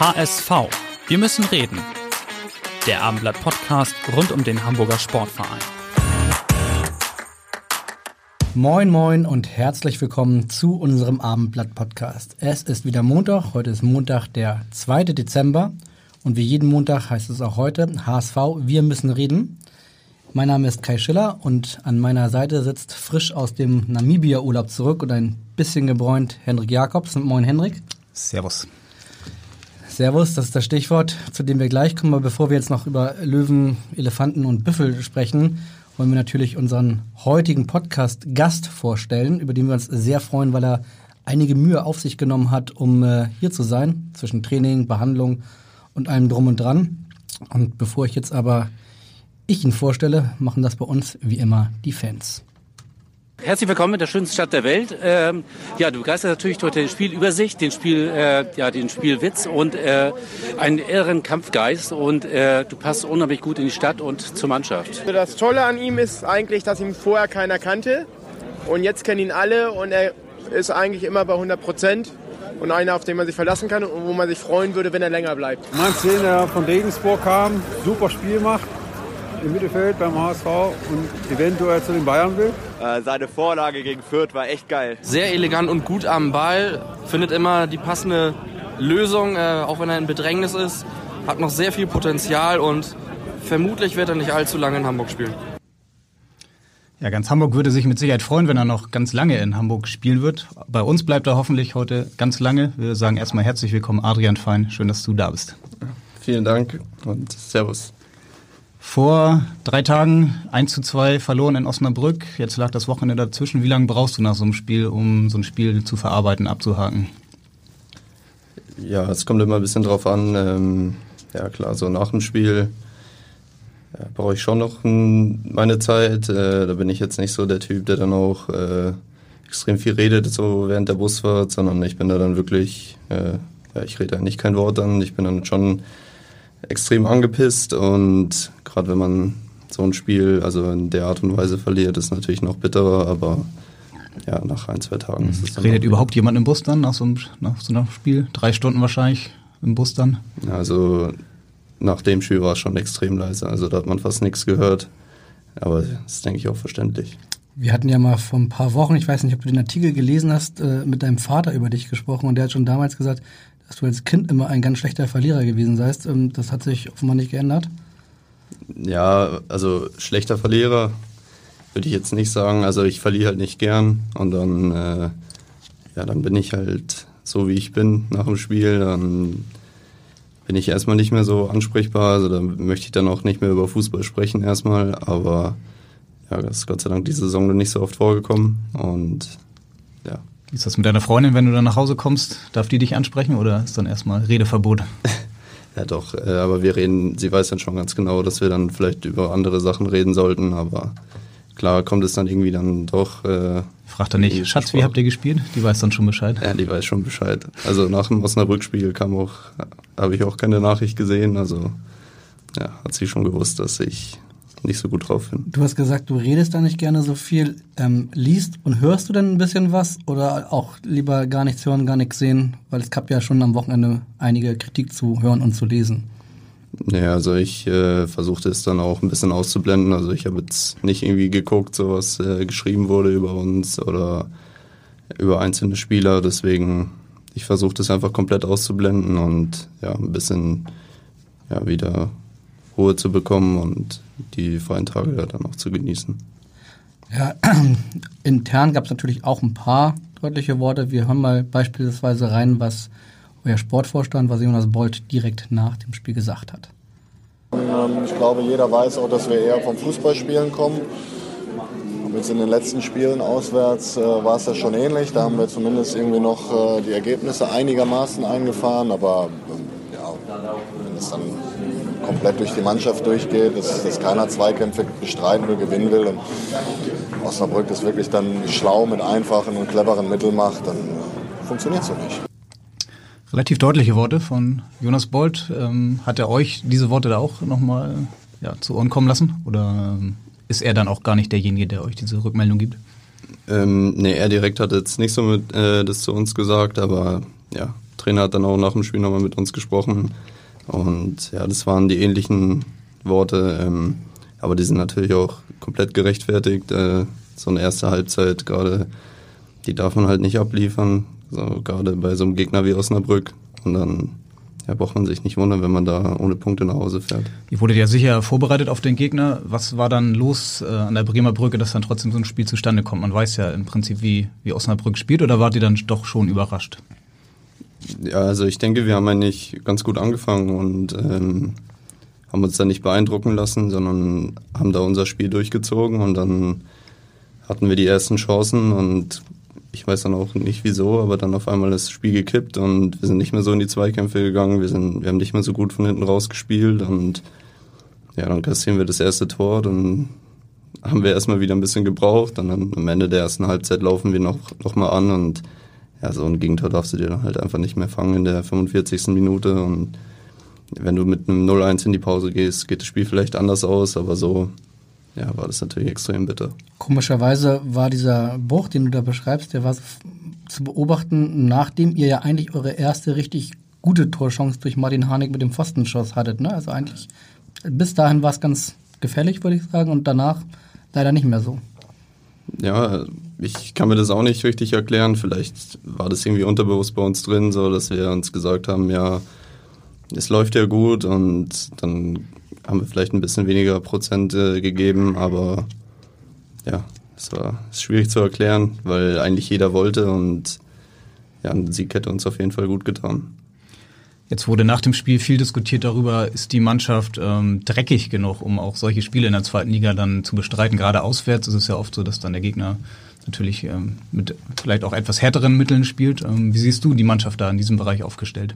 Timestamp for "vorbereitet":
318.22-318.68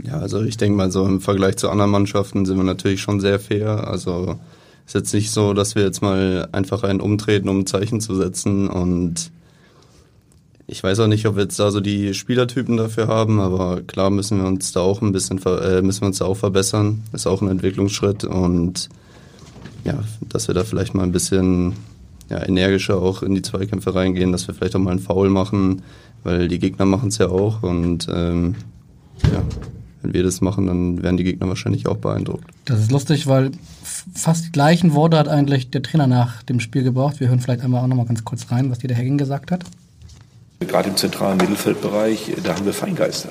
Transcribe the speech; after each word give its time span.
Ja, 0.00 0.18
also 0.18 0.42
ich 0.44 0.56
denke 0.58 0.76
mal 0.76 0.92
so 0.92 1.04
im 1.06 1.20
Vergleich 1.20 1.56
zu 1.56 1.68
anderen 1.68 1.90
Mannschaften 1.90 2.46
sind 2.46 2.56
wir 2.56 2.64
natürlich 2.64 3.02
schon 3.02 3.18
sehr 3.18 3.40
fair. 3.40 3.88
Also 3.88 4.38
ist 4.86 4.94
jetzt 4.94 5.12
nicht 5.12 5.32
so, 5.32 5.54
dass 5.54 5.74
wir 5.74 5.82
jetzt 5.82 6.02
mal 6.02 6.48
einfach 6.52 6.84
einen 6.84 7.00
umtreten, 7.00 7.48
um 7.48 7.60
ein 7.60 7.66
Zeichen 7.66 8.00
zu 8.00 8.14
setzen. 8.14 8.68
Und 8.68 9.32
ich 10.72 10.82
weiß 10.82 11.00
auch 11.00 11.06
nicht, 11.06 11.26
ob 11.26 11.36
wir 11.36 11.42
jetzt 11.42 11.58
da 11.58 11.70
so 11.70 11.80
die 11.80 12.14
Spielertypen 12.14 12.78
dafür 12.78 13.06
haben, 13.06 13.40
aber 13.40 13.82
klar 13.82 14.08
müssen 14.08 14.38
wir 14.38 14.46
uns 14.46 14.72
da 14.72 14.80
auch 14.80 15.02
ein 15.02 15.12
bisschen 15.12 15.38
äh, 15.44 15.82
müssen 15.82 16.00
wir 16.00 16.06
uns 16.06 16.18
da 16.18 16.24
auch 16.24 16.36
verbessern. 16.36 17.02
Ist 17.12 17.26
auch 17.26 17.42
ein 17.42 17.48
Entwicklungsschritt 17.48 18.24
und 18.24 18.88
ja, 19.84 20.02
dass 20.28 20.48
wir 20.48 20.54
da 20.54 20.64
vielleicht 20.64 20.94
mal 20.94 21.02
ein 21.02 21.12
bisschen 21.12 21.74
ja, 22.30 22.42
energischer 22.42 22.96
auch 22.96 23.22
in 23.22 23.34
die 23.34 23.42
Zweikämpfe 23.42 23.94
reingehen, 23.94 24.32
dass 24.32 24.48
wir 24.48 24.54
vielleicht 24.54 24.74
auch 24.74 24.80
mal 24.80 24.92
einen 24.92 25.00
Foul 25.00 25.28
machen, 25.28 25.82
weil 26.24 26.48
die 26.48 26.58
Gegner 26.58 26.86
machen 26.86 27.10
es 27.10 27.18
ja 27.18 27.28
auch 27.28 27.62
und 27.62 28.08
ähm, 28.10 28.54
ja, 29.24 29.42
wenn 30.00 30.14
wir 30.14 30.22
das 30.22 30.40
machen, 30.40 30.66
dann 30.68 31.02
werden 31.02 31.18
die 31.18 31.24
Gegner 31.24 31.48
wahrscheinlich 31.48 31.86
auch 31.86 31.98
beeindruckt. 31.98 32.44
Das 32.64 32.80
ist 32.80 32.90
lustig, 32.90 33.26
weil 33.26 33.50
fast 34.14 34.46
die 34.46 34.52
gleichen 34.52 34.94
Worte 34.94 35.18
hat 35.18 35.28
eigentlich 35.28 35.70
der 35.70 35.82
Trainer 35.82 36.06
nach 36.06 36.42
dem 36.42 36.60
Spiel 36.60 36.82
gebraucht. 36.82 37.20
Wir 37.20 37.28
hören 37.28 37.40
vielleicht 37.40 37.60
einmal 37.60 37.84
auch 37.84 37.86
noch 37.88 37.96
mal 37.96 38.06
ganz 38.06 38.24
kurz 38.24 38.50
rein, 38.50 38.70
was 38.70 38.78
dir 38.78 38.88
der 38.88 38.96
Hegging 38.96 39.18
gesagt 39.18 39.50
hat. 39.50 39.64
Gerade 40.66 40.88
im 40.88 40.96
zentralen 40.96 41.38
Mittelfeldbereich, 41.38 42.32
da 42.42 42.54
haben 42.54 42.66
wir 42.66 42.72
Feingeister. 42.72 43.30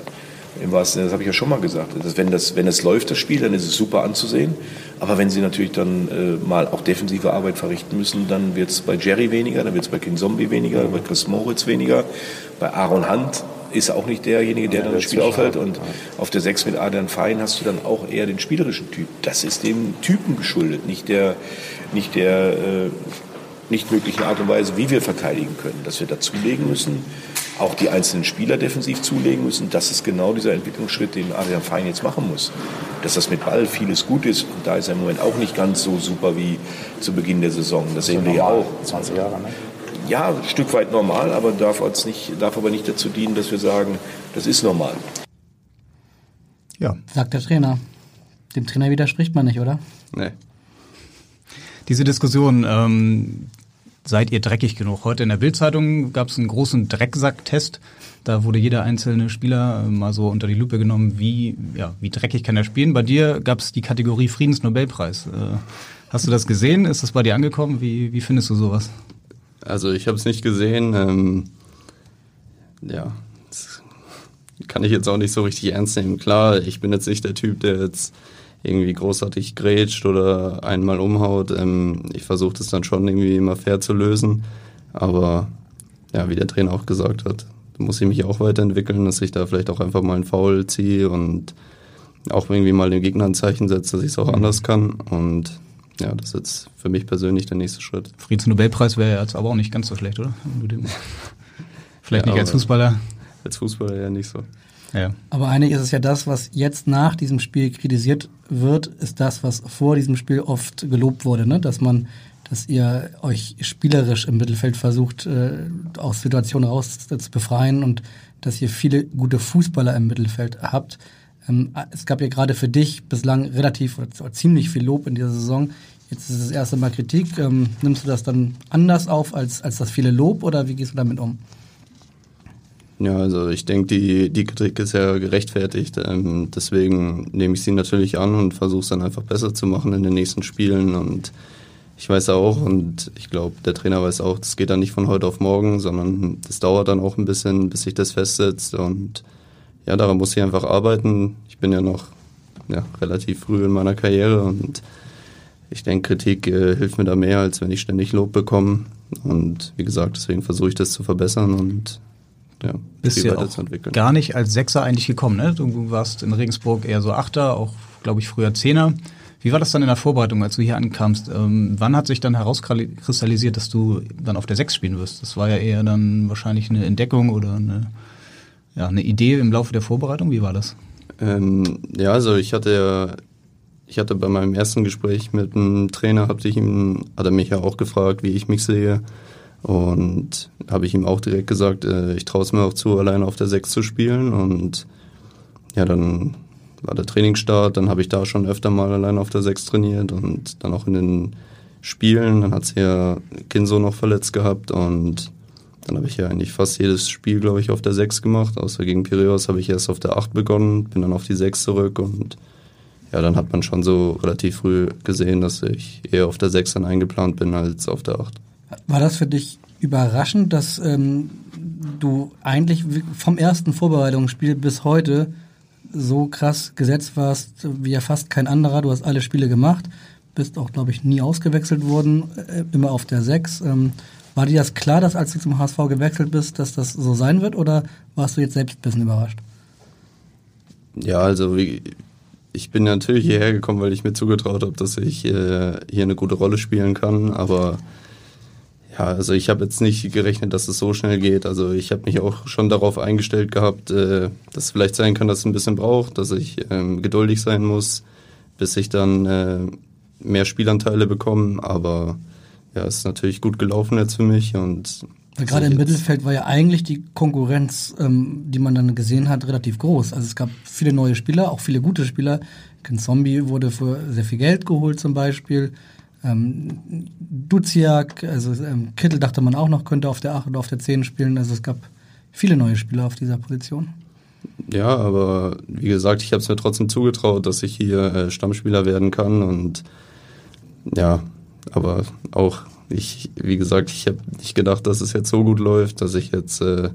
das 0.70 0.96
habe 0.96 1.22
ich 1.22 1.26
ja 1.26 1.32
schon 1.32 1.48
mal 1.48 1.60
gesagt. 1.60 1.92
Das, 2.02 2.16
wenn, 2.16 2.30
das, 2.30 2.56
wenn 2.56 2.66
es 2.66 2.82
läuft, 2.82 3.10
das 3.10 3.18
Spiel, 3.18 3.40
dann 3.40 3.54
ist 3.54 3.64
es 3.64 3.76
super 3.76 4.02
anzusehen. 4.02 4.54
Aber 5.00 5.18
wenn 5.18 5.30
sie 5.30 5.40
natürlich 5.40 5.72
dann 5.72 6.08
äh, 6.08 6.46
mal 6.46 6.68
auch 6.68 6.80
defensive 6.80 7.32
Arbeit 7.32 7.58
verrichten 7.58 7.96
müssen, 7.98 8.28
dann 8.28 8.54
wird 8.54 8.70
es 8.70 8.80
bei 8.80 8.94
Jerry 8.94 9.30
weniger, 9.30 9.64
dann 9.64 9.74
wird 9.74 9.84
es 9.84 9.90
bei 9.90 9.98
King 9.98 10.16
Zombie 10.16 10.50
weniger, 10.50 10.84
bei 10.84 11.00
Chris 11.00 11.26
Moritz 11.26 11.66
weniger, 11.66 12.04
bei 12.60 12.72
Aaron 12.72 13.10
Hunt 13.10 13.42
ist 13.72 13.90
auch 13.90 14.06
nicht 14.06 14.26
derjenige, 14.26 14.68
der 14.68 14.80
ja, 14.80 14.84
dann 14.86 14.94
das 14.94 15.04
Spiel 15.04 15.20
aufhält. 15.20 15.56
Und 15.56 15.80
auf 16.18 16.30
der 16.30 16.40
6 16.40 16.66
mit 16.66 16.76
Adrian 16.76 17.08
Fein 17.08 17.40
hast 17.40 17.60
du 17.60 17.64
dann 17.64 17.78
auch 17.84 18.08
eher 18.08 18.26
den 18.26 18.38
spielerischen 18.38 18.90
Typ. 18.90 19.08
Das 19.22 19.44
ist 19.44 19.64
dem 19.64 19.94
Typen 20.02 20.36
geschuldet, 20.36 20.86
nicht 20.86 21.08
der, 21.08 21.36
nicht 21.92 22.14
der 22.14 22.52
äh, 22.52 22.90
nicht 23.72 23.90
möglichen 23.90 24.22
Art 24.22 24.38
und 24.38 24.46
Weise, 24.48 24.76
wie 24.76 24.88
wir 24.88 25.02
verteidigen 25.02 25.56
können. 25.60 25.80
Dass 25.82 25.98
wir 25.98 26.06
dazulegen 26.06 26.68
müssen, 26.68 27.04
auch 27.58 27.74
die 27.74 27.88
einzelnen 27.88 28.22
Spieler 28.22 28.56
defensiv 28.56 29.02
zulegen 29.02 29.44
müssen. 29.44 29.70
Das 29.70 29.90
ist 29.90 30.04
genau 30.04 30.32
dieser 30.32 30.52
Entwicklungsschritt, 30.52 31.16
den 31.16 31.32
Adrian 31.32 31.62
Fein 31.62 31.86
jetzt 31.86 32.04
machen 32.04 32.28
muss. 32.28 32.52
Dass 33.02 33.14
das 33.14 33.30
mit 33.30 33.44
Ball 33.44 33.66
vieles 33.66 34.06
gut 34.06 34.26
ist. 34.26 34.42
Und 34.42 34.64
da 34.64 34.76
ist 34.76 34.86
er 34.86 34.94
im 34.94 35.00
Moment 35.00 35.20
auch 35.20 35.36
nicht 35.36 35.56
ganz 35.56 35.82
so 35.82 35.98
super 35.98 36.36
wie 36.36 36.58
zu 37.00 37.12
Beginn 37.12 37.40
der 37.40 37.50
Saison. 37.50 37.84
Das 37.96 38.06
sehen 38.06 38.24
wir 38.24 38.34
ja 38.34 38.44
auch. 38.44 38.66
20 38.84 39.16
Jahre, 39.16 39.40
ne? 39.40 39.48
ja, 40.08 40.28
ein 40.28 40.44
Stück 40.44 40.72
weit 40.72 40.92
normal, 40.92 41.32
aber 41.32 41.52
darf, 41.52 41.80
uns 41.80 42.04
nicht, 42.04 42.32
darf 42.40 42.56
aber 42.56 42.70
nicht 42.70 42.86
dazu 42.86 43.08
dienen, 43.08 43.34
dass 43.34 43.50
wir 43.50 43.58
sagen, 43.58 43.98
das 44.34 44.46
ist 44.46 44.62
normal. 44.62 44.94
Ja. 46.78 46.96
Sagt 47.12 47.32
der 47.32 47.40
Trainer. 47.40 47.78
Dem 48.56 48.66
Trainer 48.66 48.90
widerspricht 48.90 49.34
man 49.34 49.46
nicht, 49.46 49.60
oder? 49.60 49.78
Nee. 50.14 50.30
Diese 51.88 52.04
Diskussion, 52.04 52.64
ähm, 52.68 53.46
seid 54.04 54.32
ihr 54.32 54.40
dreckig 54.40 54.76
genug? 54.76 55.04
Heute 55.04 55.22
in 55.22 55.28
der 55.28 55.36
Bildzeitung 55.36 56.12
gab 56.12 56.28
es 56.28 56.38
einen 56.38 56.48
großen 56.48 56.88
Drecksacktest. 56.88 57.80
Da 58.24 58.44
wurde 58.44 58.58
jeder 58.58 58.82
einzelne 58.82 59.30
Spieler 59.30 59.84
mal 59.84 60.12
so 60.12 60.28
unter 60.28 60.46
die 60.46 60.54
Lupe 60.54 60.78
genommen, 60.78 61.18
wie, 61.18 61.56
ja, 61.74 61.94
wie 62.00 62.10
dreckig 62.10 62.42
kann 62.42 62.56
er 62.56 62.64
spielen. 62.64 62.92
Bei 62.92 63.02
dir 63.02 63.40
gab 63.40 63.60
es 63.60 63.72
die 63.72 63.80
Kategorie 63.80 64.28
Friedensnobelpreis. 64.28 65.26
Äh, 65.26 65.56
hast 66.10 66.26
du 66.26 66.30
das 66.30 66.46
gesehen? 66.46 66.84
Ist 66.84 67.02
das 67.02 67.12
bei 67.12 67.22
dir 67.22 67.34
angekommen? 67.34 67.80
Wie, 67.80 68.12
wie 68.12 68.20
findest 68.20 68.50
du 68.50 68.54
sowas? 68.54 68.90
Also 69.64 69.92
ich 69.92 70.06
habe 70.06 70.16
es 70.16 70.24
nicht 70.24 70.42
gesehen. 70.42 70.94
Ähm, 70.94 71.44
ja, 72.82 73.12
kann 74.68 74.84
ich 74.84 74.92
jetzt 74.92 75.08
auch 75.08 75.16
nicht 75.16 75.32
so 75.32 75.42
richtig 75.42 75.72
ernst 75.72 75.96
nehmen. 75.96 76.18
Klar, 76.18 76.60
ich 76.60 76.80
bin 76.80 76.92
jetzt 76.92 77.06
nicht 77.06 77.24
der 77.24 77.34
Typ, 77.34 77.60
der 77.60 77.76
jetzt 77.76 78.14
irgendwie 78.62 78.92
großartig 78.92 79.54
grätscht 79.54 80.06
oder 80.06 80.64
einmal 80.64 81.00
umhaut. 81.00 81.50
Ähm, 81.50 82.04
ich 82.12 82.22
versuche 82.22 82.54
das 82.54 82.68
dann 82.68 82.84
schon 82.84 83.06
irgendwie 83.06 83.36
immer 83.36 83.56
fair 83.56 83.80
zu 83.80 83.92
lösen. 83.92 84.44
Aber 84.92 85.48
ja, 86.14 86.28
wie 86.28 86.36
der 86.36 86.46
Trainer 86.46 86.72
auch 86.72 86.86
gesagt 86.86 87.24
hat, 87.24 87.46
muss 87.78 88.00
ich 88.00 88.06
mich 88.06 88.24
auch 88.24 88.40
weiterentwickeln, 88.40 89.04
dass 89.04 89.20
ich 89.20 89.32
da 89.32 89.46
vielleicht 89.46 89.70
auch 89.70 89.80
einfach 89.80 90.02
mal 90.02 90.14
einen 90.14 90.24
Foul 90.24 90.66
ziehe 90.66 91.08
und 91.08 91.54
auch 92.30 92.48
irgendwie 92.50 92.72
mal 92.72 92.90
dem 92.90 93.02
Gegner 93.02 93.24
ein 93.24 93.34
Zeichen 93.34 93.68
setze, 93.68 93.96
dass 93.96 94.04
ich 94.04 94.12
es 94.12 94.18
auch 94.18 94.32
anders 94.32 94.62
kann. 94.62 94.92
Und 94.92 95.58
ja, 96.00 96.14
das 96.14 96.28
ist 96.28 96.34
jetzt 96.34 96.70
für 96.76 96.88
mich 96.88 97.06
persönlich 97.06 97.46
der 97.46 97.56
nächste 97.56 97.80
Schritt. 97.80 98.10
Friedensnobelpreis 98.18 98.96
wäre 98.96 99.20
jetzt 99.20 99.34
aber 99.34 99.50
auch 99.50 99.54
nicht 99.54 99.72
ganz 99.72 99.88
so 99.88 99.96
schlecht, 99.96 100.18
oder? 100.18 100.32
Vielleicht 102.02 102.26
ja, 102.26 102.32
nicht 102.32 102.40
als 102.40 102.50
Fußballer. 102.50 103.00
Als 103.44 103.56
Fußballer 103.56 103.96
ja 103.96 104.10
nicht 104.10 104.28
so. 104.28 104.40
Aber 105.30 105.48
eigentlich 105.48 105.72
ist 105.72 105.80
es 105.80 105.90
ja 105.90 105.98
das, 105.98 106.26
was 106.26 106.50
jetzt 106.52 106.86
nach 106.86 107.16
diesem 107.16 107.40
Spiel 107.40 107.70
kritisiert 107.70 108.28
wird, 108.48 108.86
ist 108.86 109.20
das, 109.20 109.42
was 109.42 109.62
vor 109.66 109.96
diesem 109.96 110.16
Spiel 110.16 110.40
oft 110.40 110.88
gelobt 110.88 111.24
wurde, 111.24 111.46
ne? 111.46 111.60
dass 111.60 111.80
man, 111.80 112.08
dass 112.48 112.68
ihr 112.68 113.10
euch 113.22 113.56
spielerisch 113.60 114.26
im 114.26 114.36
Mittelfeld 114.36 114.76
versucht, 114.76 115.26
äh, 115.26 115.70
aus 115.96 116.22
Situationen 116.22 116.68
raus 116.68 116.98
zu 117.08 117.30
befreien 117.30 117.82
und 117.82 118.02
dass 118.40 118.60
ihr 118.60 118.68
viele 118.68 119.04
gute 119.04 119.38
Fußballer 119.38 119.96
im 119.96 120.06
Mittelfeld 120.08 120.62
habt. 120.62 120.98
Ähm, 121.48 121.70
es 121.90 122.04
gab 122.04 122.20
ja 122.20 122.28
gerade 122.28 122.54
für 122.54 122.68
dich 122.68 123.04
bislang 123.04 123.46
relativ 123.46 123.98
oder 123.98 124.32
ziemlich 124.32 124.68
viel 124.68 124.84
Lob 124.84 125.06
in 125.06 125.14
dieser 125.14 125.30
Saison. 125.30 125.70
Jetzt 126.10 126.28
ist 126.28 126.40
das 126.40 126.50
erste 126.50 126.76
Mal 126.76 126.90
Kritik. 126.90 127.38
Ähm, 127.38 127.70
nimmst 127.80 128.04
du 128.04 128.08
das 128.08 128.22
dann 128.22 128.56
anders 128.68 129.08
auf 129.08 129.34
als, 129.34 129.62
als 129.62 129.78
das 129.78 129.90
viele 129.90 130.10
Lob 130.10 130.42
oder 130.42 130.68
wie 130.68 130.74
gehst 130.74 130.92
du 130.92 130.96
damit 130.96 131.18
um? 131.18 131.38
Ja, 133.02 133.16
also 133.16 133.48
ich 133.48 133.64
denke, 133.64 133.88
die, 133.88 134.30
die 134.30 134.44
Kritik 134.44 134.78
ist 134.78 134.92
ja 134.92 135.18
gerechtfertigt. 135.18 135.98
Ähm, 136.04 136.52
deswegen 136.54 137.26
nehme 137.32 137.54
ich 137.54 137.64
sie 137.64 137.72
natürlich 137.72 138.16
an 138.16 138.36
und 138.36 138.54
versuche 138.54 138.82
es 138.82 138.88
dann 138.90 139.02
einfach 139.02 139.24
besser 139.24 139.52
zu 139.52 139.66
machen 139.66 139.92
in 139.92 140.04
den 140.04 140.14
nächsten 140.14 140.44
Spielen. 140.44 140.94
Und 140.94 141.32
ich 141.96 142.08
weiß 142.08 142.28
auch 142.28 142.62
und 142.62 143.10
ich 143.18 143.28
glaube, 143.28 143.56
der 143.64 143.74
Trainer 143.74 144.00
weiß 144.00 144.20
auch, 144.20 144.38
das 144.38 144.54
geht 144.54 144.70
dann 144.70 144.78
nicht 144.78 144.92
von 144.92 145.08
heute 145.08 145.26
auf 145.26 145.40
morgen, 145.40 145.80
sondern 145.80 146.38
das 146.46 146.60
dauert 146.60 146.86
dann 146.86 147.00
auch 147.00 147.18
ein 147.18 147.24
bisschen, 147.24 147.70
bis 147.70 147.82
sich 147.82 147.94
das 147.94 148.12
festsetzt. 148.12 148.74
Und 148.74 149.24
ja, 149.84 149.96
daran 149.96 150.18
muss 150.18 150.36
ich 150.36 150.42
einfach 150.42 150.62
arbeiten. 150.62 151.34
Ich 151.48 151.58
bin 151.58 151.72
ja 151.72 151.80
noch 151.80 152.04
ja, 152.68 152.84
relativ 153.00 153.40
früh 153.40 153.64
in 153.64 153.72
meiner 153.72 153.96
Karriere 153.96 154.44
und 154.44 154.80
ich 155.70 155.82
denke, 155.82 156.14
Kritik 156.14 156.46
äh, 156.46 156.76
hilft 156.76 156.98
mir 156.98 157.04
da 157.04 157.16
mehr, 157.16 157.40
als 157.40 157.60
wenn 157.60 157.72
ich 157.72 157.80
ständig 157.80 158.12
Lob 158.12 158.30
bekomme. 158.30 158.84
Und 159.24 159.72
wie 159.76 159.84
gesagt, 159.84 160.16
deswegen 160.16 160.42
versuche 160.42 160.68
ich 160.68 160.76
das 160.76 160.92
zu 160.92 161.02
verbessern 161.02 161.54
und 161.54 162.00
ja, 162.62 162.74
bist 163.00 163.24
ja 163.24 163.36
auch 163.36 163.56
gar 163.92 164.12
nicht 164.12 164.36
als 164.36 164.52
Sechser 164.52 164.82
eigentlich 164.82 165.06
gekommen. 165.06 165.36
Ne? 165.36 165.54
Du 165.54 165.90
warst 165.90 166.22
in 166.22 166.32
Regensburg 166.32 166.84
eher 166.84 167.00
so 167.02 167.12
Achter, 167.12 167.56
auch 167.56 167.74
glaube 168.02 168.20
ich 168.20 168.28
früher 168.28 168.54
Zehner. 168.54 168.94
Wie 169.40 169.50
war 169.50 169.58
das 169.58 169.72
dann 169.72 169.82
in 169.82 169.88
der 169.88 169.96
Vorbereitung, 169.96 170.42
als 170.44 170.56
du 170.56 170.62
hier 170.62 170.76
ankamst? 170.76 171.28
Ähm, 171.28 171.74
wann 171.78 171.96
hat 171.96 172.06
sich 172.06 172.20
dann 172.20 172.36
herauskristallisiert, 172.36 173.56
dass 173.56 173.68
du 173.68 174.02
dann 174.22 174.36
auf 174.36 174.46
der 174.46 174.54
Sechs 174.54 174.74
spielen 174.74 174.98
wirst? 174.98 175.20
Das 175.20 175.36
war 175.36 175.48
ja 175.48 175.56
eher 175.56 175.82
dann 175.82 176.28
wahrscheinlich 176.28 176.70
eine 176.70 176.84
Entdeckung 176.84 177.30
oder 177.30 177.54
eine, 177.54 177.90
ja, 178.76 178.86
eine 178.86 179.02
Idee 179.02 179.34
im 179.34 179.50
Laufe 179.50 179.72
der 179.72 179.82
Vorbereitung. 179.82 180.30
Wie 180.30 180.42
war 180.42 180.52
das? 180.52 180.76
Ähm, 181.20 181.80
ja, 181.96 182.12
also 182.12 182.36
ich 182.36 182.52
hatte 182.52 183.16
ich 183.92 183.98
hatte 183.98 184.14
bei 184.14 184.28
meinem 184.28 184.54
ersten 184.54 184.84
Gespräch 184.84 185.34
mit 185.34 185.54
einem 185.54 185.92
Trainer, 185.92 186.28
hatte 186.28 186.48
ich 186.48 186.56
ihn, 186.56 187.04
hat 187.16 187.26
er 187.26 187.30
mich 187.30 187.50
ja 187.50 187.58
auch 187.58 187.76
gefragt, 187.76 188.22
wie 188.22 188.30
ich 188.30 188.48
mich 188.48 188.64
sehe. 188.64 189.02
Und 189.62 190.50
habe 190.70 190.86
ich 190.86 190.94
ihm 190.94 191.06
auch 191.06 191.20
direkt 191.20 191.46
gesagt, 191.46 191.84
äh, 191.84 192.14
ich 192.14 192.24
traue 192.24 192.42
es 192.42 192.52
mir 192.52 192.62
auch 192.62 192.74
zu, 192.74 192.98
alleine 192.98 193.24
auf 193.26 193.36
der 193.36 193.46
6 193.46 193.70
zu 193.70 193.82
spielen. 193.82 194.32
Und 194.32 194.86
ja, 195.74 195.84
dann 195.84 196.34
war 196.82 196.94
der 196.94 197.06
Trainingsstart, 197.06 197.76
dann 197.76 197.88
habe 197.88 198.00
ich 198.00 198.08
da 198.08 198.26
schon 198.26 198.46
öfter 198.46 198.70
mal 198.70 198.92
alleine 198.92 199.20
auf 199.20 199.30
der 199.30 199.42
6 199.42 199.66
trainiert 199.66 200.10
und 200.10 200.62
dann 200.64 200.74
auch 200.74 200.86
in 200.86 200.94
den 200.94 201.36
Spielen. 201.80 202.40
Dann 202.40 202.52
hat 202.52 202.64
sie 202.64 202.80
ja 202.80 203.18
Kinso 203.48 203.78
noch 203.78 203.94
verletzt 203.94 204.32
gehabt 204.32 204.72
und 204.72 205.30
dann 205.86 205.96
habe 205.96 206.06
ich 206.06 206.16
ja 206.16 206.28
eigentlich 206.28 206.52
fast 206.52 206.78
jedes 206.78 207.08
Spiel, 207.08 207.40
glaube 207.40 207.60
ich, 207.60 207.70
auf 207.70 207.82
der 207.82 207.92
6 207.92 208.22
gemacht. 208.22 208.58
Außer 208.58 208.84
gegen 208.84 209.04
Piraeus 209.04 209.48
habe 209.48 209.60
ich 209.60 209.70
erst 209.70 209.90
auf 209.90 210.00
der 210.00 210.16
8 210.16 210.32
begonnen, 210.32 210.84
bin 210.84 211.02
dann 211.02 211.12
auf 211.12 211.26
die 211.26 211.34
6 211.34 211.62
zurück 211.62 211.98
und 212.00 212.36
ja, 213.12 213.20
dann 213.20 213.36
hat 213.36 213.52
man 213.52 213.62
schon 213.62 213.82
so 213.82 214.12
relativ 214.22 214.56
früh 214.56 214.88
gesehen, 215.04 215.40
dass 215.40 215.62
ich 215.62 216.02
eher 216.10 216.26
auf 216.26 216.38
der 216.38 216.50
6 216.50 216.74
dann 216.74 216.84
eingeplant 216.84 217.36
bin 217.36 217.54
als 217.54 217.88
auf 217.88 218.02
der 218.02 218.18
8. 218.18 218.40
War 218.86 219.00
das 219.00 219.16
für 219.16 219.26
dich 219.26 219.58
überraschend, 219.80 220.52
dass 220.52 220.78
ähm, 220.78 221.30
du 221.98 222.32
eigentlich 222.42 222.84
vom 223.16 223.38
ersten 223.38 223.72
Vorbereitungsspiel 223.72 224.54
bis 224.54 224.84
heute 224.84 225.32
so 225.92 226.26
krass 226.26 226.72
gesetzt 226.74 227.12
warst 227.16 227.66
wie 227.82 227.90
ja 227.90 228.00
fast 228.00 228.30
kein 228.30 228.46
anderer? 228.46 228.82
Du 228.82 228.90
hast 228.90 229.02
alle 229.02 229.20
Spiele 229.20 229.48
gemacht, 229.48 229.86
bist 230.34 230.56
auch, 230.56 230.72
glaube 230.72 230.90
ich, 230.90 231.04
nie 231.04 231.20
ausgewechselt 231.20 231.86
worden, 231.86 232.30
äh, 232.36 232.64
immer 232.72 232.90
auf 232.90 233.04
der 233.04 233.22
6. 233.22 233.60
Ähm, 233.62 233.92
war 234.34 234.46
dir 234.46 234.58
das 234.58 234.74
klar, 234.74 235.00
dass 235.00 235.16
als 235.16 235.32
du 235.32 235.38
zum 235.38 235.58
HSV 235.58 235.76
gewechselt 235.88 236.30
bist, 236.30 236.58
dass 236.58 236.74
das 236.74 236.92
so 236.92 237.14
sein 237.14 237.42
wird 237.42 237.54
oder 237.54 237.82
warst 238.14 238.36
du 238.36 238.40
jetzt 238.40 238.54
selbst 238.54 238.78
ein 238.78 238.82
bisschen 238.82 239.02
überrascht? 239.02 239.38
Ja, 240.94 241.18
also 241.18 241.56
wie, 241.56 241.82
ich 242.52 242.70
bin 242.70 242.84
natürlich 242.84 243.24
hierher 243.24 243.52
gekommen, 243.52 243.80
weil 243.80 243.92
ich 243.92 244.04
mir 244.04 244.12
zugetraut 244.12 244.62
habe, 244.62 244.72
dass 244.72 244.96
ich 244.96 245.24
äh, 245.24 245.80
hier 245.90 246.02
eine 246.02 246.14
gute 246.14 246.34
Rolle 246.34 246.58
spielen 246.58 246.94
kann, 246.94 247.32
aber 247.32 247.78
ja, 248.98 249.06
also 249.06 249.32
ich 249.32 249.48
habe 249.48 249.64
jetzt 249.64 249.80
nicht 249.80 250.12
gerechnet, 250.12 250.52
dass 250.52 250.68
es 250.68 250.78
so 250.78 250.92
schnell 250.92 251.18
geht. 251.18 251.46
Also 251.46 251.72
ich 251.72 251.92
habe 251.92 252.02
mich 252.04 252.20
auch 252.20 252.46
schon 252.46 252.68
darauf 252.68 252.98
eingestellt 252.98 253.50
gehabt, 253.50 253.90
äh, 253.90 254.28
dass 254.52 254.64
es 254.64 254.70
vielleicht 254.72 254.96
sein 254.96 255.14
kann, 255.14 255.28
dass 255.28 255.40
es 255.40 255.44
ein 255.46 255.52
bisschen 255.52 255.76
braucht, 255.76 256.18
dass 256.18 256.30
ich 256.30 256.56
ähm, 256.70 257.00
geduldig 257.00 257.40
sein 257.40 257.64
muss, 257.64 258.02
bis 258.58 258.76
ich 258.76 258.90
dann 258.90 259.26
äh, 259.26 259.60
mehr 260.20 260.44
Spielanteile 260.44 261.06
bekomme. 261.06 261.62
Aber 261.64 262.18
ja, 262.74 262.84
es 262.84 262.98
ist 262.98 263.04
natürlich 263.04 263.40
gut 263.40 263.58
gelaufen 263.58 263.98
jetzt 263.98 264.16
für 264.16 264.24
mich 264.24 264.54
und 264.54 265.06
weil 265.36 265.46
gerade 265.46 265.66
im 265.66 265.78
Mittelfeld 265.78 266.24
war 266.24 266.34
ja 266.34 266.44
eigentlich 266.44 266.82
die 266.82 267.04
Konkurrenz, 267.14 267.94
ähm, 267.98 268.44
die 268.48 268.58
man 268.58 268.74
dann 268.74 268.94
gesehen 268.94 269.30
hat, 269.30 269.46
relativ 269.46 269.78
groß. 269.78 270.12
Also 270.12 270.26
es 270.26 270.36
gab 270.36 270.50
viele 270.62 270.92
neue 270.92 271.14
Spieler, 271.14 271.50
auch 271.50 271.60
viele 271.60 271.80
gute 271.80 272.04
Spieler. 272.04 272.40
Ken 272.82 272.98
Zombie 272.98 273.48
wurde 273.48 273.70
für 273.70 273.98
sehr 274.10 274.24
viel 274.24 274.36
Geld 274.36 274.66
geholt 274.66 275.00
zum 275.00 275.14
Beispiel. 275.14 275.72
Ähm, 276.24 277.08
Duziak, 277.18 278.24
also 278.24 278.52
ähm, 278.62 278.94
Kittel 278.96 279.18
dachte 279.18 279.40
man 279.40 279.54
auch 279.54 279.68
noch, 279.68 279.84
könnte 279.84 280.08
auf 280.08 280.20
der 280.20 280.34
8 280.34 280.48
oder 280.48 280.60
auf 280.60 280.68
der 280.68 280.78
10 280.78 281.04
spielen. 281.04 281.36
Also 281.36 281.52
es 281.52 281.62
gab 281.62 281.78
viele 282.30 282.56
neue 282.56 282.76
Spieler 282.76 283.06
auf 283.06 283.14
dieser 283.14 283.38
Position. 283.38 283.88
Ja, 284.72 284.96
aber 284.96 285.56
wie 285.66 285.88
gesagt, 285.88 286.22
ich 286.22 286.32
habe 286.32 286.42
es 286.42 286.48
mir 286.48 286.56
trotzdem 286.56 286.88
zugetraut, 286.88 287.46
dass 287.46 287.62
ich 287.62 287.76
hier 287.76 288.14
äh, 288.14 288.30
Stammspieler 288.30 288.84
werden 288.84 289.10
kann. 289.10 289.42
Und 289.42 289.84
ja, 290.96 291.22
aber 291.72 292.04
auch 292.32 292.62
ich, 292.88 293.30
wie 293.36 293.56
gesagt, 293.56 293.90
ich 293.90 294.06
habe 294.06 294.18
nicht 294.38 294.54
gedacht, 294.54 294.86
dass 294.86 295.00
es 295.00 295.12
jetzt 295.12 295.30
so 295.30 295.44
gut 295.44 295.58
läuft, 295.58 296.00
dass 296.00 296.14
ich 296.14 296.30
jetzt 296.32 296.60
äh, 296.60 296.90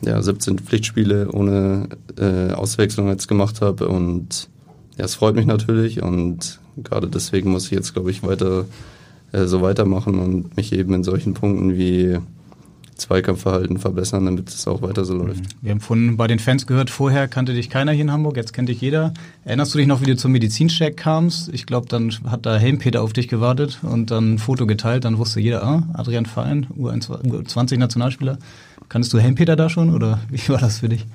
ja, 0.00 0.20
17 0.20 0.58
Pflichtspiele 0.58 1.30
ohne 1.30 1.88
äh, 2.18 2.52
Auswechslung 2.52 3.08
jetzt 3.08 3.28
gemacht 3.28 3.60
habe. 3.60 3.88
Und 3.88 4.48
ja, 4.96 5.04
es 5.04 5.14
freut 5.14 5.34
mich 5.34 5.46
natürlich 5.46 6.02
und 6.02 6.60
gerade 6.76 7.08
deswegen 7.08 7.50
muss 7.50 7.66
ich 7.66 7.72
jetzt, 7.72 7.92
glaube 7.92 8.10
ich, 8.10 8.22
weiter 8.22 8.66
äh, 9.32 9.44
so 9.44 9.62
weitermachen 9.62 10.18
und 10.18 10.56
mich 10.56 10.72
eben 10.72 10.94
in 10.94 11.04
solchen 11.04 11.34
Punkten 11.34 11.76
wie 11.76 12.18
Zweikampfverhalten 12.96 13.78
verbessern, 13.78 14.26
damit 14.26 14.48
es 14.48 14.66
auch 14.68 14.82
weiter 14.82 15.04
so 15.04 15.14
läuft. 15.14 15.44
Wir 15.60 15.72
haben 15.72 15.80
von 15.80 16.16
bei 16.16 16.26
den 16.26 16.38
Fans 16.38 16.66
gehört, 16.66 16.90
vorher 16.90 17.26
kannte 17.26 17.52
dich 17.54 17.68
keiner 17.68 17.92
hier 17.92 18.02
in 18.02 18.12
Hamburg, 18.12 18.36
jetzt 18.36 18.52
kennt 18.52 18.68
dich 18.68 18.80
jeder. 18.80 19.12
Erinnerst 19.44 19.74
du 19.74 19.78
dich 19.78 19.86
noch, 19.86 20.00
wie 20.00 20.06
du 20.06 20.16
zum 20.16 20.32
Medizincheck 20.32 20.96
kamst? 20.96 21.50
Ich 21.52 21.66
glaube, 21.66 21.88
dann 21.88 22.12
hat 22.26 22.46
da 22.46 22.56
Helmpeter 22.56 23.02
auf 23.02 23.12
dich 23.12 23.28
gewartet 23.28 23.80
und 23.82 24.10
dann 24.10 24.34
ein 24.34 24.38
Foto 24.38 24.66
geteilt, 24.66 25.04
dann 25.04 25.18
wusste 25.18 25.40
jeder, 25.40 25.64
ah, 25.64 25.88
Adrian 25.94 26.26
Fein, 26.26 26.66
U20 26.78 27.78
Nationalspieler. 27.78 28.38
Kanntest 28.88 29.12
du 29.12 29.18
Helmpeter 29.18 29.56
da 29.56 29.68
schon 29.68 29.92
oder 29.94 30.20
wie 30.30 30.48
war 30.48 30.58
das 30.58 30.78
für 30.78 30.88
dich? 30.88 31.06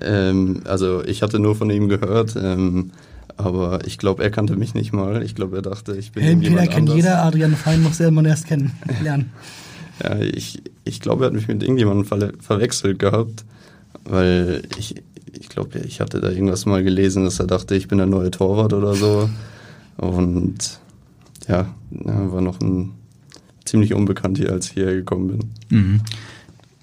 Ähm, 0.00 0.62
also 0.64 1.04
ich 1.04 1.22
hatte 1.22 1.38
nur 1.38 1.56
von 1.56 1.70
ihm 1.70 1.88
gehört. 1.88 2.36
Ähm, 2.36 2.92
aber 3.36 3.86
ich 3.86 3.98
glaube, 3.98 4.22
er 4.22 4.30
kannte 4.30 4.56
mich 4.56 4.74
nicht 4.74 4.92
mal. 4.92 5.22
Ich 5.22 5.34
glaube, 5.34 5.56
er 5.56 5.62
dachte, 5.62 5.96
ich 5.96 6.12
bin 6.12 6.22
Helm 6.22 6.40
Peter 6.40 6.66
kennt 6.66 6.88
jeder, 6.90 7.22
Adrian 7.22 7.54
Fein 7.54 7.82
muss 7.82 8.00
er 8.00 8.08
immer 8.08 8.24
erst 8.24 8.46
kennenlernen. 8.46 9.30
ja, 10.02 10.18
ich, 10.18 10.62
ich 10.84 11.00
glaube, 11.00 11.24
er 11.24 11.26
hat 11.28 11.34
mich 11.34 11.48
mit 11.48 11.62
irgendjemandem 11.62 12.04
ver 12.06 12.32
verwechselt 12.40 12.98
gehabt, 12.98 13.44
weil 14.04 14.62
ich, 14.78 15.02
ich 15.38 15.48
glaube, 15.48 15.78
ich 15.80 16.00
hatte 16.00 16.20
da 16.20 16.30
irgendwas 16.30 16.64
mal 16.66 16.82
gelesen, 16.82 17.24
dass 17.24 17.38
er 17.38 17.46
dachte, 17.46 17.74
ich 17.74 17.88
bin 17.88 17.98
der 17.98 18.06
neue 18.06 18.30
Torwart 18.30 18.72
oder 18.72 18.94
so. 18.94 19.28
Und 19.98 20.80
ja, 21.48 21.74
war 21.90 22.40
noch 22.40 22.60
ein 22.60 22.92
ziemlich 23.64 23.94
unbekannt 23.94 24.38
hier, 24.38 24.52
als 24.52 24.66
ich 24.66 24.72
hierher 24.72 24.94
gekommen 24.94 25.28
bin. 25.28 25.50
Mhm. 25.68 26.00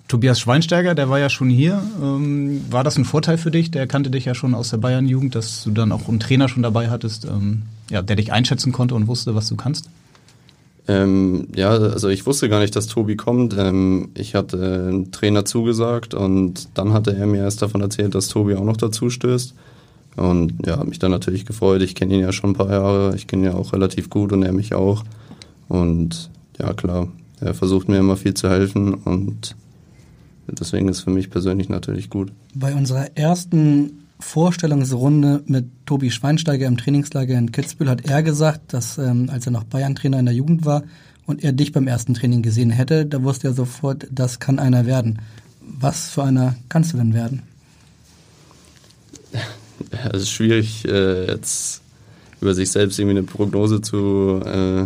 Tobias 0.07 0.39
Schweinsteiger, 0.39 0.95
der 0.95 1.09
war 1.09 1.19
ja 1.19 1.29
schon 1.29 1.49
hier. 1.49 1.81
Ähm, 2.01 2.61
war 2.69 2.83
das 2.83 2.97
ein 2.97 3.05
Vorteil 3.05 3.37
für 3.37 3.51
dich? 3.51 3.71
Der 3.71 3.87
kannte 3.87 4.11
dich 4.11 4.25
ja 4.25 4.35
schon 4.35 4.53
aus 4.53 4.69
der 4.69 4.77
Bayern-Jugend, 4.77 5.33
dass 5.33 5.63
du 5.63 5.71
dann 5.71 5.91
auch 5.91 6.07
einen 6.07 6.19
Trainer 6.19 6.49
schon 6.49 6.63
dabei 6.63 6.89
hattest, 6.89 7.25
ähm, 7.25 7.63
ja, 7.89 8.01
der 8.01 8.15
dich 8.15 8.31
einschätzen 8.31 8.71
konnte 8.71 8.95
und 8.95 9.07
wusste, 9.07 9.33
was 9.33 9.47
du 9.47 9.55
kannst? 9.55 9.89
Ähm, 10.87 11.47
ja, 11.55 11.69
also 11.69 12.09
ich 12.09 12.25
wusste 12.25 12.49
gar 12.49 12.59
nicht, 12.59 12.75
dass 12.75 12.87
Tobi 12.87 13.15
kommt. 13.15 13.55
Ähm, 13.57 14.09
ich 14.15 14.35
hatte 14.35 14.87
einen 14.89 15.11
Trainer 15.11 15.45
zugesagt 15.45 16.13
und 16.13 16.67
dann 16.73 16.93
hatte 16.93 17.15
er 17.15 17.25
mir 17.25 17.43
erst 17.43 17.61
davon 17.61 17.81
erzählt, 17.81 18.15
dass 18.15 18.27
Tobi 18.27 18.55
auch 18.55 18.65
noch 18.65 18.77
dazu 18.77 19.09
stößt. 19.09 19.55
Und 20.15 20.67
ja, 20.67 20.77
hat 20.77 20.87
mich 20.87 20.99
dann 20.99 21.11
natürlich 21.11 21.45
gefreut. 21.45 21.81
Ich 21.81 21.95
kenne 21.95 22.13
ihn 22.13 22.19
ja 22.19 22.31
schon 22.31 22.51
ein 22.51 22.55
paar 22.55 22.69
Jahre. 22.69 23.15
Ich 23.15 23.27
kenne 23.27 23.43
ihn 23.43 23.53
ja 23.53 23.57
auch 23.57 23.73
relativ 23.73 24.09
gut 24.09 24.31
und 24.33 24.43
er 24.43 24.51
mich 24.51 24.75
auch. 24.75 25.03
Und 25.69 26.29
ja, 26.59 26.73
klar, 26.73 27.07
er 27.39 27.53
versucht 27.53 27.87
mir 27.87 27.97
immer 27.97 28.17
viel 28.17 28.33
zu 28.33 28.49
helfen 28.49 28.93
und 28.93 29.55
Deswegen 30.47 30.89
ist 30.89 30.97
es 30.97 31.03
für 31.03 31.09
mich 31.09 31.29
persönlich 31.29 31.69
natürlich 31.69 32.09
gut. 32.09 32.31
Bei 32.53 32.73
unserer 32.73 33.15
ersten 33.17 34.03
Vorstellungsrunde 34.19 35.43
mit 35.45 35.65
Tobi 35.85 36.11
Schweinsteiger 36.11 36.67
im 36.67 36.77
Trainingslager 36.77 37.37
in 37.37 37.51
Kitzbühel 37.51 37.89
hat 37.89 38.05
er 38.05 38.23
gesagt, 38.23 38.73
dass 38.73 38.97
ähm, 38.97 39.29
als 39.31 39.45
er 39.45 39.51
noch 39.51 39.63
Bayern-Trainer 39.63 40.19
in 40.19 40.25
der 40.25 40.35
Jugend 40.35 40.65
war 40.65 40.83
und 41.25 41.43
er 41.43 41.51
dich 41.51 41.71
beim 41.71 41.87
ersten 41.87 42.13
Training 42.13 42.41
gesehen 42.41 42.69
hätte, 42.69 43.05
da 43.05 43.23
wusste 43.23 43.49
er 43.49 43.53
sofort, 43.53 44.07
das 44.11 44.39
kann 44.39 44.59
einer 44.59 44.85
werden. 44.85 45.19
Was 45.61 46.09
für 46.09 46.23
einer 46.23 46.55
kannst 46.69 46.93
du 46.93 46.97
denn 46.97 47.13
werden? 47.13 47.43
Es 50.11 50.23
ist 50.23 50.29
schwierig, 50.29 50.85
äh, 50.85 51.27
jetzt 51.27 51.81
über 52.41 52.53
sich 52.53 52.71
selbst 52.71 52.99
irgendwie 52.99 53.17
eine 53.17 53.27
Prognose 53.27 53.81
zu, 53.81 54.41
äh, 54.43 54.85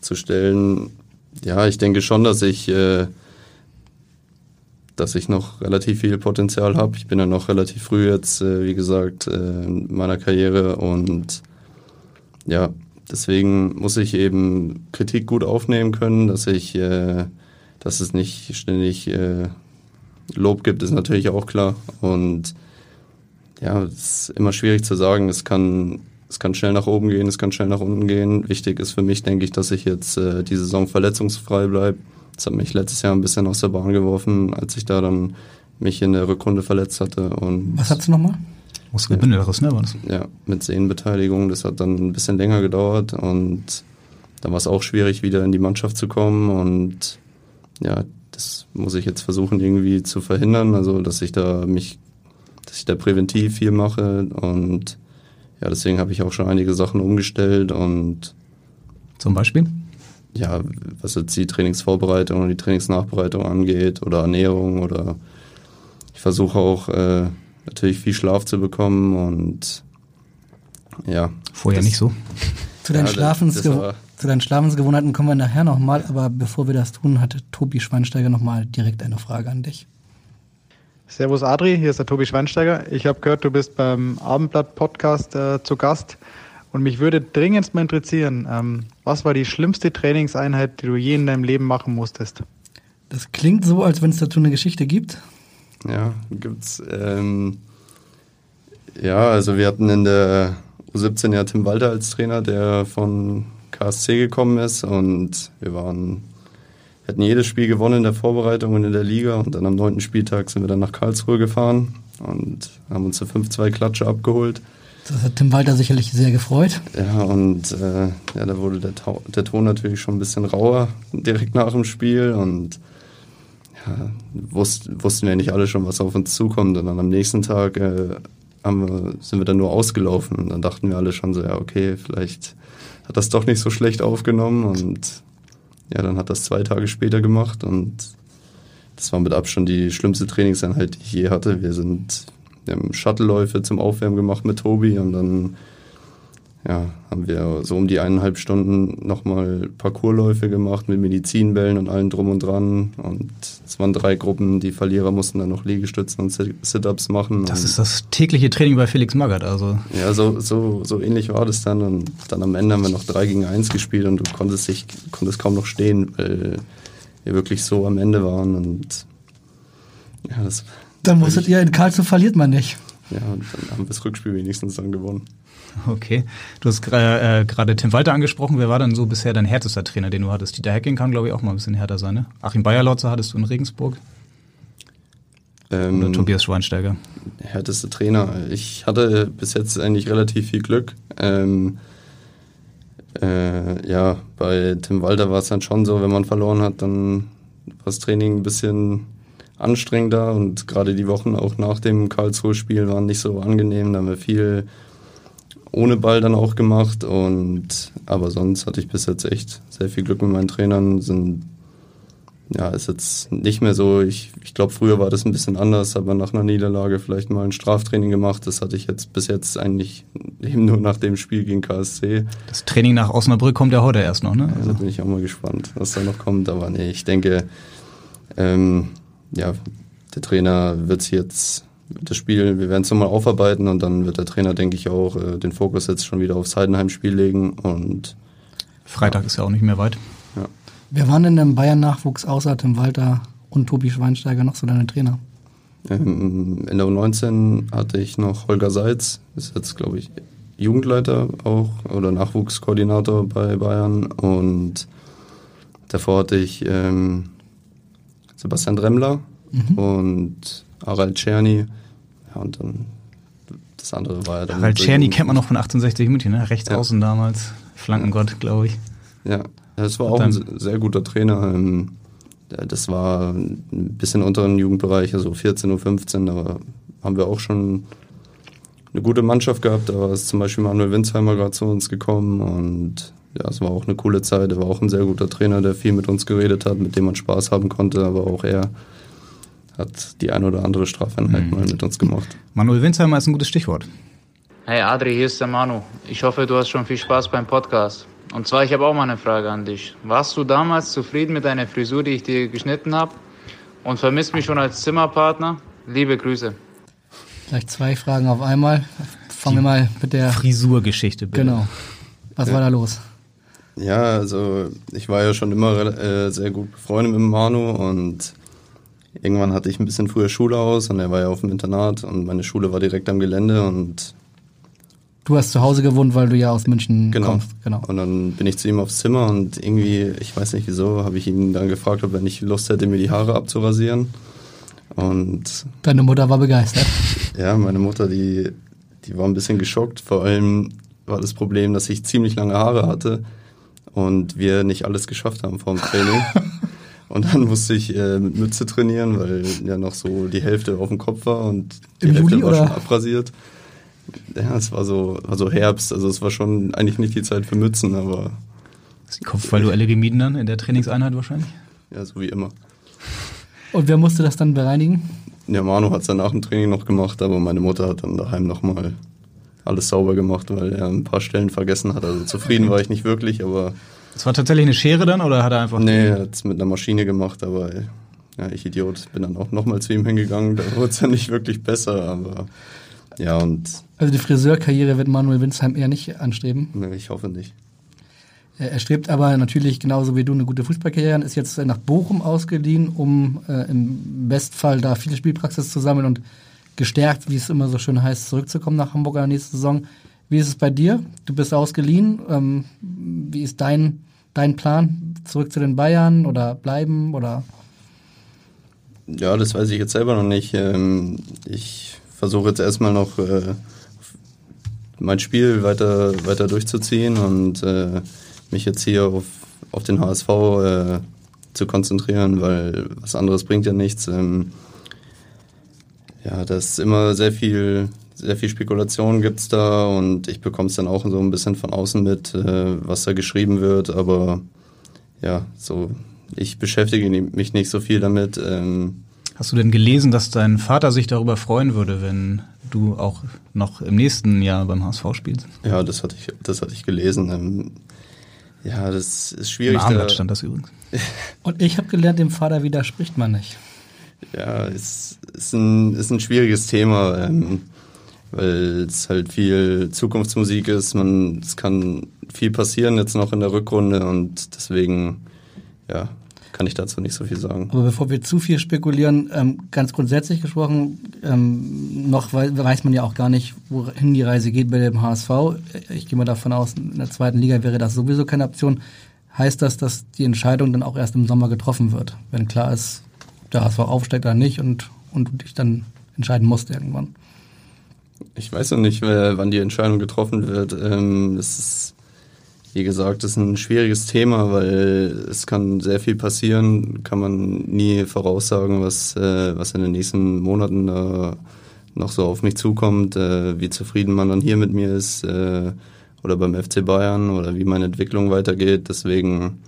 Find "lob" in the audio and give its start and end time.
20.34-20.64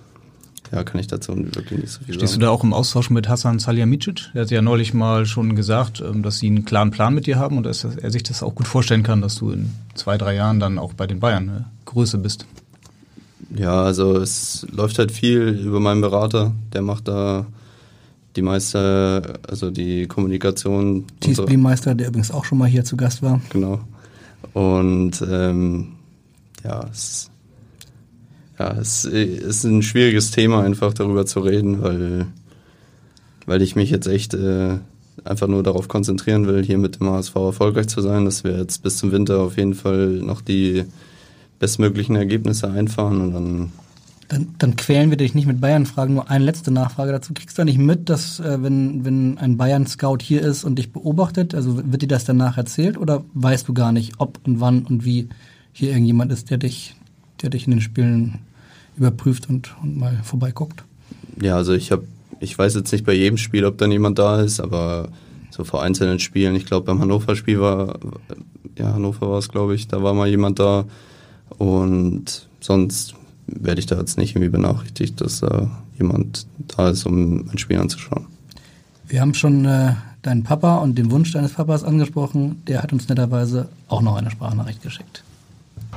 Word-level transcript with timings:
ja, 0.73 0.83
kann 0.83 1.01
ich 1.01 1.07
dazu 1.07 1.37
wirklich 1.37 1.81
nicht 1.81 1.91
so 1.91 2.05
viel 2.05 2.15
Stehst 2.15 2.33
sagen. 2.33 2.41
du 2.41 2.47
da 2.47 2.53
auch 2.53 2.65
im 2.65 2.73
Austausch 2.73 3.11
mit 3.11 3.29
Hassan 3.29 3.59
Salihamidzic? 3.59 4.31
Er 4.35 4.43
hat 4.43 4.51
ja 4.51 4.63
neulich 4.63 4.95
mal 4.95 5.27
schon 5.27 5.55
gesagt, 5.57 6.01
ähm, 6.01 6.23
dass 6.23 6.39
sie 6.39 6.47
einen 6.47 6.65
klaren 6.65 6.91
Plan 6.91 7.15
mit 7.15 7.27
dir 7.27 7.39
haben 7.39 7.57
und 7.57 7.65
dass 7.65 7.85
er 7.85 8.11
sich 8.11 8.23
das 8.23 8.43
auch 8.43 8.55
gut 8.55 8.67
vorstellen 8.67 9.03
kann, 9.03 9.21
dass 9.21 9.37
du 9.37 9.51
in 9.51 9.73
zwei, 9.95 10.19
drei 10.19 10.35
Jahren 10.35 10.61
dann 10.61 10.79
auch 10.79 10.95
bei 10.95 11.07
den 11.07 11.21
Bayern 11.21 11.49
eine 11.49 11.65
Größe 11.85 12.19
bist. 12.19 12.47
Ja, 13.55 13.83
also 13.83 14.17
es 14.17 14.67
läuft 14.71 14.99
halt 14.99 15.13
viel 15.13 15.49
über 15.49 15.81
meinen 15.81 16.01
Berater. 16.01 16.53
Der 16.73 16.83
macht 16.83 17.09
da 17.09 17.47
die 18.37 18.43
meiste, 18.43 19.39
also 19.47 19.71
die 19.71 20.07
Kommunikation. 20.07 21.05
TSB-Meister, 21.21 21.95
der 21.95 22.09
übrigens 22.09 22.31
auch 22.31 22.45
schon 22.45 22.59
mal 22.59 22.69
hier 22.69 22.85
zu 22.85 22.97
Gast 22.97 23.23
war. 23.23 23.41
Genau. 23.51 23.81
Und 24.55 25.23
ähm, 25.29 25.93
ja, 26.65 26.85
es, 26.91 27.31
ja, 28.59 28.73
es 28.73 29.05
ist 29.05 29.65
ein 29.65 29.83
schwieriges 29.83 30.31
Thema, 30.31 30.63
einfach 30.63 30.95
darüber 30.95 31.27
zu 31.27 31.41
reden, 31.41 31.83
weil, 31.83 32.27
weil 33.47 33.63
ich 33.63 33.77
mich 33.77 33.91
jetzt 33.91 34.07
echt 34.07 34.35
äh, 34.35 34.79
einfach 35.25 35.49
nur 35.49 35.63
darauf 35.63 35.89
konzentrieren 35.89 36.47
will, 36.47 36.65
hier 36.65 36.79
mit 36.79 37.01
dem 37.01 37.11
HSV 37.11 37.35
erfolgreich 37.37 37.89
zu 37.89 38.01
sein, 38.01 38.25
dass 38.25 38.45
wir 38.45 38.59
jetzt 38.59 38.83
bis 38.83 38.99
zum 38.99 39.13
Winter 39.13 39.41
auf 39.41 39.57
jeden 39.57 39.75
Fall 39.75 40.09
noch 40.09 40.41
die 40.41 40.85
bestmöglichen 41.59 42.17
Ergebnisse 42.17 42.71
einfahren 42.71 43.21
und 43.21 43.33
dann 43.33 43.73
dann, 44.29 44.55
dann 44.59 44.77
quälen 44.77 45.11
wir 45.11 45.17
dich 45.17 45.35
nicht 45.35 45.47
mit 45.47 45.61
Bayern-Fragen. 45.61 46.15
Nur 46.15 46.31
eine 46.31 46.45
letzte 46.45 46.71
Nachfrage 46.71 47.13
dazu. 47.13 47.35
Kriegst 47.35 47.59
du 47.59 47.65
nicht 47.65 47.79
mit, 47.79 48.09
dass 48.09 48.41
äh, 48.41 48.63
wenn, 48.63 49.05
wenn 49.05 49.39
ein 49.39 49.57
Bayern-Scout 49.57 50.19
hier 50.23 50.43
ist 50.43 50.65
und 50.65 50.77
dich 50.77 50.93
beobachtet, 50.93 51.55
also 51.55 51.81
wird 51.91 52.03
dir 52.03 52.09
das 52.09 52.25
danach 52.25 52.57
erzählt 52.57 52.97
oder 52.99 53.25
weißt 53.35 53.69
du 53.69 53.75
gar 53.75 53.93
nicht, 53.93 54.15
ob 54.19 54.41
und 54.45 54.61
wann 54.61 54.85
und 54.85 55.05
wie 55.05 55.29
hier 55.73 55.91
irgendjemand 55.91 56.33
ist, 56.33 56.51
der 56.51 56.59
dich, 56.59 56.95
der 57.43 57.51
dich 57.51 57.67
in 57.67 57.73
den 57.73 57.81
Spielen 57.81 58.41
überprüft 58.97 59.49
und, 59.49 59.75
und 59.83 59.97
mal 59.97 60.21
vorbeiguckt? 60.23 60.85
Ja, 61.41 61.57
also 61.57 61.73
ich 61.73 61.93
habe, 61.93 62.05
ich 62.41 62.57
weiß 62.57 62.75
jetzt 62.75 62.93
nicht 62.93 63.05
bei 63.05 63.13
jedem 63.13 63.39
Spiel, 63.39 63.65
ob 63.65 63.79
dann 63.79 63.91
jemand 63.91 64.19
da 64.19 64.41
ist, 64.41 64.61
aber 64.61 65.09
so 65.51 65.65
vor 65.65 65.83
einzelnen 65.83 66.19
Spielen. 66.19 66.55
Ich 66.57 66.67
glaube, 66.67 66.87
beim 66.87 67.01
Hannover-Spiel 67.01 67.61
war, 67.61 67.99
ja, 68.79 68.93
Hannover 68.93 69.31
war 69.31 69.39
es, 69.39 69.49
glaube 69.49 69.75
ich, 69.75 69.89
da 69.89 70.03
war 70.03 70.15
mal 70.15 70.29
jemand 70.29 70.59
da. 70.59 70.85
Und 71.59 72.49
sonst 72.61 73.15
werde 73.47 73.79
ich 73.79 73.87
da 73.87 73.99
jetzt 73.99 74.19
nicht 74.19 74.35
irgendwie 74.35 74.51
benachrichtigt, 74.51 75.21
dass 75.21 75.41
da 75.41 75.71
jemand 75.99 76.47
da 76.77 76.91
ist, 76.91 77.07
um 77.07 77.49
ein 77.51 77.59
Spiel 77.59 77.79
anzuschauen. 77.79 78.27
Wir 79.07 79.21
haben 79.21 79.35
schon 79.35 79.65
äh, 79.65 79.95
deinen 80.23 80.43
Papa 80.43 80.79
und 80.79 80.97
den 80.97 81.11
Wunsch 81.11 81.33
deines 81.33 81.53
Papas 81.53 81.85
angesprochen. 81.85 82.63
Der 82.67 82.83
hat 82.83 82.93
uns 82.93 83.09
netterweise 83.09 83.69
auch 83.89 84.03
noch 84.03 84.17
eine 84.17 84.31
Sprachnachricht 84.31 84.83
geschickt. 84.83 85.23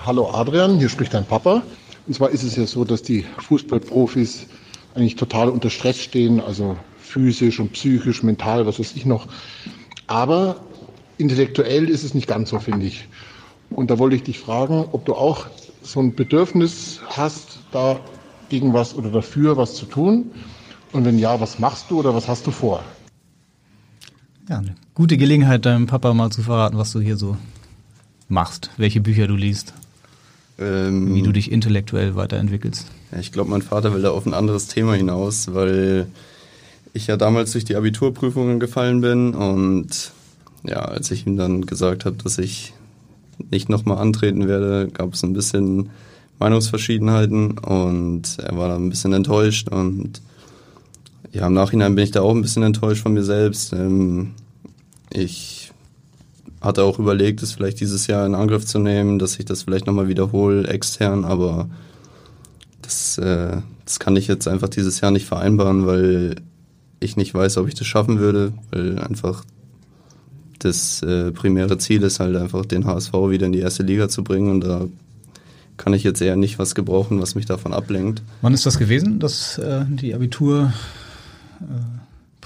Hallo 0.06 0.30
Adrian, 0.32 0.78
hier 0.80 0.90
spricht 0.90 1.14
dein 1.14 1.26
Papa. 1.26 1.64
Und 2.08 2.14
zwar 2.14 2.30
ist 2.30 2.44
es 2.44 2.56
ja 2.56 2.66
so, 2.66 2.86
dass 2.86 3.02
die 3.02 3.26
Fußballprofis 3.40 4.48
eigentlich 4.96 5.16
total 5.16 5.50
unter 5.50 5.70
Stress 5.70 6.00
stehen, 6.00 6.40
also 6.40 6.78
physisch 6.98 7.60
und 7.60 7.74
psychisch, 7.74 8.24
mental, 8.24 8.66
was 8.66 8.80
weiß 8.80 8.96
ich 8.96 9.06
noch. 9.06 9.28
Aber 10.08 10.58
intellektuell 11.18 11.90
ist 11.90 12.04
es 12.04 12.14
nicht 12.14 12.28
ganz 12.28 12.50
so, 12.50 12.60
finde 12.60 12.86
ich. 12.86 13.08
Und 13.70 13.92
da 13.92 14.00
wollte 14.00 14.16
ich 14.16 14.24
dich 14.24 14.40
fragen, 14.40 14.86
ob 14.92 15.06
du 15.06 15.14
auch 15.14 15.48
so 15.82 16.00
ein 16.00 16.16
Bedürfnis 16.16 17.02
hast, 17.10 17.60
da 17.72 18.00
gegen 18.50 18.74
was 18.74 18.96
oder 18.96 19.10
dafür 19.10 19.58
was 19.58 19.76
zu 19.76 19.86
tun. 19.86 20.32
Und 20.94 21.06
wenn 21.06 21.20
ja, 21.20 21.40
was 21.40 21.60
machst 21.60 21.92
du 21.92 22.00
oder 22.00 22.16
was 22.16 22.28
hast 22.28 22.48
du 22.48 22.52
vor? 22.52 22.84
Ja, 24.50 24.60
eine 24.60 24.76
gute 24.94 25.18
Gelegenheit, 25.18 25.66
deinem 25.66 25.88
Papa 25.88 26.14
mal 26.14 26.30
zu 26.30 26.42
verraten, 26.42 26.78
was 26.78 26.94
du 26.94 27.02
hier 27.02 27.18
so 27.18 27.36
machst, 28.30 28.72
welche 28.78 29.02
Bücher 29.02 29.28
du 29.28 29.36
liest, 29.36 29.74
Ähm, 30.60 31.14
wie 31.14 31.22
du 31.22 31.32
dich 31.32 31.52
intellektuell 31.52 32.16
weiterentwickelst. 32.16 32.88
Ja, 33.12 33.20
ich 33.20 33.32
glaube, 33.32 33.52
mein 33.52 33.62
Vater 33.62 33.94
will 33.94 34.02
da 34.02 34.10
auf 34.10 34.26
ein 34.26 34.34
anderes 34.34 34.68
Thema 34.68 34.96
hinaus, 34.96 35.54
weil 35.54 36.08
ich 36.94 37.08
ja 37.08 37.18
damals 37.18 37.52
durch 37.52 37.66
die 37.66 37.76
Abiturprüfungen 37.76 38.60
gefallen 38.60 39.02
bin 39.02 39.34
und 39.34 40.12
ja, 40.64 40.80
als 40.80 41.12
ich 41.12 41.28
ihm 41.28 41.38
dann 41.38 41.66
gesagt 41.66 42.06
habe, 42.06 42.18
dass 42.24 42.40
ich 42.40 42.74
nicht 43.52 43.70
nochmal 43.70 44.00
antreten 44.00 44.48
werde, 44.48 44.90
gab 44.92 45.14
es 45.14 45.24
ein 45.24 45.34
bisschen 45.34 45.90
Meinungsverschiedenheiten 46.40 47.58
und 47.60 48.38
er 48.40 48.58
war 48.58 48.70
dann 48.70 48.86
ein 48.86 48.90
bisschen 48.90 49.14
enttäuscht 49.14 49.70
und 49.70 50.22
ja, 51.32 51.48
im 51.48 51.54
Nachhinein 51.54 51.94
bin 51.96 52.04
ich 52.04 52.12
da 52.12 52.22
auch 52.22 52.34
ein 52.34 52.42
bisschen 52.42 52.64
enttäuscht 52.64 53.04
von 53.04 53.14
mir 53.14 53.24
selbst. 53.24 53.74
Ähm, 53.74 54.32
ich 55.12 55.57
hatte 56.68 56.84
auch 56.84 57.00
überlegt, 57.00 57.42
es 57.42 57.54
vielleicht 57.54 57.80
dieses 57.80 58.08
Jahr 58.08 58.26
in 58.26 58.36
Angriff 58.36 58.66
zu 58.66 58.80
nehmen, 58.80 59.18
dass 59.18 59.40
ich 59.40 59.46
das 59.46 59.64
vielleicht 59.64 59.88
nochmal 59.88 60.08
wiederhole, 60.08 60.68
extern, 60.68 61.26
aber 61.26 61.70
das, 62.82 63.18
äh, 63.18 63.58
das 63.86 64.00
kann 64.00 64.16
ich 64.16 64.28
jetzt 64.28 64.48
einfach 64.48 64.70
dieses 64.70 65.02
Jahr 65.02 65.12
nicht 65.12 65.26
vereinbaren, 65.26 65.88
weil 65.88 66.36
ich 67.00 67.18
nicht 67.18 67.34
weiß, 67.34 67.58
ob 67.58 67.68
ich 67.68 67.76
das 67.76 67.88
schaffen 67.88 68.20
würde, 68.20 68.54
weil 68.72 69.00
einfach 69.00 69.44
das 70.60 71.02
äh, 71.04 71.32
primäre 71.32 71.78
Ziel 71.78 72.04
ist 72.04 72.20
halt 72.20 72.36
einfach 72.36 72.66
den 72.66 72.86
HSV 72.86 73.14
wieder 73.14 73.46
in 73.46 73.52
die 73.52 73.60
erste 73.60 73.84
Liga 73.84 74.10
zu 74.10 74.24
bringen 74.24 74.52
und 74.52 74.62
da 74.62 74.88
kann 75.78 75.94
ich 75.94 76.04
jetzt 76.04 76.22
eher 76.22 76.36
nicht 76.36 76.58
was 76.58 76.74
gebrauchen, 76.74 77.22
was 77.22 77.36
mich 77.36 77.46
davon 77.46 77.74
ablenkt. 77.74 78.24
Wann 78.42 78.54
ist 78.54 78.66
das 78.66 78.80
gewesen, 78.80 79.20
dass 79.20 79.60
äh, 79.60 79.86
die 79.88 80.12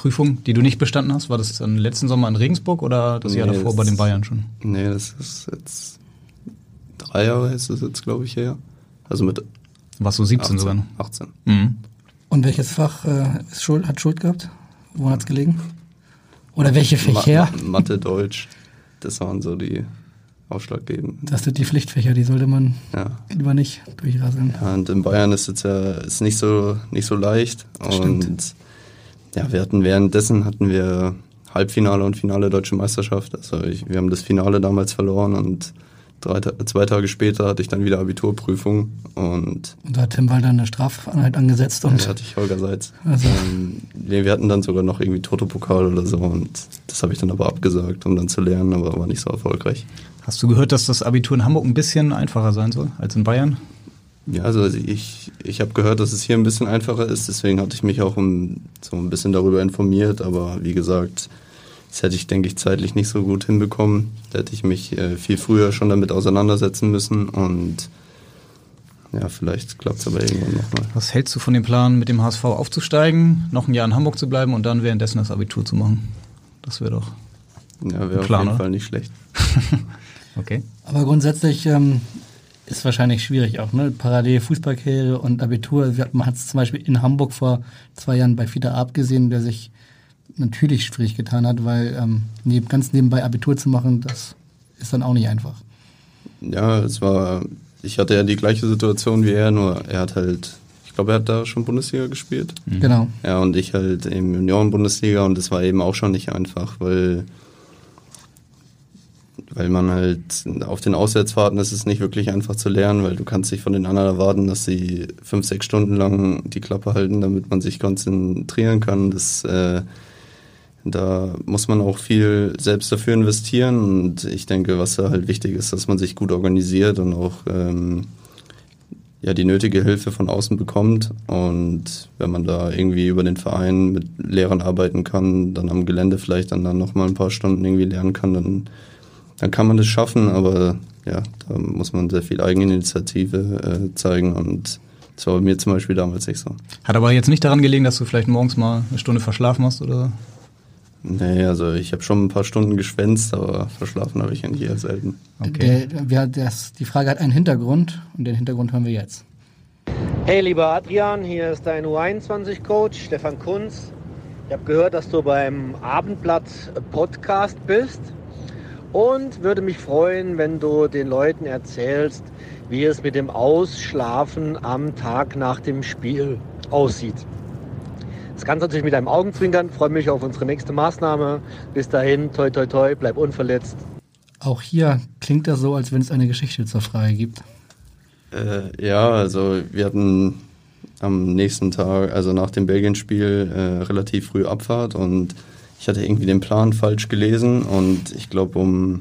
Abiturprüfung, 0.01 0.43
die 0.43 0.53
du 0.53 0.61
nicht 0.61 0.77
bestanden 0.79 1.13
hast? 1.13 1.29
War 1.29 1.37
das 1.37 1.57
dann 1.57 1.77
letzten 1.77 2.07
Sommer 2.07 2.27
in 2.27 2.35
Regensburg 2.35 2.81
oder 2.81 3.19
das 3.19 3.33
Jahr 3.35 3.47
Nee, 3.47 3.53
davor 3.53 3.71
das- 3.71 3.75
bei 3.77 3.83
den 3.83 3.97
Bayern 3.97 4.23
schon? 4.23 4.45
Nee, 4.63 4.85
das 4.85 5.15
ist 5.19 5.47
jetzt 5.51 5.99
drei 6.97 7.25
Jahre 7.25 7.53
ist 7.53 7.69
es 7.69 7.81
jetzt, 7.81 8.03
glaube 8.03 8.25
ich, 8.25 8.35
her. 8.35 8.57
Also 9.09 9.23
mit 9.23 9.43
Warst 9.99 10.17
du 10.19 10.25
17 10.25 10.43
18, 10.55 10.59
sogar 10.59 10.73
noch? 10.75 10.85
18. 10.97 11.27
Mhm. 11.45 11.77
Und 12.29 12.45
welches 12.45 12.71
Fach 12.71 13.05
äh, 13.05 13.41
ist 13.51 13.61
Schuld, 13.61 13.87
hat 13.87 13.99
Schuld 14.01 14.19
gehabt? 14.19 14.49
Woran 14.95 15.13
hat 15.13 15.19
es 15.21 15.25
gelegen? 15.25 15.59
Oder 16.55 16.73
welche 16.75 16.97
Fächer? 16.97 17.49
Ma 17.63 17.79
Mathe, 17.79 17.97
Deutsch, 17.97 18.47
das 19.01 19.19
waren 19.21 19.41
so 19.41 19.55
die 19.55 19.85
ausschlaggebenden. 20.49 21.19
Das 21.23 21.43
sind 21.43 21.57
die 21.57 21.65
Pflichtfächer, 21.65 22.13
die 22.13 22.23
sollte 22.23 22.47
man 22.47 22.75
Ja. 22.93 23.11
lieber 23.29 23.53
nicht 23.53 23.81
durchrasseln. 23.97 24.53
Ja, 24.59 24.73
und 24.73 24.89
in 24.89 25.01
Bayern 25.03 25.31
ist 25.31 25.47
es 25.47 25.63
ja 25.63 25.91
ist 25.93 26.21
nicht 26.21 26.37
so 26.37 26.77
nicht 26.91 27.05
so 27.05 27.15
leicht. 27.15 27.65
Das 27.79 27.99
und 27.99 28.23
stimmt. 28.23 28.55
Ja, 29.35 29.51
wir 29.51 29.61
hatten 29.61 29.83
währenddessen 29.83 30.45
hatten 30.45 30.69
wir 30.69 31.15
Halbfinale 31.53 32.03
und 32.03 32.15
Finale 32.17 32.49
Deutsche 32.49 32.75
Meisterschaft. 32.75 33.35
Also 33.35 33.63
ich, 33.63 33.87
wir 33.89 33.97
haben 33.97 34.09
das 34.09 34.21
Finale 34.21 34.61
damals 34.61 34.93
verloren 34.93 35.33
und 35.35 35.73
drei, 36.21 36.39
zwei 36.65 36.85
Tage 36.85 37.07
später 37.07 37.47
hatte 37.47 37.61
ich 37.61 37.67
dann 37.67 37.83
wieder 37.83 37.99
Abiturprüfung 37.99 38.91
und 39.15 39.75
Und 39.83 39.97
da 39.97 40.01
hat 40.01 40.11
Tim 40.11 40.29
Walder 40.29 40.49
eine 40.49 40.65
Strafeinheit 40.67 41.35
angesetzt 41.35 41.83
und 41.83 41.99
da 42.03 42.09
hatte 42.09 42.21
ich 42.23 42.35
Holger 42.37 42.57
Seitz. 42.59 42.93
Also- 43.05 43.27
Ähm, 43.27 43.81
nee, 43.95 44.23
wir 44.23 44.31
hatten 44.31 44.47
dann 44.47 44.61
sogar 44.63 44.83
noch 44.83 44.99
irgendwie 45.01 45.21
Toto-Pokal 45.21 45.87
oder 45.91 46.05
so 46.05 46.17
und 46.17 46.49
das 46.87 47.01
habe 47.03 47.11
ich 47.13 47.19
dann 47.19 47.31
aber 47.31 47.47
abgesagt, 47.47 48.05
um 48.05 48.15
dann 48.15 48.27
zu 48.29 48.39
lernen, 48.41 48.73
aber 48.73 48.97
war 48.97 49.07
nicht 49.07 49.19
so 49.21 49.29
erfolgreich. 49.29 49.85
Hast 50.23 50.41
du 50.43 50.47
gehört, 50.47 50.71
dass 50.71 50.85
das 50.85 51.01
Abitur 51.03 51.35
in 51.35 51.43
Hamburg 51.43 51.65
ein 51.65 51.73
bisschen 51.73 52.13
einfacher 52.13 52.53
sein 52.53 52.71
soll 52.71 52.91
als 52.99 53.15
in 53.15 53.23
Bayern? 53.23 53.57
Ja, 54.27 54.43
also 54.43 54.65
ich, 54.67 55.31
ich 55.43 55.62
habe 55.62 55.73
gehört, 55.73 55.99
dass 55.99 56.13
es 56.13 56.21
hier 56.21 56.38
ein 56.38 56.43
bisschen 56.43 56.67
einfacher 56.67 57.07
ist, 57.07 57.27
deswegen 57.27 57.60
hatte 57.60 57.75
ich 57.75 57.84
mich 57.84 58.01
auch 58.01 58.17
um, 58.17 58.57
so 58.81 58.95
ein 58.95 59.10
bisschen 59.10 59.31
darüber 59.31 59.62
informiert, 59.62 60.21
aber 60.21 60.60
wie 60.62 60.73
gesagt, 60.73 61.29
das 61.89 62.03
hätte 62.03 62.15
ich, 62.15 62.27
denke 62.27 62.47
ich, 62.47 62.55
zeitlich 62.55 62.95
nicht 62.95 63.10
so 63.10 63.23
gut 63.23 63.45
hinbekommen. 63.45 64.12
Da 64.29 64.39
hätte 64.39 64.53
ich 64.53 64.63
mich 64.63 64.97
äh, 64.97 65.17
viel 65.17 65.38
früher 65.38 65.71
schon 65.73 65.89
damit 65.89 66.12
auseinandersetzen 66.12 66.91
müssen 66.91 67.27
und 67.29 67.89
ja, 69.12 69.27
vielleicht 69.27 69.77
klappt 69.77 69.99
es 69.99 70.07
aber 70.07 70.21
irgendwann 70.21 70.53
nochmal. 70.53 70.86
Was 70.93 71.13
hältst 71.13 71.36
du 71.36 71.39
von 71.39 71.53
dem 71.53 71.63
Plan, 71.63 71.99
mit 71.99 72.07
dem 72.07 72.21
HSV 72.21 72.45
aufzusteigen, 72.45 73.49
noch 73.51 73.67
ein 73.67 73.73
Jahr 73.73 73.86
in 73.86 73.93
Hamburg 73.93 74.17
zu 74.17 74.29
bleiben 74.29 74.53
und 74.53 74.65
dann 74.65 74.84
währenddessen 74.84 75.17
das 75.17 75.31
Abitur 75.31 75.65
zu 75.65 75.75
machen? 75.75 76.07
Das 76.62 76.79
wäre 76.79 76.91
doch 76.91 77.12
Ja, 77.84 78.10
wäre 78.10 78.21
auf 78.21 78.29
jeden 78.29 78.47
oder? 78.47 78.57
Fall 78.57 78.69
nicht 78.69 78.86
schlecht. 78.86 79.12
Okay. 80.38 80.63
Aber 80.86 81.03
grundsätzlich 81.03 81.65
ähm, 81.65 81.99
ist 82.71 82.86
wahrscheinlich 82.86 83.23
schwierig 83.23 83.60
auch, 83.60 83.73
ne? 83.73 83.91
Parallel 83.91 84.39
Fußballkarriere 84.39 85.19
und 85.19 85.43
Abitur. 85.43 85.93
Man 86.13 86.25
hat 86.25 86.36
es 86.36 86.47
zum 86.47 86.57
Beispiel 86.57 86.81
in 86.81 87.01
Hamburg 87.01 87.34
vor 87.34 87.63
zwei 87.93 88.17
Jahren 88.17 88.36
bei 88.36 88.47
Fiete 88.47 88.71
Arp 88.71 88.93
gesehen, 88.93 89.29
der 89.29 89.41
sich 89.41 89.71
natürlich 90.38 90.86
schwierig 90.86 91.15
getan 91.15 91.45
hat, 91.45 91.63
weil 91.65 91.97
ähm, 91.99 92.23
neben, 92.43 92.67
ganz 92.67 92.93
nebenbei 92.93 93.23
Abitur 93.23 93.57
zu 93.57 93.69
machen, 93.69 94.01
das 94.01 94.36
ist 94.79 94.93
dann 94.93 95.03
auch 95.03 95.13
nicht 95.13 95.27
einfach. 95.27 95.55
Ja, 96.41 96.79
es 96.79 97.01
war, 97.01 97.43
ich 97.84 97.99
hatte 97.99 98.15
ja 98.15 98.23
die 98.23 98.36
gleiche 98.36 98.67
Situation 98.67 99.25
wie 99.25 99.31
er, 99.31 99.51
nur 99.51 99.86
er 99.88 100.01
hat 100.01 100.15
halt, 100.15 100.53
ich 100.86 100.93
glaube, 100.95 101.12
er 101.12 101.15
hat 101.15 101.29
da 101.29 101.45
schon 101.45 101.65
Bundesliga 101.65 102.07
gespielt. 102.07 102.53
Genau. 102.65 103.07
Ja, 103.23 103.39
und 103.39 103.55
ich 103.55 103.73
halt 103.73 104.05
im 104.05 104.34
Junioren-Bundesliga 104.34 105.23
und 105.25 105.38
das 105.38 105.51
war 105.51 105.63
eben 105.63 105.81
auch 105.81 105.95
schon 105.95 106.12
nicht 106.12 106.31
einfach, 106.31 106.79
weil, 106.79 107.25
weil 109.53 109.69
man 109.69 109.89
halt 109.89 110.45
auf 110.65 110.81
den 110.81 110.95
Auswärtsfahrten 110.95 111.59
ist 111.59 111.71
es 111.71 111.85
nicht 111.85 111.99
wirklich 111.99 112.29
einfach 112.29 112.55
zu 112.55 112.69
lernen, 112.69 113.03
weil 113.03 113.15
du 113.15 113.23
kannst 113.23 113.51
dich 113.51 113.61
von 113.61 113.73
den 113.73 113.85
anderen 113.85 114.07
erwarten, 114.07 114.47
dass 114.47 114.65
sie 114.65 115.07
fünf, 115.21 115.45
sechs 115.45 115.65
Stunden 115.65 115.95
lang 115.95 116.49
die 116.49 116.61
Klappe 116.61 116.93
halten, 116.93 117.21
damit 117.21 117.49
man 117.49 117.61
sich 117.61 117.79
konzentrieren 117.79 118.79
kann. 118.79 119.11
Das, 119.11 119.43
äh, 119.43 119.81
da 120.83 121.35
muss 121.45 121.67
man 121.67 121.81
auch 121.81 121.97
viel 121.97 122.53
selbst 122.59 122.91
dafür 122.91 123.13
investieren 123.13 123.77
und 123.77 124.23
ich 124.23 124.45
denke, 124.45 124.79
was 124.79 124.95
da 124.95 125.09
halt 125.09 125.27
wichtig 125.27 125.55
ist, 125.55 125.73
dass 125.73 125.87
man 125.87 125.97
sich 125.97 126.15
gut 126.15 126.31
organisiert 126.31 126.97
und 126.99 127.13
auch 127.13 127.33
ähm, 127.47 128.07
ja, 129.21 129.35
die 129.35 129.45
nötige 129.45 129.83
Hilfe 129.83 130.11
von 130.11 130.29
außen 130.29 130.57
bekommt. 130.57 131.11
Und 131.27 132.09
wenn 132.17 132.31
man 132.31 132.43
da 132.43 132.71
irgendwie 132.71 133.07
über 133.07 133.23
den 133.23 133.37
Verein 133.37 133.91
mit 133.91 134.07
Lehrern 134.17 134.61
arbeiten 134.61 135.03
kann, 135.03 135.53
dann 135.53 135.69
am 135.69 135.85
Gelände 135.85 136.17
vielleicht 136.17 136.51
dann, 136.51 136.63
dann 136.63 136.77
nochmal 136.77 137.07
ein 137.07 137.13
paar 137.13 137.29
Stunden 137.29 137.63
irgendwie 137.63 137.85
lernen 137.85 138.13
kann, 138.13 138.33
dann, 138.33 138.65
dann 139.41 139.49
kann 139.49 139.67
man 139.67 139.75
das 139.75 139.88
schaffen. 139.88 140.30
Aber 140.30 140.77
ja, 141.06 141.23
da 141.49 141.58
muss 141.58 141.93
man 141.93 142.10
sehr 142.10 142.21
viel 142.21 142.41
Eigeninitiative 142.41 143.89
äh, 143.91 143.95
zeigen 143.95 144.34
und 144.34 144.80
das 145.15 145.27
war 145.27 145.36
bei 145.36 145.41
mir 145.41 145.58
zum 145.58 145.73
Beispiel 145.73 145.95
damals 145.95 146.27
nicht 146.27 146.39
so. 146.39 146.56
Hat 146.84 146.95
aber 146.95 147.12
jetzt 147.12 147.27
nicht 147.27 147.43
daran 147.43 147.62
gelegen, 147.62 147.84
dass 147.84 147.97
du 147.97 148.06
vielleicht 148.06 148.27
morgens 148.27 148.56
mal 148.56 148.84
eine 148.89 148.99
Stunde 148.99 149.19
verschlafen 149.19 149.65
hast 149.65 149.82
oder? 149.82 150.12
Nee, 151.04 151.43
also 151.43 151.73
ich 151.73 151.91
habe 151.91 152.04
schon 152.04 152.25
ein 152.25 152.27
paar 152.27 152.43
Stunden 152.43 152.77
geschwänzt, 152.77 153.34
aber 153.34 153.67
verschlafen 153.69 154.21
habe 154.21 154.34
ich 154.34 154.45
eigentlich 154.45 154.69
eher 154.69 154.77
selten. 154.77 155.15
Der, 155.39 155.88
wer, 156.06 156.27
das, 156.27 156.73
die 156.73 156.86
Frage 156.86 157.10
hat 157.10 157.17
einen 157.17 157.32
Hintergrund 157.32 157.99
und 158.15 158.25
den 158.25 158.36
Hintergrund 158.36 158.71
hören 158.71 158.86
wir 158.86 158.91
jetzt. 158.91 159.25
Hey 160.25 160.41
lieber 160.41 160.67
Adrian, 160.67 161.23
hier 161.23 161.51
ist 161.51 161.65
dein 161.65 161.86
U21-Coach 161.86 163.04
Stefan 163.04 163.39
Kunz. 163.39 163.91
Ich 164.47 164.54
habe 164.54 164.63
gehört, 164.65 164.93
dass 164.93 165.10
du 165.10 165.23
beim 165.23 165.73
Abendblatt 165.82 166.43
Podcast 166.91 167.58
bist 167.65 168.01
und 168.93 169.43
würde 169.43 169.62
mich 169.62 169.77
freuen, 169.77 170.38
wenn 170.38 170.60
du 170.60 170.88
den 170.88 171.08
Leuten 171.08 171.45
erzählst, 171.45 172.23
wie 172.69 172.84
es 172.86 173.04
mit 173.04 173.15
dem 173.15 173.30
Ausschlafen 173.30 174.63
am 174.63 174.95
Tag 174.95 175.36
nach 175.36 175.60
dem 175.60 175.84
Spiel 175.84 176.39
aussieht. 176.69 177.25
Das 178.36 178.45
Ganze 178.45 178.65
natürlich 178.65 178.84
mit 178.84 178.95
einem 178.95 179.08
Augenzwinkern. 179.08 179.69
Freue 179.69 179.89
mich 179.89 180.10
auf 180.10 180.23
unsere 180.23 180.45
nächste 180.45 180.73
Maßnahme. 180.73 181.41
Bis 181.73 181.89
dahin, 181.89 182.32
toi 182.32 182.49
toi 182.49 182.65
toi, 182.65 182.95
bleib 182.95 183.17
unverletzt. 183.17 183.77
Auch 184.39 184.62
hier 184.62 184.99
klingt 185.19 185.47
das 185.47 185.60
so, 185.60 185.75
als 185.75 185.91
wenn 185.91 186.01
es 186.01 186.10
eine 186.10 186.27
Geschichte 186.27 186.65
zur 186.65 186.82
Frage 186.82 187.13
gibt. 187.13 187.43
Äh, 188.32 188.84
ja, 188.84 189.12
also 189.12 189.62
wir 189.71 189.86
hatten 189.86 190.41
am 191.01 191.34
nächsten 191.36 191.71
Tag, 191.71 192.12
also 192.12 192.34
nach 192.34 192.49
dem 192.49 192.65
Belgien-Spiel, 192.65 193.51
äh, 193.54 193.84
relativ 193.84 194.30
früh 194.30 194.45
Abfahrt 194.45 194.95
und 194.95 195.36
ich 195.81 195.87
hatte 195.87 196.05
irgendwie 196.05 196.27
den 196.27 196.41
Plan 196.41 196.73
falsch 196.73 197.07
gelesen 197.07 197.63
und 197.63 198.11
ich 198.15 198.29
glaube 198.29 198.59
um 198.59 198.99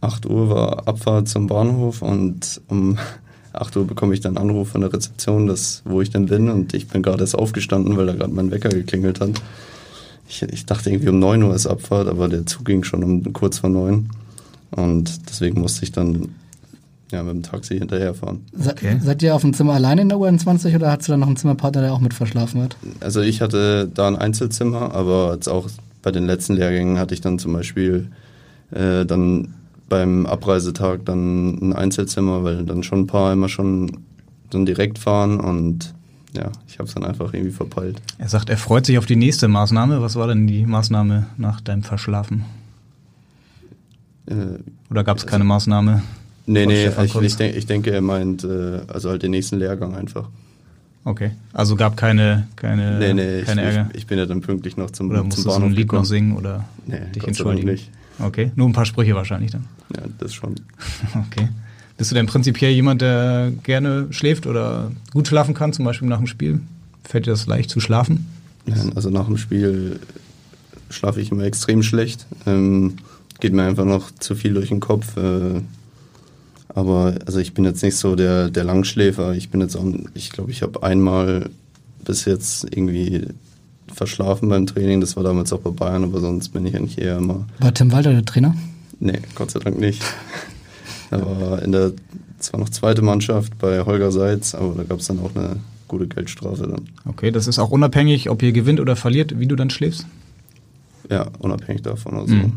8 0.00 0.24
Uhr 0.24 0.48
war 0.48 0.88
Abfahrt 0.88 1.28
zum 1.28 1.48
Bahnhof 1.48 2.00
und 2.00 2.62
um 2.68 2.96
8 3.52 3.76
Uhr 3.76 3.86
bekomme 3.86 4.14
ich 4.14 4.20
dann 4.20 4.38
einen 4.38 4.48
Anruf 4.48 4.70
von 4.70 4.80
der 4.80 4.90
Rezeption, 4.90 5.46
dass, 5.46 5.82
wo 5.84 6.00
ich 6.00 6.08
denn 6.08 6.26
bin 6.26 6.48
und 6.48 6.72
ich 6.72 6.88
bin 6.88 7.02
gerade 7.02 7.20
erst 7.20 7.36
aufgestanden, 7.36 7.94
weil 7.98 8.06
da 8.06 8.14
gerade 8.14 8.32
mein 8.32 8.50
Wecker 8.50 8.70
geklingelt 8.70 9.20
hat. 9.20 9.32
Ich, 10.26 10.40
ich, 10.42 10.64
dachte 10.64 10.88
irgendwie 10.88 11.10
um 11.10 11.18
9 11.18 11.42
Uhr 11.42 11.54
ist 11.54 11.66
Abfahrt, 11.66 12.08
aber 12.08 12.30
der 12.30 12.46
Zug 12.46 12.64
ging 12.64 12.82
schon 12.82 13.04
um 13.04 13.32
kurz 13.34 13.58
vor 13.58 13.68
9 13.68 14.08
und 14.70 15.28
deswegen 15.28 15.60
musste 15.60 15.84
ich 15.84 15.92
dann 15.92 16.34
ja, 17.10 17.22
mit 17.22 17.34
dem 17.34 17.42
Taxi 17.42 17.78
hinterherfahren. 17.78 18.40
Okay. 18.58 18.98
Seid 19.02 19.22
ihr 19.22 19.34
auf 19.34 19.42
dem 19.42 19.54
Zimmer 19.54 19.74
alleine 19.74 20.02
in 20.02 20.08
der 20.08 20.18
U21 20.18 20.74
oder 20.74 20.92
hast 20.92 21.08
du 21.08 21.12
da 21.12 21.18
noch 21.18 21.26
einen 21.26 21.36
Zimmerpartner, 21.36 21.82
der 21.82 21.92
auch 21.92 22.00
mit 22.00 22.14
verschlafen 22.14 22.62
hat? 22.62 22.76
Also 23.00 23.20
ich 23.20 23.40
hatte 23.40 23.90
da 23.92 24.08
ein 24.08 24.16
Einzelzimmer, 24.16 24.94
aber 24.94 25.34
jetzt 25.34 25.48
auch 25.48 25.68
bei 26.02 26.10
den 26.10 26.26
letzten 26.26 26.54
Lehrgängen 26.54 26.98
hatte 26.98 27.14
ich 27.14 27.20
dann 27.20 27.38
zum 27.38 27.52
Beispiel 27.52 28.08
äh, 28.70 29.04
dann 29.04 29.54
beim 29.88 30.26
Abreisetag 30.26 31.04
dann 31.04 31.58
ein 31.58 31.72
Einzelzimmer, 31.72 32.44
weil 32.44 32.64
dann 32.64 32.82
schon 32.82 33.00
ein 33.00 33.06
paar 33.06 33.32
immer 33.32 33.48
schon 33.48 33.98
dann 34.50 34.66
direkt 34.66 34.98
fahren 34.98 35.40
und 35.40 35.94
ja, 36.32 36.50
ich 36.68 36.78
habe 36.78 36.88
es 36.88 36.94
dann 36.94 37.04
einfach 37.04 37.34
irgendwie 37.34 37.52
verpeilt. 37.52 38.00
Er 38.18 38.28
sagt, 38.28 38.50
er 38.50 38.56
freut 38.56 38.86
sich 38.86 38.98
auf 38.98 39.06
die 39.06 39.16
nächste 39.16 39.48
Maßnahme. 39.48 40.00
Was 40.00 40.14
war 40.14 40.28
denn 40.28 40.46
die 40.46 40.64
Maßnahme 40.64 41.26
nach 41.36 41.60
deinem 41.60 41.82
Verschlafen? 41.82 42.44
Äh, 44.26 44.34
Oder 44.90 45.02
gab 45.02 45.18
es 45.18 45.26
keine 45.26 45.44
Maßnahme? 45.44 46.02
Nee, 46.46 46.66
nee, 46.66 46.88
ich, 46.88 47.14
ich, 47.14 47.36
denk, 47.36 47.56
ich, 47.56 47.66
denke, 47.66 47.90
er 47.90 48.00
meint 48.00 48.44
äh, 48.44 48.80
also 48.88 49.10
halt 49.10 49.22
den 49.22 49.30
nächsten 49.30 49.58
Lehrgang 49.58 49.94
einfach. 49.94 50.28
Okay, 51.04 51.30
also 51.52 51.76
gab 51.76 51.96
keine, 51.96 52.48
keine, 52.56 52.98
nee, 52.98 53.14
nee, 53.14 53.42
keine 53.42 53.62
ich, 53.62 53.76
Ärger? 53.76 53.90
Ich, 53.94 54.06
bin 54.06 54.18
ja 54.18 54.26
dann 54.26 54.40
pünktlich 54.40 54.76
noch 54.76 54.90
zum, 54.90 55.10
oder 55.10 55.28
zum 55.30 55.44
Bahnhof. 55.44 55.56
Oder 55.56 55.66
ein 55.66 55.72
Lied 55.72 55.92
noch 55.92 56.04
singen 56.04 56.36
oder 56.36 56.64
nee, 56.86 56.98
dich 57.14 57.20
Gott 57.20 57.28
entschuldigen? 57.28 57.68
Nicht. 57.68 57.90
Okay, 58.18 58.50
nur 58.54 58.68
ein 58.68 58.72
paar 58.72 58.84
Sprüche 58.84 59.14
wahrscheinlich 59.14 59.50
dann. 59.50 59.64
Ja, 59.96 60.02
das 60.18 60.34
schon. 60.34 60.56
Okay. 61.28 61.48
Bist 61.96 62.10
du 62.10 62.14
denn 62.14 62.26
prinzipiell 62.26 62.72
jemand, 62.72 63.02
der 63.02 63.52
gerne 63.62 64.06
schläft 64.10 64.46
oder 64.46 64.90
gut 65.12 65.28
schlafen 65.28 65.52
kann, 65.52 65.74
zum 65.74 65.84
Beispiel 65.84 66.08
nach 66.08 66.16
dem 66.16 66.26
Spiel? 66.26 66.60
Fällt 67.04 67.26
dir 67.26 67.30
das 67.30 67.46
leicht 67.46 67.68
zu 67.68 67.78
schlafen? 67.78 68.26
Ja, 68.64 68.76
also 68.94 69.10
nach 69.10 69.26
dem 69.26 69.36
Spiel 69.36 70.00
schlafe 70.88 71.20
ich 71.20 71.30
immer 71.30 71.44
extrem 71.44 71.82
schlecht. 71.82 72.26
Ähm, 72.46 72.96
geht 73.38 73.52
mir 73.52 73.64
einfach 73.64 73.84
noch 73.84 74.10
zu 74.12 74.34
viel 74.34 74.54
durch 74.54 74.68
den 74.68 74.80
Kopf. 74.80 75.16
Äh, 75.18 75.60
aber 76.74 77.14
also 77.26 77.38
ich 77.38 77.54
bin 77.54 77.64
jetzt 77.64 77.82
nicht 77.82 77.96
so 77.96 78.16
der, 78.16 78.50
der 78.50 78.64
Langschläfer. 78.64 79.34
Ich 79.34 79.50
bin 79.50 79.60
jetzt 79.60 79.76
auch, 79.76 79.84
ich 80.14 80.30
glaube, 80.30 80.50
ich 80.50 80.62
habe 80.62 80.82
einmal 80.82 81.50
bis 82.04 82.24
jetzt 82.24 82.64
irgendwie 82.64 83.26
verschlafen 83.92 84.48
beim 84.48 84.66
Training. 84.66 85.00
Das 85.00 85.16
war 85.16 85.24
damals 85.24 85.52
auch 85.52 85.60
bei 85.60 85.70
Bayern, 85.70 86.04
aber 86.04 86.20
sonst 86.20 86.50
bin 86.50 86.66
ich 86.66 86.76
eigentlich 86.76 86.98
eher 86.98 87.18
immer. 87.18 87.46
War 87.58 87.74
Tim 87.74 87.92
Walter 87.92 88.12
der 88.12 88.24
Trainer? 88.24 88.54
Nee, 89.00 89.20
Gott 89.34 89.50
sei 89.50 89.60
Dank 89.60 89.78
nicht. 89.78 90.02
er 91.10 91.26
war 91.26 91.62
in 91.62 91.72
der 91.72 91.92
zwar 92.38 92.60
noch 92.60 92.70
zweite 92.70 93.02
Mannschaft 93.02 93.58
bei 93.58 93.84
Holger 93.84 94.12
Seitz, 94.12 94.54
aber 94.54 94.74
da 94.74 94.84
gab 94.84 95.00
es 95.00 95.06
dann 95.08 95.20
auch 95.20 95.34
eine 95.34 95.56
gute 95.88 96.06
Geldstrafe 96.06 96.68
dann. 96.68 96.88
Okay, 97.04 97.30
das 97.30 97.46
ist 97.46 97.58
auch 97.58 97.70
unabhängig, 97.70 98.30
ob 98.30 98.42
ihr 98.42 98.52
gewinnt 98.52 98.80
oder 98.80 98.96
verliert, 98.96 99.38
wie 99.38 99.46
du 99.46 99.56
dann 99.56 99.70
schläfst? 99.70 100.06
Ja, 101.10 101.26
unabhängig 101.40 101.82
davon. 101.82 102.14
Also 102.14 102.34
mhm. 102.34 102.52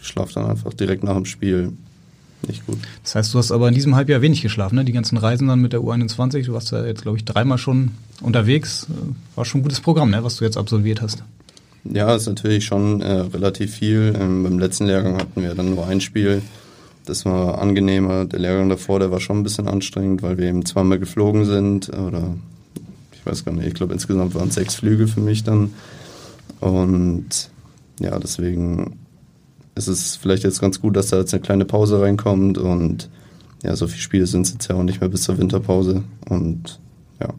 ich 0.00 0.06
schlafe 0.06 0.34
dann 0.34 0.46
einfach 0.50 0.74
direkt 0.74 1.04
nach 1.04 1.14
dem 1.14 1.24
Spiel 1.24 1.72
nicht 2.46 2.66
gut. 2.66 2.78
Das 3.02 3.14
heißt, 3.14 3.34
du 3.34 3.38
hast 3.38 3.50
aber 3.50 3.68
in 3.68 3.74
diesem 3.74 3.96
Halbjahr 3.96 4.22
wenig 4.22 4.42
geschlafen, 4.42 4.76
ne? 4.76 4.84
Die 4.84 4.92
ganzen 4.92 5.18
Reisen 5.18 5.48
dann 5.48 5.60
mit 5.60 5.72
der 5.72 5.80
U21, 5.80 6.44
du 6.44 6.52
warst 6.52 6.70
ja 6.70 6.84
jetzt, 6.84 7.02
glaube 7.02 7.18
ich, 7.18 7.24
dreimal 7.24 7.58
schon 7.58 7.92
unterwegs. 8.20 8.86
War 9.34 9.44
schon 9.44 9.60
ein 9.60 9.64
gutes 9.64 9.80
Programm, 9.80 10.10
ne? 10.10 10.22
was 10.22 10.36
du 10.36 10.44
jetzt 10.44 10.56
absolviert 10.56 11.00
hast. 11.00 11.22
Ja, 11.84 12.14
ist 12.14 12.26
natürlich 12.26 12.64
schon 12.64 13.00
äh, 13.00 13.12
relativ 13.12 13.74
viel. 13.74 14.14
Ähm, 14.18 14.42
beim 14.42 14.58
letzten 14.58 14.86
Lehrgang 14.86 15.18
hatten 15.18 15.42
wir 15.42 15.54
dann 15.54 15.74
nur 15.74 15.86
ein 15.86 16.00
Spiel. 16.00 16.42
Das 17.04 17.24
war 17.24 17.58
angenehmer. 17.60 18.24
Der 18.24 18.40
Lehrgang 18.40 18.68
davor, 18.68 18.98
der 18.98 19.10
war 19.10 19.20
schon 19.20 19.38
ein 19.38 19.42
bisschen 19.44 19.68
anstrengend, 19.68 20.22
weil 20.22 20.38
wir 20.38 20.46
eben 20.46 20.64
zweimal 20.66 20.98
geflogen 20.98 21.44
sind. 21.44 21.88
Oder 21.90 22.34
ich 23.12 23.24
weiß 23.24 23.44
gar 23.44 23.52
nicht, 23.52 23.66
ich 23.66 23.74
glaube 23.74 23.92
insgesamt 23.92 24.34
waren 24.34 24.48
es 24.48 24.54
sechs 24.54 24.74
Flüge 24.74 25.06
für 25.06 25.20
mich 25.20 25.44
dann. 25.44 25.74
Und 26.58 27.50
ja, 28.00 28.18
deswegen 28.18 28.98
ist 29.76 29.88
es 29.88 30.16
vielleicht 30.16 30.42
jetzt 30.42 30.60
ganz 30.60 30.80
gut, 30.80 30.96
dass 30.96 31.08
da 31.08 31.18
jetzt 31.18 31.32
eine 31.32 31.42
kleine 31.42 31.64
Pause 31.64 32.00
reinkommt 32.00 32.58
und 32.58 33.08
ja, 33.62 33.76
so 33.76 33.86
viele 33.86 34.00
Spiele 34.00 34.26
sind 34.26 34.46
es 34.46 34.52
jetzt 34.52 34.68
ja 34.68 34.76
auch 34.76 34.82
nicht 34.82 35.00
mehr 35.00 35.10
bis 35.10 35.22
zur 35.22 35.38
Winterpause 35.38 36.02
und 36.28 36.80
ja. 37.20 37.32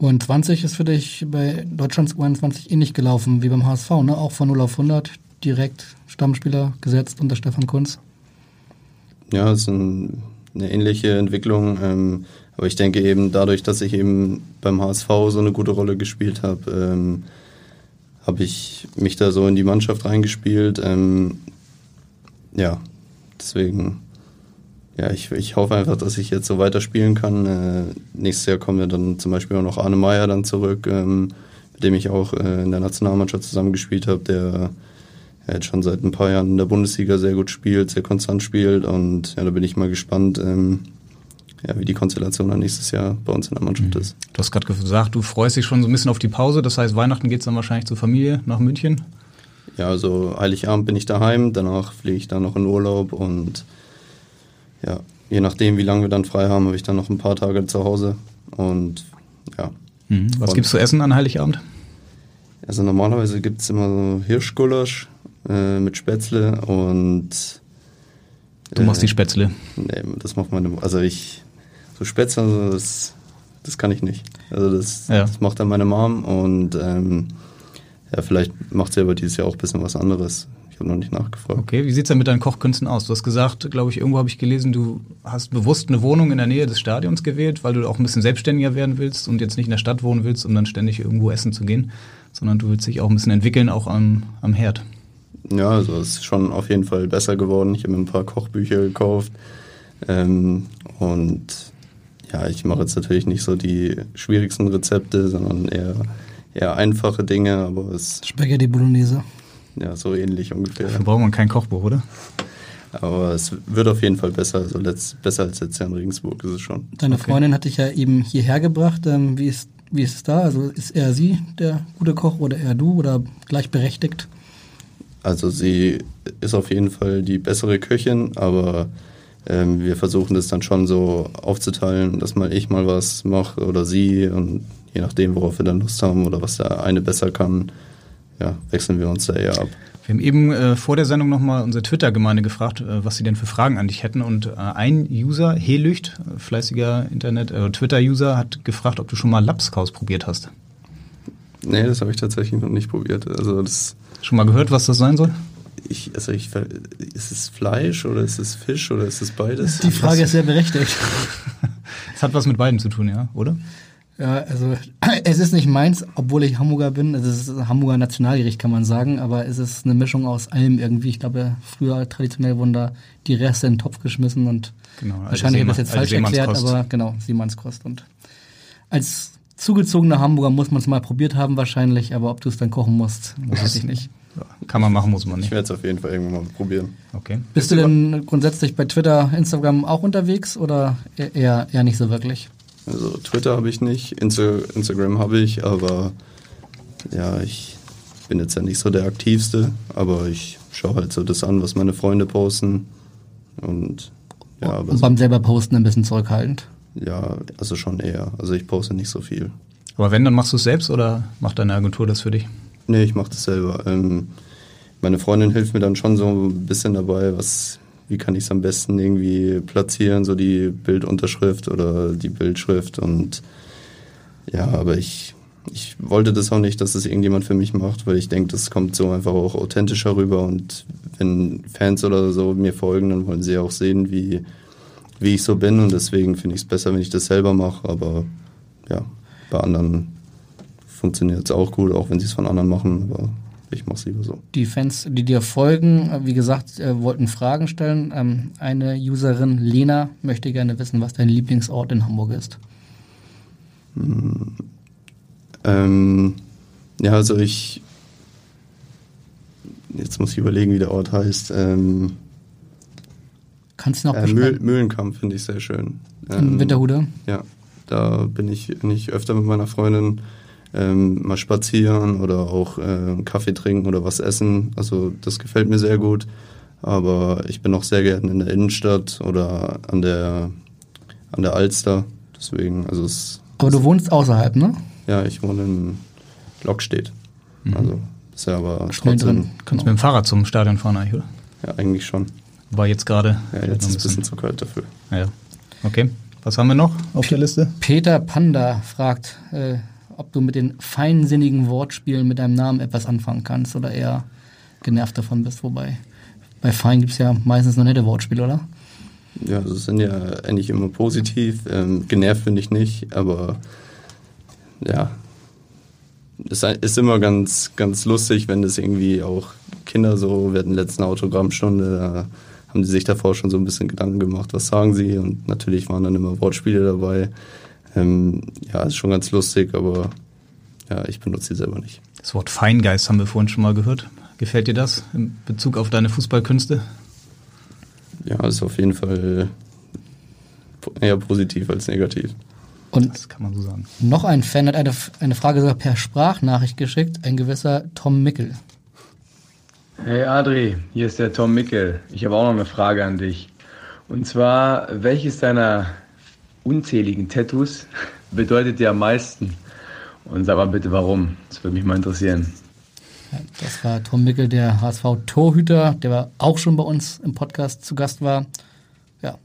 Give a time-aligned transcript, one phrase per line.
[0.00, 4.16] U21 ist für dich bei Deutschlands U21 ähnlich gelaufen wie beim HSV, ne?
[4.16, 5.10] Auch von 0 auf 100
[5.44, 7.98] direkt Stammspieler gesetzt unter Stefan Kunz.
[9.32, 10.22] Ja, es ist ein,
[10.54, 11.78] eine ähnliche Entwicklung.
[11.82, 12.24] Ähm,
[12.56, 16.42] aber ich denke eben dadurch, dass ich eben beim HSV so eine gute Rolle gespielt
[16.42, 17.24] habe, ähm,
[18.26, 20.80] habe ich mich da so in die Mannschaft reingespielt.
[20.82, 21.38] Ähm,
[22.58, 22.78] ja,
[23.38, 24.00] deswegen,
[24.96, 27.46] ja, ich, ich hoffe einfach, dass ich jetzt so weiterspielen kann.
[27.46, 27.82] Äh,
[28.14, 31.28] nächstes Jahr kommen ja dann zum Beispiel auch noch Arne Meyer dann zurück, ähm,
[31.74, 34.70] mit dem ich auch äh, in der Nationalmannschaft zusammengespielt habe, der
[35.46, 38.42] ja, jetzt schon seit ein paar Jahren in der Bundesliga sehr gut spielt, sehr konstant
[38.42, 40.80] spielt und ja, da bin ich mal gespannt, ähm,
[41.66, 44.00] ja, wie die Konstellation dann nächstes Jahr bei uns in der Mannschaft mhm.
[44.00, 44.16] ist.
[44.32, 46.76] Du hast gerade gesagt, du freust dich schon so ein bisschen auf die Pause, das
[46.76, 49.00] heißt Weihnachten geht es dann wahrscheinlich zur Familie nach München?
[49.78, 53.64] Ja, also Heiligabend bin ich daheim, danach fliege ich dann noch in Urlaub und
[54.84, 57.36] ja, je nachdem, wie lange wir dann frei haben, habe ich dann noch ein paar
[57.36, 58.16] Tage zu Hause
[58.50, 59.04] und
[59.56, 59.70] ja.
[60.08, 60.30] Mhm.
[60.38, 61.60] Was gibt's zu essen an Heiligabend?
[62.66, 65.08] Also normalerweise gibt es immer so Hirschgulasch
[65.48, 67.30] äh, mit Spätzle und
[68.74, 69.50] Du machst äh, die Spätzle?
[69.76, 71.42] Nee, das macht meine, also ich,
[71.98, 73.14] so Spätzle, also das,
[73.62, 74.24] das kann ich nicht.
[74.50, 75.20] Also das, ja.
[75.20, 77.28] das macht dann meine Mom und ähm,
[78.14, 80.48] ja, vielleicht macht sie aber dieses Jahr auch ein bisschen was anderes.
[80.70, 81.58] Ich habe noch nicht nachgefragt.
[81.58, 83.04] Okay, wie sieht es denn mit deinen Kochkünsten aus?
[83.04, 86.38] Du hast gesagt, glaube ich, irgendwo habe ich gelesen, du hast bewusst eine Wohnung in
[86.38, 89.56] der Nähe des Stadions gewählt, weil du auch ein bisschen selbstständiger werden willst und jetzt
[89.56, 91.90] nicht in der Stadt wohnen willst, um dann ständig irgendwo essen zu gehen,
[92.32, 94.84] sondern du willst dich auch ein bisschen entwickeln, auch am, am Herd.
[95.50, 97.74] Ja, also es ist schon auf jeden Fall besser geworden.
[97.74, 99.32] Ich habe mir ein paar Kochbücher gekauft
[100.06, 100.66] ähm,
[101.00, 101.72] und
[102.32, 105.96] ja, ich mache jetzt natürlich nicht so die schwierigsten Rezepte, sondern eher
[106.60, 108.20] eher einfache Dinge, aber es.
[108.24, 109.22] Spaghetti Bolognese.
[109.76, 110.86] Ja, so ähnlich ungefähr.
[110.86, 112.02] Dafür braucht man kein Kochbuch, oder?
[112.92, 114.58] Aber es wird auf jeden Fall besser.
[114.58, 116.88] Also letzt, besser als jetzt in Regensburg ist es schon.
[116.96, 117.30] Deine okay.
[117.30, 119.06] Freundin hat dich ja eben hierher gebracht.
[119.06, 120.40] Ähm, wie, ist, wie ist es da?
[120.40, 124.26] Also ist er sie der gute Koch oder er du oder gleichberechtigt?
[125.22, 125.98] Also sie
[126.40, 128.88] ist auf jeden Fall die bessere Köchin, aber
[129.46, 133.84] ähm, wir versuchen das dann schon so aufzuteilen, dass mal ich mal was mache oder
[133.84, 134.64] sie und
[134.94, 137.72] je nachdem, worauf wir dann Lust haben oder was der eine besser kann,
[138.40, 139.68] ja, wechseln wir uns da eher ab.
[140.06, 143.36] Wir haben eben äh, vor der Sendung nochmal unsere Twitter-Gemeinde gefragt, äh, was sie denn
[143.36, 144.22] für Fragen an dich hätten.
[144.22, 149.30] Und äh, ein User, Helücht, äh, fleißiger Internet, äh, Twitter-User, hat gefragt, ob du schon
[149.30, 150.50] mal Lapskaus probiert hast.
[151.62, 153.28] Nee, das habe ich tatsächlich noch nicht probiert.
[153.28, 155.30] Also das Schon mal gehört, was das sein soll?
[155.88, 156.50] Ich, also ich,
[157.14, 159.78] ist es Fleisch oder ist es Fisch oder ist es beides?
[159.78, 160.96] Die Frage ist sehr berechtigt.
[162.14, 163.56] Es hat was mit beidem zu tun, ja, oder?
[164.18, 164.76] Ja, also
[165.24, 167.14] es ist nicht meins, obwohl ich Hamburger bin.
[167.14, 170.78] Es ist ein Hamburger Nationalgericht, kann man sagen, aber es ist eine Mischung aus allem
[170.78, 171.08] irgendwie.
[171.10, 172.92] Ich glaube, früher traditionell wurden da
[173.26, 176.12] die Reste in den Topf geschmissen und Genau, also wahrscheinlich habe ich das jetzt falsch
[176.12, 177.84] also erklärt, aber genau, Siemannskost.
[177.84, 178.04] Und
[178.90, 182.70] als zugezogener Hamburger muss man es mal probiert haben wahrscheinlich, aber ob du es dann
[182.70, 184.10] kochen musst, weiß ich nicht.
[184.66, 185.50] Kann man machen, muss man Ich nicht.
[185.50, 186.94] werde es auf jeden Fall irgendwann mal probieren.
[187.12, 187.38] Okay.
[187.54, 192.48] Bist du denn grundsätzlich bei Twitter, Instagram auch unterwegs oder eher, eher nicht so wirklich?
[192.90, 196.12] Also Twitter habe ich nicht, Insta Instagram habe ich, aber
[197.12, 197.76] ja, ich
[198.28, 201.74] bin jetzt ja nicht so der aktivste, aber ich schaue halt so das an, was
[201.74, 202.86] meine Freunde posten
[203.60, 204.10] und
[204.60, 206.66] ja, aber Und so, beim selber Posten ein bisschen zurückhaltend.
[206.94, 208.32] ja, also schon eher.
[208.38, 209.50] Also ich poste nicht so viel.
[209.96, 212.46] Aber wenn, dann machst du es selbst oder macht deine Agentur das für dich?
[212.86, 213.84] Nee, ich mache das selber.
[213.86, 214.28] Ähm,
[215.00, 217.78] meine Freundin hilft mir dann schon so ein bisschen dabei, was,
[218.08, 223.42] wie kann ich es am besten irgendwie platzieren, so die Bildunterschrift oder die Bildschrift und
[224.50, 225.34] ja, aber ich,
[225.70, 228.70] ich wollte das auch nicht, dass es irgendjemand für mich macht, weil ich denke, das
[228.70, 230.86] kommt so einfach auch authentischer rüber und
[231.18, 234.44] wenn Fans oder so mir folgen, dann wollen sie auch sehen, wie,
[235.20, 237.88] wie ich so bin und deswegen finde ich es besser, wenn ich das selber mache,
[237.88, 238.24] aber
[238.88, 239.04] ja,
[239.50, 240.08] bei anderen
[240.86, 243.28] funktioniert es auch gut, auch wenn sie es von anderen machen, aber
[243.70, 244.42] ich mache es lieber so.
[244.54, 248.12] Die Fans, die dir folgen, äh, wie gesagt, äh, wollten Fragen stellen.
[248.14, 252.58] Ähm, eine Userin, Lena, möchte gerne wissen, was dein Lieblingsort in Hamburg ist.
[253.94, 254.52] Hm.
[255.64, 256.34] Ähm,
[257.00, 257.82] ja, also ich.
[259.94, 261.52] Jetzt muss ich überlegen, wie der Ort heißt.
[261.54, 262.12] Ähm,
[263.76, 264.58] Kannst du noch äh, Mühl?
[264.60, 266.00] Mühlenkamp finde ich sehr schön.
[266.28, 267.06] In Winterhude?
[267.26, 267.42] Ja,
[267.86, 270.20] da bin ich, bin ich öfter mit meiner Freundin
[270.74, 274.72] ähm, mal spazieren oder auch äh, Kaffee trinken oder was essen.
[274.76, 276.26] Also das gefällt mir sehr gut.
[276.82, 280.50] Aber ich bin auch sehr gerne in der Innenstadt oder an der,
[281.32, 282.04] an der Alster.
[282.36, 284.74] Deswegen, also es Aber du wohnst außerhalb, ne?
[285.06, 285.98] Ja, ich wohne in
[286.62, 287.12] Lockstedt.
[287.74, 287.98] Also
[288.34, 289.42] ist ja aber Schnell trotzdem.
[289.42, 289.50] drin.
[289.64, 291.24] Kannst mit dem Fahrrad zum Stadion fahren eigentlich, oder?
[291.66, 292.26] Ja, eigentlich schon.
[292.70, 293.40] War jetzt gerade.
[293.52, 294.84] Ja, jetzt ist es ein bisschen zu kalt dafür.
[295.10, 295.26] Ja.
[295.82, 296.10] Okay.
[296.44, 297.68] Was haben wir noch auf der Liste?
[297.80, 299.78] Peter Panda fragt, äh,
[300.18, 304.24] ob du mit den feinsinnigen Wortspielen mit deinem Namen etwas anfangen kannst oder eher
[304.82, 305.62] genervt davon bist.
[305.62, 305.96] Wobei,
[306.60, 308.60] bei fein gibt es ja meistens nur nette Wortspiele, oder?
[309.46, 310.10] Ja, das sind ja
[310.42, 311.60] eigentlich immer positiv.
[311.70, 313.58] Ähm, genervt bin ich nicht, aber
[314.84, 315.12] ja,
[316.50, 319.48] es ist immer ganz, ganz lustig, wenn das irgendwie auch
[319.86, 322.26] Kinder so, wir hatten letzten Autogrammstunde, da
[322.68, 325.88] haben die sich davor schon so ein bisschen Gedanken gemacht, was sagen sie und natürlich
[325.88, 327.30] waren dann immer Wortspiele dabei.
[328.00, 328.42] Ähm,
[328.72, 330.10] ja, ist schon ganz lustig, aber
[330.90, 332.00] ja, ich benutze sie selber nicht.
[332.20, 334.08] Das Wort Feingeist haben wir vorhin schon mal gehört.
[334.38, 336.80] Gefällt dir das in Bezug auf deine Fußballkünste?
[338.24, 339.48] Ja, ist auf jeden Fall
[341.00, 342.34] eher positiv als negativ.
[342.90, 343.86] Und Das kann man so sagen.
[344.00, 348.54] noch ein Fan hat eine, eine Frage sogar per Sprachnachricht geschickt, ein gewisser Tom Mickel.
[350.04, 352.00] Hey Adri, hier ist der Tom Mickel.
[352.12, 353.48] Ich habe auch noch eine Frage an dich.
[354.08, 355.86] Und zwar, welches deiner
[356.68, 357.86] unzähligen Tattoos
[358.30, 359.54] bedeutet dir am meisten?
[360.24, 361.36] Und sag mal bitte warum.
[361.48, 362.52] Das würde mich mal interessieren.
[363.60, 367.94] Das war Tom Mickel, der HSV-Torhüter, der war auch schon bei uns im Podcast zu
[367.94, 368.46] Gast war.
[369.22, 369.36] Ja,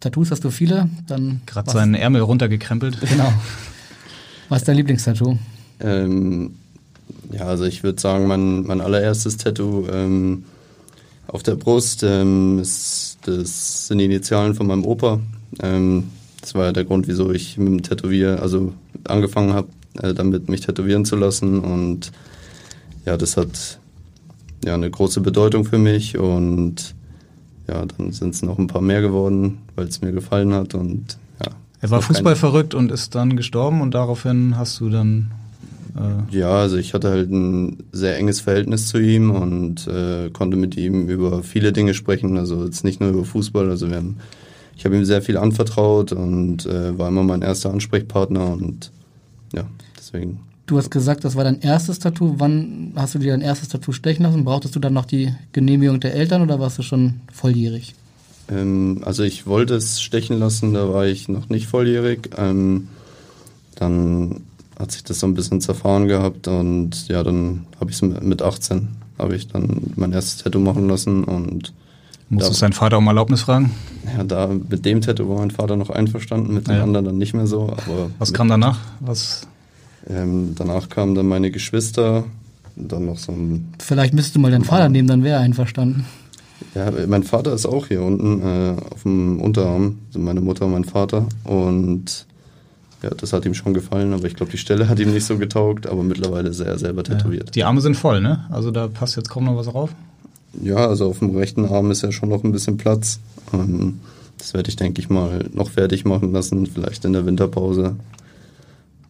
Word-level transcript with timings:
Tattoos 0.00 0.30
hast 0.30 0.44
du 0.44 0.50
viele, 0.50 0.88
dann 1.06 1.42
Gerade 1.46 1.70
seinen 1.70 1.94
Ärmel 1.94 2.22
runtergekrempelt. 2.22 2.98
Genau. 3.00 3.32
Was 4.48 4.62
ist 4.62 4.68
dein 4.68 4.76
Lieblingstattoo? 4.76 5.38
Ähm, 5.80 6.54
ja, 7.32 7.42
also 7.42 7.64
ich 7.64 7.82
würde 7.82 8.00
sagen, 8.00 8.26
mein, 8.26 8.62
mein 8.62 8.80
allererstes 8.80 9.36
Tattoo 9.36 9.86
ähm, 9.88 10.44
auf 11.26 11.42
der 11.42 11.56
Brust 11.56 12.02
ähm, 12.02 12.58
ist, 12.58 13.18
das 13.22 13.88
sind 13.88 13.98
die 13.98 14.04
Initialen 14.04 14.54
von 14.54 14.66
meinem 14.66 14.84
Opa. 14.84 15.20
Ähm, 15.62 16.04
das 16.46 16.54
war 16.54 16.66
ja 16.66 16.72
der 16.72 16.84
Grund, 16.84 17.08
wieso 17.08 17.32
ich 17.32 17.58
mit 17.58 17.66
dem 17.66 17.82
Tätowier, 17.82 18.40
also 18.40 18.72
angefangen 19.02 19.52
habe, 19.52 19.66
äh, 20.00 20.14
damit 20.14 20.48
mich 20.48 20.60
tätowieren 20.60 21.04
zu 21.04 21.16
lassen. 21.16 21.58
Und 21.58 22.12
ja, 23.04 23.16
das 23.16 23.36
hat 23.36 23.80
ja 24.64 24.74
eine 24.74 24.88
große 24.88 25.20
Bedeutung 25.20 25.64
für 25.64 25.78
mich 25.78 26.16
und 26.16 26.94
ja, 27.66 27.84
dann 27.84 28.12
sind 28.12 28.32
es 28.32 28.42
noch 28.42 28.58
ein 28.60 28.68
paar 28.68 28.80
mehr 28.80 29.00
geworden, 29.02 29.58
weil 29.74 29.88
es 29.88 30.00
mir 30.02 30.12
gefallen 30.12 30.54
hat 30.54 30.74
und 30.74 31.18
ja. 31.44 31.50
Er 31.80 31.90
war 31.90 31.98
kein- 31.98 32.06
Fußball 32.14 32.36
verrückt 32.36 32.74
und 32.74 32.92
ist 32.92 33.16
dann 33.16 33.36
gestorben 33.36 33.80
und 33.80 33.92
daraufhin 33.94 34.56
hast 34.56 34.78
du 34.78 34.88
dann 34.88 35.32
äh, 35.96 36.36
Ja, 36.38 36.50
also 36.60 36.76
ich 36.76 36.94
hatte 36.94 37.10
halt 37.10 37.28
ein 37.32 37.78
sehr 37.90 38.16
enges 38.18 38.40
Verhältnis 38.40 38.86
zu 38.86 38.98
ihm 38.98 39.32
und 39.32 39.88
äh, 39.88 40.30
konnte 40.30 40.56
mit 40.56 40.76
ihm 40.76 41.08
über 41.08 41.42
viele 41.42 41.72
Dinge 41.72 41.92
sprechen. 41.92 42.38
Also 42.38 42.64
jetzt 42.64 42.84
nicht 42.84 43.00
nur 43.00 43.10
über 43.10 43.24
Fußball. 43.24 43.68
Also 43.68 43.90
wir 43.90 43.96
haben, 43.96 44.18
ich 44.76 44.84
habe 44.84 44.96
ihm 44.96 45.04
sehr 45.04 45.22
viel 45.22 45.36
anvertraut 45.36 46.12
und 46.12 46.66
äh, 46.66 46.98
war 46.98 47.08
immer 47.08 47.22
mein 47.22 47.42
erster 47.42 47.70
Ansprechpartner 47.70 48.52
und 48.52 48.92
ja, 49.54 49.64
deswegen. 49.98 50.40
Du 50.66 50.76
hast 50.76 50.90
gesagt, 50.90 51.24
das 51.24 51.36
war 51.36 51.44
dein 51.44 51.60
erstes 51.60 52.00
Tattoo. 52.00 52.34
Wann 52.38 52.92
hast 52.96 53.14
du 53.14 53.20
dir 53.20 53.30
dein 53.30 53.40
erstes 53.40 53.68
Tattoo 53.68 53.92
stechen 53.92 54.24
lassen? 54.24 54.44
Brauchtest 54.44 54.74
du 54.74 54.80
dann 54.80 54.92
noch 54.92 55.04
die 55.04 55.32
Genehmigung 55.52 56.00
der 56.00 56.14
Eltern 56.14 56.42
oder 56.42 56.58
warst 56.58 56.78
du 56.78 56.82
schon 56.82 57.20
volljährig? 57.32 57.94
Ähm, 58.50 59.00
also 59.04 59.22
ich 59.22 59.46
wollte 59.46 59.74
es 59.74 60.02
stechen 60.02 60.38
lassen, 60.38 60.74
da 60.74 60.92
war 60.92 61.06
ich 61.06 61.28
noch 61.28 61.48
nicht 61.48 61.68
volljährig. 61.68 62.30
Ähm, 62.36 62.88
dann 63.76 64.42
hat 64.78 64.92
sich 64.92 65.04
das 65.04 65.20
so 65.20 65.26
ein 65.26 65.34
bisschen 65.34 65.60
zerfahren 65.60 66.08
gehabt 66.08 66.48
und 66.48 67.08
ja, 67.08 67.22
dann 67.22 67.66
habe 67.80 67.90
ich 67.90 68.02
es 68.02 68.02
mit 68.02 68.42
18 68.42 68.88
habe 69.18 69.34
ich 69.34 69.48
dann 69.48 69.92
mein 69.96 70.12
erstes 70.12 70.42
Tattoo 70.42 70.60
machen 70.60 70.88
lassen 70.88 71.24
und 71.24 71.72
musstest 72.28 72.62
deinen 72.62 72.72
Vater 72.72 72.98
um 72.98 73.06
Erlaubnis 73.06 73.42
fragen. 73.42 73.70
Ja, 74.16 74.24
da 74.24 74.48
mit 74.48 74.84
dem 74.84 75.00
Tattoo 75.00 75.28
war 75.28 75.38
mein 75.38 75.50
Vater 75.50 75.76
noch 75.76 75.90
einverstanden, 75.90 76.54
mit 76.54 76.68
dem 76.68 76.76
Ja. 76.76 76.82
anderen 76.82 77.04
dann 77.06 77.18
nicht 77.18 77.34
mehr 77.34 77.46
so. 77.46 77.64
Aber 77.70 78.10
Was 78.18 78.32
kam 78.32 78.48
danach? 78.48 78.78
Was? 79.00 79.46
Ähm, 80.08 80.54
danach 80.56 80.88
kamen 80.88 81.14
dann 81.14 81.26
meine 81.26 81.50
Geschwister 81.50 82.24
dann 82.76 83.06
noch 83.06 83.18
so 83.18 83.32
ein. 83.32 83.72
Vielleicht 83.80 84.14
müsstest 84.14 84.36
du 84.36 84.40
mal 84.40 84.50
deinen 84.50 84.64
Vater 84.64 84.88
nehmen, 84.88 85.08
dann 85.08 85.24
wäre 85.24 85.36
er 85.38 85.42
einverstanden. 85.42 86.04
Ja, 86.74 86.90
mein 87.06 87.22
Vater 87.22 87.52
ist 87.52 87.66
auch 87.66 87.86
hier 87.86 88.02
unten 88.02 88.40
äh, 88.42 88.76
auf 88.92 89.02
dem 89.02 89.40
Unterarm, 89.40 89.98
also 90.08 90.18
meine 90.18 90.40
Mutter 90.40 90.66
und 90.66 90.72
mein 90.72 90.84
Vater. 90.84 91.26
Und 91.44 92.26
ja, 93.02 93.10
das 93.10 93.32
hat 93.32 93.44
ihm 93.44 93.54
schon 93.54 93.74
gefallen, 93.74 94.12
aber 94.14 94.24
ich 94.26 94.36
glaube, 94.36 94.52
die 94.52 94.58
Stelle 94.58 94.88
hat 94.88 94.98
ihm 95.00 95.12
nicht 95.12 95.24
so 95.26 95.36
getaugt, 95.38 95.86
aber 95.86 96.02
mittlerweile 96.02 96.48
ist 96.50 96.60
er 96.60 96.78
selber 96.78 97.02
tätowiert. 97.02 97.54
Die 97.54 97.64
Arme 97.64 97.80
sind 97.80 97.96
voll, 97.96 98.20
ne? 98.20 98.44
Also 98.50 98.70
da 98.70 98.88
passt 98.88 99.16
jetzt 99.16 99.28
kaum 99.28 99.44
noch 99.44 99.56
was 99.56 99.66
drauf. 99.66 99.90
Ja, 100.62 100.76
also 100.88 101.08
auf 101.08 101.18
dem 101.20 101.36
rechten 101.36 101.64
Arm 101.66 101.90
ist 101.90 102.02
ja 102.02 102.12
schon 102.12 102.28
noch 102.28 102.44
ein 102.44 102.52
bisschen 102.52 102.76
Platz. 102.76 103.20
Ähm, 103.52 104.00
das 104.38 104.54
werde 104.54 104.68
ich, 104.68 104.76
denke 104.76 105.00
ich 105.00 105.08
mal, 105.08 105.48
noch 105.52 105.70
fertig 105.70 106.04
machen 106.04 106.32
lassen, 106.32 106.66
vielleicht 106.66 107.04
in 107.04 107.12
der 107.12 107.24
Winterpause. 107.26 107.96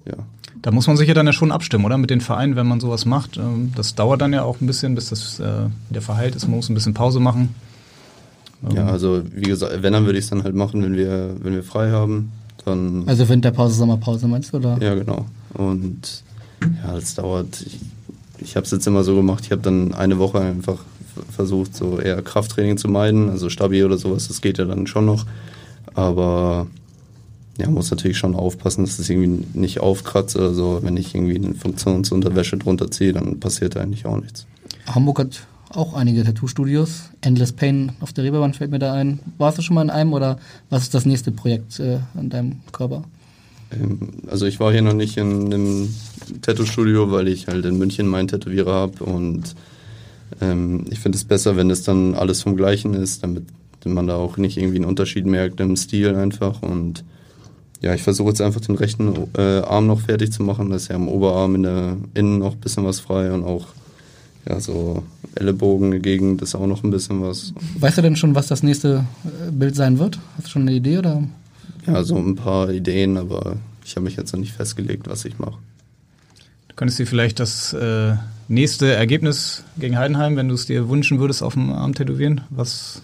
Ja. 0.07 0.15
Da 0.63 0.71
muss 0.71 0.87
man 0.87 0.97
sich 0.97 1.09
ja 1.09 1.15
dann 1.15 1.27
ja 1.27 1.33
schon 1.33 1.53
abstimmen, 1.53 1.85
oder? 1.85 1.99
Mit 1.99 2.11
den 2.11 2.21
Vereinen, 2.21 2.57
wenn 2.57 2.67
man 2.67 2.81
sowas 2.81 3.05
macht. 3.05 3.37
Ähm, 3.37 3.73
Das 3.77 3.95
dauert 3.95 4.21
dann 4.21 4.33
ja 4.33 4.43
auch 4.43 4.61
ein 4.61 4.67
bisschen, 4.67 4.95
bis 4.95 5.11
das 5.11 5.39
äh, 5.41 5.67
wieder 5.91 6.01
verheilt 6.01 6.35
ist. 6.35 6.47
Man 6.47 6.57
muss 6.57 6.69
ein 6.69 6.75
bisschen 6.75 6.95
Pause 6.95 7.21
machen. 7.21 7.55
Ja, 8.75 8.87
also 8.87 9.23
wie 9.35 9.43
gesagt, 9.43 9.83
wenn, 9.83 9.93
dann 9.93 10.07
würde 10.07 10.19
ich 10.19 10.25
es 10.25 10.31
dann 10.31 10.43
halt 10.43 10.55
machen, 10.55 10.83
wenn 10.83 10.97
wir, 10.97 11.37
wenn 11.41 11.53
wir 11.53 11.63
frei 11.63 11.91
haben. 11.91 12.33
Dann 12.65 13.05
Also 13.07 13.29
Winterpause, 13.29 13.77
Sommerpause 13.77 14.27
meinst 14.27 14.53
du, 14.53 14.57
oder? 14.57 14.79
Ja, 14.81 14.95
genau. 14.95 15.27
Und 15.55 16.23
ja, 16.83 16.97
es 16.97 17.15
dauert. 17.15 17.63
Ich, 17.65 17.79
ich 18.39 18.57
habe 18.57 18.65
es 18.65 18.73
jetzt 18.73 18.87
immer 18.87 19.05
so 19.05 19.15
gemacht, 19.15 19.45
ich 19.45 19.53
habe 19.53 19.63
dann 19.63 19.95
eine 19.95 20.19
Woche 20.19 20.41
einfach 20.41 20.79
versucht, 21.31 21.75
so 21.75 21.99
eher 21.99 22.23
Krafttraining 22.23 22.77
zu 22.77 22.89
meiden, 22.89 23.29
also 23.31 23.49
Stabi 23.51 23.85
oder 23.85 23.99
sowas, 23.99 24.29
das 24.29 24.41
geht 24.41 24.59
ja 24.59 24.65
dann 24.65 24.87
schon 24.87 25.07
noch. 25.07 25.27
Aber 25.95 26.67
ja, 27.59 27.69
muss 27.71 27.91
natürlich 27.91 28.19
schon 28.19 28.35
aufpassen, 28.35 28.85
dass 28.85 28.99
es 28.99 29.09
irgendwie 29.09 29.47
nicht 29.55 29.81
aufkratzt 29.81 30.37
oder 30.37 30.53
so. 30.53 30.81
Wenn 30.83 30.97
ich 30.97 31.15
irgendwie 31.15 31.37
eine 31.37 31.55
Funktionsunterwäsche 31.55 32.59
drunter 32.59 32.91
ziehe, 32.91 33.13
dann 33.13 33.41
passiert 33.41 33.77
eigentlich 33.77 34.05
auch 34.05 34.21
nichts. 34.21 34.47
Hamburg 34.87 35.19
hat 35.19 35.47
auch 35.71 35.95
einige 35.95 36.23
Tattoo-Studios. 36.25 37.11
Endless 37.23 37.53
Pain 37.53 37.93
auf 38.01 38.13
der 38.13 38.25
Reeperbahn 38.25 38.55
fällt 38.55 38.71
mir 38.71 38.79
da 38.79 38.93
ein. 38.93 39.21
Warst 39.39 39.59
du 39.59 39.63
schon 39.63 39.75
mal 39.75 39.83
in 39.83 39.91
einem 39.91 40.13
oder 40.13 40.39
was 40.71 40.83
ist 40.83 40.95
das 40.95 41.07
nächste 41.07 41.33
Projekt 41.33 41.81
äh, 41.81 41.99
an 42.17 42.31
deinem 42.31 42.61
Körper? 42.73 43.05
Ähm, 43.73 43.99
Also 44.29 44.47
ich 44.47 44.61
war 44.61 44.73
hier 44.73 44.83
noch 44.83 44.95
nicht 44.95 45.17
in 45.17 45.47
einem 45.47 45.95
Tattoo-Studio, 46.43 47.11
weil 47.11 47.29
ich 47.29 47.47
halt 47.49 47.65
in 47.65 47.79
München 47.79 48.07
meinen 48.07 48.29
Tätowierer 48.29 48.75
habe 48.75 49.05
und 49.05 49.55
ähm, 50.41 50.85
ich 50.91 51.01
finde 51.01 51.17
es 51.17 51.25
besser, 51.25 51.57
wenn 51.57 51.71
es 51.71 51.83
dann 51.83 52.15
alles 52.15 52.43
vom 52.43 52.57
Gleichen 52.57 52.95
ist, 52.95 53.23
damit 53.23 53.45
man 53.85 54.09
da 54.09 54.17
auch 54.17 54.37
nicht 54.37 54.57
irgendwie 54.57 54.77
einen 54.77 54.85
Unterschied 54.85 55.27
merkt 55.27 55.61
im 55.61 55.77
Stil 55.77 56.17
einfach 56.17 56.63
und 56.63 57.05
ja, 57.83 57.95
ich 57.95 58.03
versuche 58.03 58.31
jetzt 58.31 58.41
einfach 58.41 58.61
den 58.61 58.75
rechten 58.75 59.15
äh, 59.37 59.61
Arm 59.61 59.87
noch 59.87 60.01
fertig 60.01 60.33
zu 60.33 60.43
machen, 60.43 60.71
da 60.71 60.77
ist 60.77 60.89
ja 60.89 60.97
am 60.97 61.09
Oberarm 61.09 61.55
in 61.55 61.63
der 61.63 61.97
Innen 62.15 62.41
noch 62.41 62.55
ein 62.55 62.61
bisschen 62.61 62.85
was 62.85 62.99
frei 63.01 63.33
und 63.33 63.45
auch 63.45 63.69
ja, 64.49 64.61
so 64.61 65.03
Ellenbogen 65.35 66.03
Gegend 66.03 66.41
ist 66.43 66.55
auch 66.55 66.67
noch 66.67 66.83
ein 66.85 66.91
bisschen 66.91 67.23
was. 67.23 67.53
Weißt 67.79 67.99
du 67.99 68.03
denn 68.03 68.17
schon, 68.17 68.35
was 68.35 68.47
das 68.47 68.63
nächste 68.63 69.05
äh, 69.25 69.51
Bild 69.51 69.77
sein 69.77 69.99
wird? 69.99 70.19
Hast 70.37 70.47
du 70.47 70.51
schon 70.51 70.63
eine 70.63 70.73
Idee 70.73 70.99
oder? 70.99 71.23
Ja, 71.87 72.03
so 72.03 72.17
ein 72.17 72.37
paar 72.37 72.71
Ideen, 72.71 73.17
aber 73.17 73.57
ich 73.85 73.95
habe 73.97 74.05
mich 74.05 74.17
jetzt 74.17 74.33
noch 74.33 74.41
nicht 74.41 74.53
festgelegt, 74.53 75.09
was 75.09 75.25
ich 75.25 75.39
mache. 75.39 75.59
Du 76.77 76.81
könntest 76.81 76.99
dir 76.99 77.07
vielleicht 77.07 77.41
das 77.41 77.73
äh, 77.73 78.17
nächste 78.49 78.93
Ergebnis 78.93 79.65
gegen 79.79 79.97
Heidenheim, 79.97 80.37
wenn 80.37 80.49
du 80.49 80.55
es 80.55 80.67
dir 80.67 80.91
wünschen 80.91 81.19
würdest, 81.19 81.43
auf 81.43 81.55
dem 81.55 81.73
Arm 81.73 81.95
tätowieren. 81.95 82.43
Was 82.51 83.01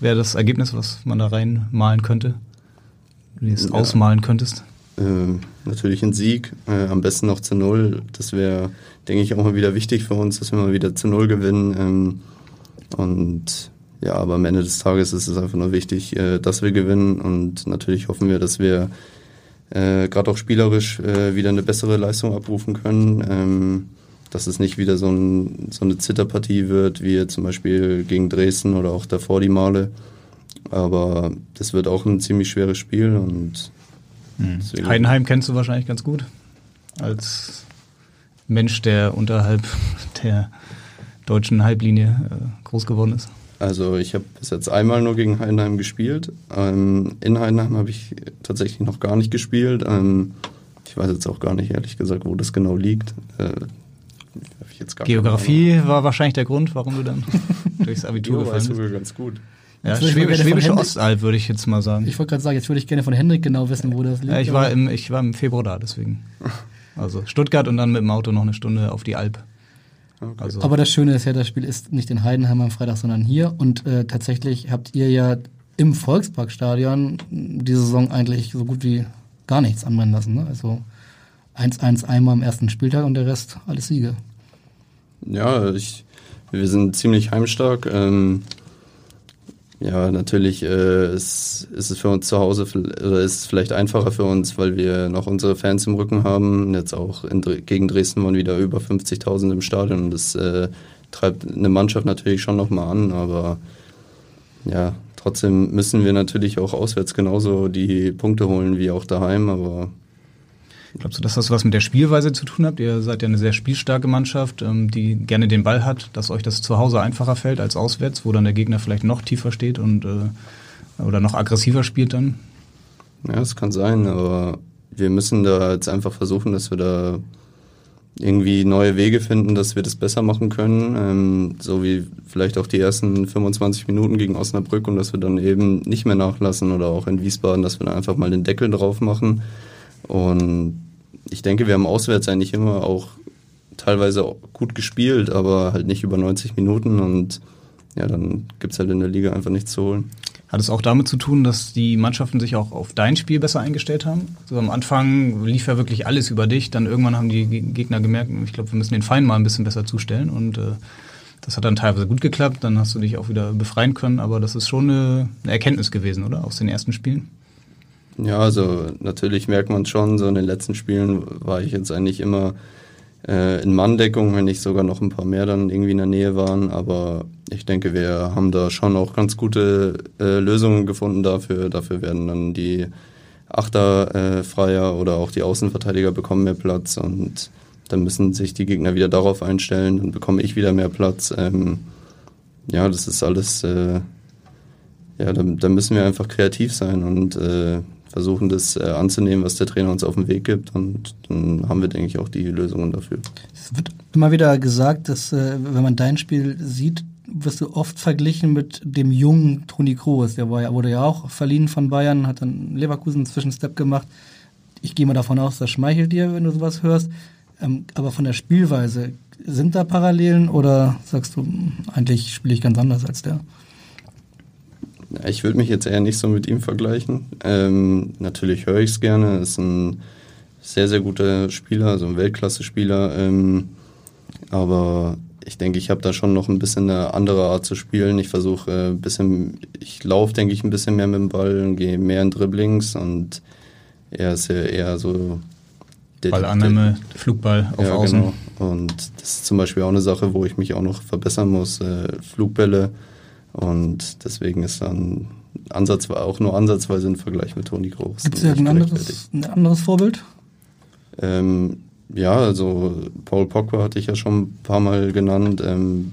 wäre 0.00 0.16
das 0.16 0.34
Ergebnis, 0.34 0.74
was 0.74 0.98
man 1.04 1.20
da 1.20 1.28
reinmalen 1.28 2.02
könnte? 2.02 2.34
Wie 3.38 3.50
du 3.50 3.54
es 3.54 3.66
Ja. 3.66 3.70
ausmalen 3.70 4.22
könntest? 4.22 4.64
Ähm, 4.98 5.38
natürlich 5.64 6.02
ein 6.02 6.12
Sieg, 6.12 6.52
äh, 6.66 6.88
am 6.88 7.00
besten 7.00 7.26
noch 7.28 7.38
zu 7.38 7.54
Null. 7.54 8.02
Das 8.10 8.32
wäre, 8.32 8.70
denke 9.06 9.22
ich, 9.22 9.32
auch 9.34 9.44
mal 9.44 9.54
wieder 9.54 9.76
wichtig 9.76 10.02
für 10.02 10.14
uns, 10.14 10.40
dass 10.40 10.50
wir 10.50 10.58
mal 10.58 10.72
wieder 10.72 10.96
zu 10.96 11.06
Null 11.06 11.28
gewinnen. 11.28 11.76
Ähm, 11.78 12.20
und 12.96 13.70
ja, 14.00 14.14
aber 14.14 14.34
am 14.34 14.44
Ende 14.46 14.64
des 14.64 14.80
Tages 14.80 15.12
ist 15.12 15.28
es 15.28 15.36
einfach 15.36 15.56
nur 15.56 15.70
wichtig, 15.70 16.16
äh, 16.16 16.40
dass 16.40 16.60
wir 16.60 16.72
gewinnen. 16.72 17.20
Und 17.20 17.68
natürlich 17.68 18.08
hoffen 18.08 18.28
wir, 18.28 18.40
dass 18.40 18.58
wir 18.58 18.90
äh, 19.74 20.08
gerade 20.08 20.30
auch 20.30 20.36
spielerisch 20.36 21.00
äh, 21.00 21.34
wieder 21.34 21.48
eine 21.48 21.62
bessere 21.62 21.96
Leistung 21.96 22.34
abrufen 22.34 22.82
können. 22.82 23.24
Ähm, 23.28 23.88
dass 24.32 24.46
es 24.46 24.58
nicht 24.58 24.78
wieder 24.78 24.96
so, 24.96 25.10
ein, 25.10 25.68
so 25.70 25.84
eine 25.84 25.98
Zitterpartie 25.98 26.68
wird, 26.70 27.02
wie 27.02 27.26
zum 27.26 27.44
Beispiel 27.44 28.02
gegen 28.04 28.30
Dresden 28.30 28.74
oder 28.76 28.90
auch 28.90 29.04
davor 29.04 29.42
die 29.42 29.50
Male. 29.50 29.90
Aber 30.70 31.32
das 31.54 31.74
wird 31.74 31.86
auch 31.86 32.06
ein 32.06 32.18
ziemlich 32.18 32.48
schweres 32.48 32.78
Spiel 32.78 33.14
und 33.14 33.70
deswegen- 34.38 34.86
Heidenheim 34.86 35.26
kennst 35.26 35.50
du 35.50 35.54
wahrscheinlich 35.54 35.86
ganz 35.86 36.02
gut. 36.02 36.24
Als 36.98 37.64
Mensch, 38.48 38.80
der 38.80 39.16
unterhalb 39.16 39.62
der 40.22 40.50
deutschen 41.26 41.62
Halblinie 41.62 42.20
äh, 42.30 42.64
groß 42.64 42.86
geworden 42.86 43.12
ist. 43.12 43.28
Also 43.62 43.96
ich 43.96 44.14
habe 44.14 44.24
bis 44.40 44.50
jetzt 44.50 44.68
einmal 44.68 45.02
nur 45.02 45.14
gegen 45.14 45.38
Heidenheim 45.38 45.78
gespielt. 45.78 46.32
Ähm, 46.52 47.14
in 47.20 47.38
Heidenheim 47.38 47.76
habe 47.76 47.90
ich 47.90 48.12
tatsächlich 48.42 48.80
noch 48.80 48.98
gar 48.98 49.14
nicht 49.14 49.30
gespielt. 49.30 49.84
Ähm, 49.86 50.32
ich 50.84 50.96
weiß 50.96 51.08
jetzt 51.08 51.28
auch 51.28 51.38
gar 51.38 51.54
nicht, 51.54 51.70
ehrlich 51.70 51.96
gesagt, 51.96 52.24
wo 52.24 52.34
das 52.34 52.52
genau 52.52 52.74
liegt. 52.74 53.14
Äh, 53.38 53.44
hab 53.44 54.70
ich 54.72 54.80
jetzt 54.80 54.96
gar 54.96 55.06
keine 55.06 55.14
Geografie 55.14 55.80
war 55.86 56.02
wahrscheinlich 56.02 56.34
der 56.34 56.44
Grund, 56.44 56.74
warum 56.74 56.96
du 56.96 57.04
dann 57.04 57.22
durchs 57.78 58.04
Abitur 58.04 58.38
Geo 58.38 58.40
gefallen 58.40 58.56
weiß 58.62 58.68
bist. 58.68 58.76
sogar 58.76 58.90
ganz 58.90 59.14
gut. 59.14 59.34
Ja, 59.84 59.94
Schwäb 59.94 60.34
Schwäbische 60.34 60.74
Ostalb 60.74 61.20
würde 61.20 61.36
ich 61.36 61.46
jetzt 61.46 61.64
mal 61.68 61.82
sagen. 61.82 62.04
Ich 62.08 62.18
wollte 62.18 62.30
gerade 62.30 62.42
sagen, 62.42 62.56
jetzt 62.56 62.68
würde 62.68 62.80
ich 62.80 62.88
gerne 62.88 63.04
von 63.04 63.12
Hendrik 63.12 63.42
genau 63.42 63.68
wissen, 63.68 63.92
wo 63.92 64.02
das 64.02 64.22
liegt. 64.22 64.32
Ja, 64.32 64.40
ich, 64.40 64.52
war 64.52 64.70
im, 64.70 64.88
ich 64.88 65.08
war 65.12 65.20
im 65.20 65.34
Februar 65.34 65.62
da, 65.62 65.78
deswegen. 65.78 66.24
Also 66.94 67.22
Stuttgart 67.24 67.68
und 67.68 67.78
dann 67.78 67.90
mit 67.90 68.02
dem 68.02 68.10
Auto 68.10 68.32
noch 68.32 68.42
eine 68.42 68.52
Stunde 68.52 68.92
auf 68.92 69.02
die 69.02 69.16
Alp. 69.16 69.42
Also, 70.38 70.62
Aber 70.62 70.76
das 70.76 70.90
Schöne 70.90 71.14
ist 71.14 71.24
ja, 71.24 71.32
das 71.32 71.48
Spiel 71.48 71.64
ist 71.64 71.92
nicht 71.92 72.10
in 72.10 72.22
Heidenheim 72.22 72.60
am 72.60 72.70
Freitag, 72.70 72.96
sondern 72.96 73.22
hier. 73.22 73.54
Und 73.58 73.86
äh, 73.86 74.04
tatsächlich 74.04 74.70
habt 74.70 74.94
ihr 74.94 75.10
ja 75.10 75.36
im 75.76 75.94
Volksparkstadion 75.94 77.18
die 77.30 77.74
Saison 77.74 78.10
eigentlich 78.10 78.52
so 78.52 78.64
gut 78.64 78.84
wie 78.84 79.04
gar 79.46 79.60
nichts 79.60 79.84
anbrennen 79.84 80.12
lassen. 80.12 80.34
Ne? 80.34 80.46
Also 80.46 80.80
1-1 81.56 82.04
einmal 82.04 82.34
am 82.34 82.42
ersten 82.42 82.68
Spieltag 82.68 83.04
und 83.04 83.14
der 83.14 83.26
Rest 83.26 83.58
alles 83.66 83.88
Siege. 83.88 84.14
Ja, 85.26 85.70
ich, 85.72 86.04
wir 86.50 86.66
sind 86.68 86.96
ziemlich 86.96 87.30
heimstark. 87.30 87.86
Ähm, 87.86 88.42
ja, 89.82 90.12
natürlich 90.12 90.62
äh, 90.62 91.12
ist, 91.12 91.68
ist 91.72 91.90
es 91.90 91.98
für 91.98 92.08
uns 92.08 92.28
zu 92.28 92.38
Hause 92.38 92.66
oder 92.74 93.20
ist 93.20 93.40
es 93.40 93.46
vielleicht 93.46 93.72
einfacher 93.72 94.12
für 94.12 94.24
uns, 94.24 94.56
weil 94.56 94.76
wir 94.76 95.08
noch 95.08 95.26
unsere 95.26 95.56
Fans 95.56 95.86
im 95.86 95.94
Rücken 95.94 96.22
haben. 96.22 96.72
Jetzt 96.74 96.94
auch 96.94 97.24
in, 97.24 97.40
gegen 97.66 97.88
Dresden 97.88 98.22
waren 98.24 98.34
wieder 98.34 98.58
über 98.58 98.78
50.000 98.78 99.50
im 99.50 99.60
Stadion. 99.60 100.10
Das 100.10 100.34
äh, 100.34 100.68
treibt 101.10 101.50
eine 101.50 101.68
Mannschaft 101.68 102.06
natürlich 102.06 102.42
schon 102.42 102.56
nochmal 102.56 102.88
an, 102.88 103.12
aber 103.12 103.58
ja, 104.64 104.94
trotzdem 105.16 105.72
müssen 105.72 106.04
wir 106.04 106.12
natürlich 106.12 106.58
auch 106.58 106.74
auswärts 106.74 107.14
genauso 107.14 107.68
die 107.68 108.12
Punkte 108.12 108.48
holen 108.48 108.78
wie 108.78 108.92
auch 108.92 109.04
daheim, 109.04 109.48
aber 109.50 109.90
Glaubst 110.98 111.18
du, 111.18 111.22
dass 111.22 111.34
das 111.34 111.50
was 111.50 111.64
mit 111.64 111.72
der 111.72 111.80
Spielweise 111.80 112.32
zu 112.32 112.44
tun 112.44 112.66
hat? 112.66 112.78
Ihr 112.78 113.00
seid 113.00 113.22
ja 113.22 113.28
eine 113.28 113.38
sehr 113.38 113.52
spielstarke 113.52 114.08
Mannschaft, 114.08 114.60
ähm, 114.62 114.90
die 114.90 115.14
gerne 115.16 115.48
den 115.48 115.62
Ball 115.62 115.84
hat, 115.84 116.10
dass 116.12 116.30
euch 116.30 116.42
das 116.42 116.60
zu 116.60 116.76
Hause 116.76 117.00
einfacher 117.00 117.36
fällt 117.36 117.60
als 117.60 117.76
auswärts, 117.76 118.24
wo 118.24 118.32
dann 118.32 118.44
der 118.44 118.52
Gegner 118.52 118.78
vielleicht 118.78 119.04
noch 119.04 119.22
tiefer 119.22 119.52
steht 119.52 119.78
und 119.78 120.04
äh, 120.04 121.02
oder 121.02 121.20
noch 121.20 121.34
aggressiver 121.34 121.82
spielt 121.82 122.12
dann? 122.12 122.34
Ja, 123.26 123.36
das 123.36 123.56
kann 123.56 123.72
sein, 123.72 124.06
aber 124.06 124.58
wir 124.90 125.08
müssen 125.08 125.44
da 125.44 125.72
jetzt 125.72 125.88
einfach 125.88 126.12
versuchen, 126.12 126.52
dass 126.52 126.70
wir 126.70 126.76
da 126.76 127.18
irgendwie 128.18 128.64
neue 128.64 128.96
Wege 128.96 129.20
finden, 129.20 129.54
dass 129.54 129.74
wir 129.74 129.82
das 129.82 129.96
besser 129.96 130.20
machen 130.20 130.50
können. 130.50 130.96
Ähm, 130.96 131.54
so 131.60 131.82
wie 131.82 132.06
vielleicht 132.26 132.58
auch 132.58 132.66
die 132.66 132.78
ersten 132.78 133.26
25 133.26 133.86
Minuten 133.86 134.18
gegen 134.18 134.36
Osnabrück 134.36 134.86
und 134.86 134.96
dass 134.96 135.12
wir 135.14 135.20
dann 135.20 135.38
eben 135.38 135.80
nicht 135.80 136.04
mehr 136.04 136.14
nachlassen 136.14 136.72
oder 136.72 136.88
auch 136.88 137.06
in 137.06 137.22
Wiesbaden, 137.22 137.62
dass 137.62 137.80
wir 137.80 137.86
dann 137.86 137.96
einfach 137.96 138.16
mal 138.16 138.30
den 138.30 138.44
Deckel 138.44 138.68
drauf 138.68 139.00
machen. 139.00 139.42
Und 140.08 140.80
ich 141.30 141.42
denke, 141.42 141.66
wir 141.66 141.74
haben 141.74 141.86
auswärts 141.86 142.28
eigentlich 142.28 142.52
immer 142.52 142.84
auch 142.84 143.08
teilweise 143.76 144.34
gut 144.52 144.74
gespielt, 144.74 145.30
aber 145.30 145.72
halt 145.72 145.86
nicht 145.86 146.02
über 146.02 146.16
90 146.16 146.56
Minuten 146.56 147.00
und 147.00 147.40
ja, 147.96 148.06
dann 148.06 148.44
gibt's 148.58 148.78
halt 148.78 148.90
in 148.90 149.00
der 149.00 149.08
Liga 149.08 149.32
einfach 149.32 149.50
nichts 149.50 149.72
zu 149.72 149.82
holen. 149.82 150.10
Hat 150.48 150.60
es 150.60 150.68
auch 150.68 150.82
damit 150.82 151.08
zu 151.08 151.16
tun, 151.16 151.44
dass 151.44 151.72
die 151.72 151.96
Mannschaften 151.96 152.38
sich 152.38 152.56
auch 152.56 152.72
auf 152.72 152.92
dein 152.92 153.16
Spiel 153.16 153.40
besser 153.40 153.60
eingestellt 153.60 154.04
haben? 154.04 154.36
So 154.46 154.58
am 154.58 154.68
Anfang 154.70 155.44
lief 155.46 155.66
ja 155.66 155.78
wirklich 155.78 156.06
alles 156.06 156.30
über 156.30 156.46
dich, 156.46 156.70
dann 156.70 156.84
irgendwann 156.86 157.16
haben 157.16 157.30
die 157.30 157.46
Ge- 157.46 157.60
Gegner 157.60 158.00
gemerkt, 158.00 158.30
ich 158.44 158.52
glaube, 158.52 158.70
wir 158.70 158.76
müssen 158.76 158.92
den 158.92 159.02
Feind 159.02 159.26
mal 159.26 159.36
ein 159.36 159.44
bisschen 159.44 159.64
besser 159.64 159.86
zustellen 159.86 160.28
und 160.28 160.58
äh, 160.58 160.72
das 161.40 161.56
hat 161.56 161.64
dann 161.64 161.76
teilweise 161.76 162.06
gut 162.06 162.20
geklappt, 162.20 162.58
dann 162.64 162.78
hast 162.78 162.94
du 162.94 162.98
dich 162.98 163.16
auch 163.16 163.28
wieder 163.30 163.52
befreien 163.54 163.94
können, 163.94 164.20
aber 164.20 164.40
das 164.40 164.54
ist 164.54 164.68
schon 164.68 164.90
eine, 164.90 165.28
eine 165.42 165.52
Erkenntnis 165.52 165.90
gewesen, 165.90 166.22
oder? 166.24 166.44
Aus 166.44 166.56
den 166.58 166.68
ersten 166.68 166.92
Spielen? 166.92 167.28
Ja, 168.18 168.38
also 168.38 168.86
natürlich 169.00 169.48
merkt 169.48 169.70
man 169.70 169.86
schon, 169.86 170.18
so 170.18 170.26
in 170.26 170.34
den 170.34 170.44
letzten 170.44 170.74
Spielen 170.74 171.24
war 171.40 171.62
ich 171.62 171.72
jetzt 171.72 171.90
eigentlich 171.90 172.20
immer 172.20 172.54
äh, 173.26 173.62
in 173.62 173.74
Manndeckung, 173.74 174.34
wenn 174.34 174.44
nicht 174.44 174.60
sogar 174.60 174.84
noch 174.84 175.00
ein 175.00 175.08
paar 175.08 175.24
mehr 175.24 175.46
dann 175.46 175.70
irgendwie 175.70 175.92
in 175.92 175.98
der 175.98 176.06
Nähe 176.06 176.36
waren. 176.36 176.70
Aber 176.70 177.24
ich 177.50 177.64
denke, 177.64 177.94
wir 177.94 178.32
haben 178.34 178.52
da 178.52 178.70
schon 178.70 178.96
auch 178.96 179.14
ganz 179.14 179.36
gute 179.36 179.98
äh, 180.20 180.38
Lösungen 180.40 180.86
gefunden 180.86 181.22
dafür. 181.22 181.70
Dafür 181.70 182.02
werden 182.02 182.28
dann 182.28 182.54
die 182.54 182.86
Achter 183.48 184.14
äh, 184.14 184.42
freier 184.42 184.94
oder 184.94 185.16
auch 185.16 185.30
die 185.30 185.42
Außenverteidiger 185.42 186.10
bekommen 186.10 186.44
mehr 186.44 186.54
Platz 186.54 186.96
und 186.96 187.50
dann 187.88 188.02
müssen 188.02 188.32
sich 188.32 188.54
die 188.54 188.64
Gegner 188.64 188.94
wieder 188.94 189.10
darauf 189.10 189.42
einstellen, 189.42 189.98
dann 189.98 190.12
bekomme 190.12 190.40
ich 190.40 190.56
wieder 190.56 190.72
mehr 190.72 190.88
Platz. 190.88 191.34
Ähm, 191.36 191.80
ja, 192.70 192.88
das 192.88 193.06
ist 193.06 193.22
alles, 193.22 193.62
äh, 193.64 194.00
ja, 195.18 195.32
da, 195.34 195.42
da, 195.42 195.68
müssen 195.68 195.94
wir 195.94 196.06
einfach 196.06 196.28
kreativ 196.28 196.72
sein 196.72 197.02
und 197.02 197.36
äh, 197.36 197.80
versuchen, 198.12 198.48
das 198.48 198.76
äh, 198.76 198.82
anzunehmen, 198.82 199.44
was 199.44 199.56
der 199.56 199.66
Trainer 199.66 199.90
uns 199.90 200.04
auf 200.04 200.14
den 200.14 200.28
Weg 200.28 200.44
gibt. 200.44 200.74
Und 200.74 201.14
dann 201.28 201.68
haben 201.68 201.80
wir, 201.80 201.88
denke 201.88 202.06
ich, 202.06 202.18
auch 202.18 202.28
die 202.28 202.44
Lösungen 202.44 202.92
dafür. 202.92 203.18
Es 203.54 203.74
wird 203.74 203.90
immer 204.14 204.30
wieder 204.30 204.58
gesagt, 204.58 205.08
dass, 205.08 205.32
äh, 205.32 205.56
wenn 205.62 205.82
man 205.82 205.96
dein 205.96 206.18
Spiel 206.18 206.56
sieht, 206.60 207.04
wirst 207.26 207.60
du 207.60 207.74
oft 207.74 207.98
verglichen 207.98 208.52
mit 208.52 208.82
dem 208.84 209.10
jungen 209.10 209.66
Toni 209.66 209.94
Kroos. 209.94 210.34
Der 210.34 210.50
war 210.50 210.62
ja, 210.62 210.72
wurde 210.72 210.90
ja 210.90 211.02
auch 211.02 211.30
verliehen 211.30 211.68
von 211.68 211.88
Bayern, 211.88 212.26
hat 212.26 212.42
dann 212.42 212.76
Leverkusen 212.76 213.18
einen 213.18 213.26
Zwischenstep 213.26 213.74
gemacht. 213.74 214.06
Ich 214.82 214.94
gehe 214.94 215.06
mal 215.06 215.14
davon 215.14 215.38
aus, 215.38 215.58
das 215.58 215.70
schmeichelt 215.70 216.12
dir, 216.12 216.34
wenn 216.34 216.44
du 216.44 216.50
sowas 216.50 216.82
hörst. 216.82 217.10
Ähm, 217.60 217.86
aber 217.94 218.10
von 218.10 218.24
der 218.24 218.34
Spielweise, 218.34 219.12
sind 219.44 219.74
da 219.74 219.84
Parallelen 219.84 220.48
oder 220.48 220.96
sagst 221.04 221.36
du, 221.36 221.46
eigentlich 221.92 222.34
spiele 222.34 222.54
ich 222.54 222.60
ganz 222.60 222.78
anders 222.78 223.04
als 223.04 223.22
der? 223.22 223.40
Ich 225.26 225.44
würde 225.44 225.56
mich 225.56 225.68
jetzt 225.68 225.86
eher 225.86 226.00
nicht 226.00 226.18
so 226.18 226.28
mit 226.28 226.46
ihm 226.46 226.60
vergleichen. 226.60 227.26
Ähm, 227.44 228.14
natürlich 228.18 228.66
höre 228.66 228.80
ich 228.80 228.90
es 228.90 229.00
gerne. 229.00 229.38
Ist 229.38 229.58
ein 229.58 230.00
sehr, 230.60 230.88
sehr 230.88 231.00
guter 231.00 231.50
Spieler, 231.50 231.86
also 231.86 232.06
ein 232.06 232.16
Weltklasse-Spieler. 232.16 233.16
Ähm, 233.18 233.70
aber 234.50 235.16
ich 235.44 235.58
denke, 235.58 235.78
ich 235.78 235.90
habe 235.90 236.00
da 236.00 236.12
schon 236.12 236.32
noch 236.32 236.48
ein 236.48 236.58
bisschen 236.58 236.88
eine 236.88 237.14
andere 237.14 237.44
Art 237.48 237.66
zu 237.66 237.74
spielen. 237.74 238.18
Ich 238.18 238.28
versuche 238.28 238.70
äh, 238.70 238.88
ein 238.88 239.00
bisschen, 239.00 239.60
ich 239.80 240.04
laufe, 240.04 240.32
denke 240.32 240.54
ich, 240.54 240.64
ein 240.64 240.70
bisschen 240.70 240.96
mehr 240.96 241.06
mit 241.06 241.20
dem 241.20 241.28
Ball 241.28 241.60
und 241.60 241.76
gehe 241.76 241.98
mehr 241.98 242.22
in 242.22 242.30
Dribblings 242.30 242.94
und 242.94 243.42
er 244.10 244.34
ist 244.34 244.48
ja 244.48 244.62
eher 244.62 244.98
so 244.98 245.40
Ballannahme, 246.20 246.96
Flugball 247.16 247.72
auf 247.76 247.84
ja, 247.84 247.94
Außen. 247.94 248.20
Genau. 248.20 248.34
Und 248.58 248.94
das 249.20 249.34
ist 249.34 249.46
zum 249.46 249.56
Beispiel 249.56 249.82
auch 249.82 249.88
eine 249.88 250.00
Sache, 250.00 250.34
wo 250.34 250.44
ich 250.44 250.56
mich 250.56 250.74
auch 250.74 250.82
noch 250.82 251.02
verbessern 251.02 251.48
muss. 251.48 251.80
Äh, 251.80 252.08
Flugbälle. 252.20 252.90
Und 253.52 254.24
deswegen 254.24 254.62
ist 254.62 254.82
dann 254.82 255.28
Ansatz, 255.70 256.08
auch 256.10 256.40
nur 256.40 256.56
ansatzweise 256.56 257.08
ein 257.08 257.16
Vergleich 257.16 257.56
mit 257.56 257.68
Toni 257.68 257.90
Groß. 257.90 258.24
Gibt 258.24 258.38
es 258.38 258.44
irgendein 258.44 258.82
anderes, 258.82 259.30
ein 259.32 259.44
anderes 259.44 259.80
Vorbild? 259.80 260.24
Ähm, 261.20 261.78
ja, 262.14 262.34
also 262.34 262.94
Paul 263.24 263.46
Pogba 263.46 263.82
hatte 263.82 263.98
ich 263.98 264.06
ja 264.06 264.14
schon 264.14 264.40
ein 264.40 264.58
paar 264.62 264.80
Mal 264.80 265.12
genannt. 265.12 265.62
Ähm, 265.64 266.12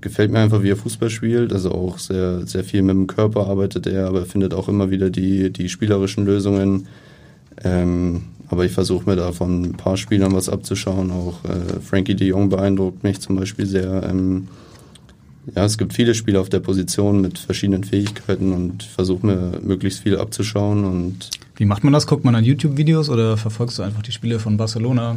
gefällt 0.00 0.32
mir 0.32 0.40
einfach, 0.40 0.62
wie 0.62 0.70
er 0.70 0.76
Fußball 0.76 1.10
spielt. 1.10 1.52
Also 1.52 1.72
auch 1.72 1.98
sehr, 1.98 2.46
sehr 2.46 2.64
viel 2.64 2.82
mit 2.82 2.94
dem 2.94 3.06
Körper 3.06 3.46
arbeitet 3.46 3.86
er, 3.86 4.08
aber 4.08 4.20
er 4.20 4.26
findet 4.26 4.54
auch 4.54 4.68
immer 4.68 4.90
wieder 4.90 5.10
die, 5.10 5.50
die 5.52 5.68
spielerischen 5.68 6.24
Lösungen. 6.24 6.86
Ähm, 7.62 8.22
aber 8.48 8.64
ich 8.66 8.72
versuche 8.72 9.08
mir 9.08 9.16
da 9.16 9.32
von 9.32 9.62
ein 9.62 9.72
paar 9.72 9.96
Spielern 9.96 10.34
was 10.34 10.48
abzuschauen. 10.48 11.10
Auch 11.10 11.44
äh, 11.44 11.80
Frankie 11.80 12.14
de 12.14 12.28
Jong 12.28 12.50
beeindruckt 12.50 13.02
mich 13.02 13.20
zum 13.20 13.36
Beispiel 13.36 13.66
sehr. 13.66 14.02
Ähm, 14.02 14.48
ja, 15.54 15.64
es 15.64 15.76
gibt 15.76 15.92
viele 15.92 16.14
Spieler 16.14 16.40
auf 16.40 16.48
der 16.48 16.60
Position 16.60 17.20
mit 17.20 17.38
verschiedenen 17.38 17.84
Fähigkeiten 17.84 18.52
und 18.52 18.84
versuche 18.84 19.26
mir 19.26 19.60
möglichst 19.62 20.00
viel 20.00 20.16
abzuschauen. 20.16 20.84
Und 20.84 21.30
Wie 21.56 21.64
macht 21.64 21.84
man 21.84 21.92
das? 21.92 22.06
Guckt 22.06 22.24
man 22.24 22.34
an 22.34 22.44
YouTube-Videos 22.44 23.08
oder 23.08 23.36
verfolgst 23.36 23.78
du 23.78 23.82
einfach 23.82 24.02
die 24.02 24.12
Spiele 24.12 24.38
von 24.38 24.56
Barcelona? 24.56 25.16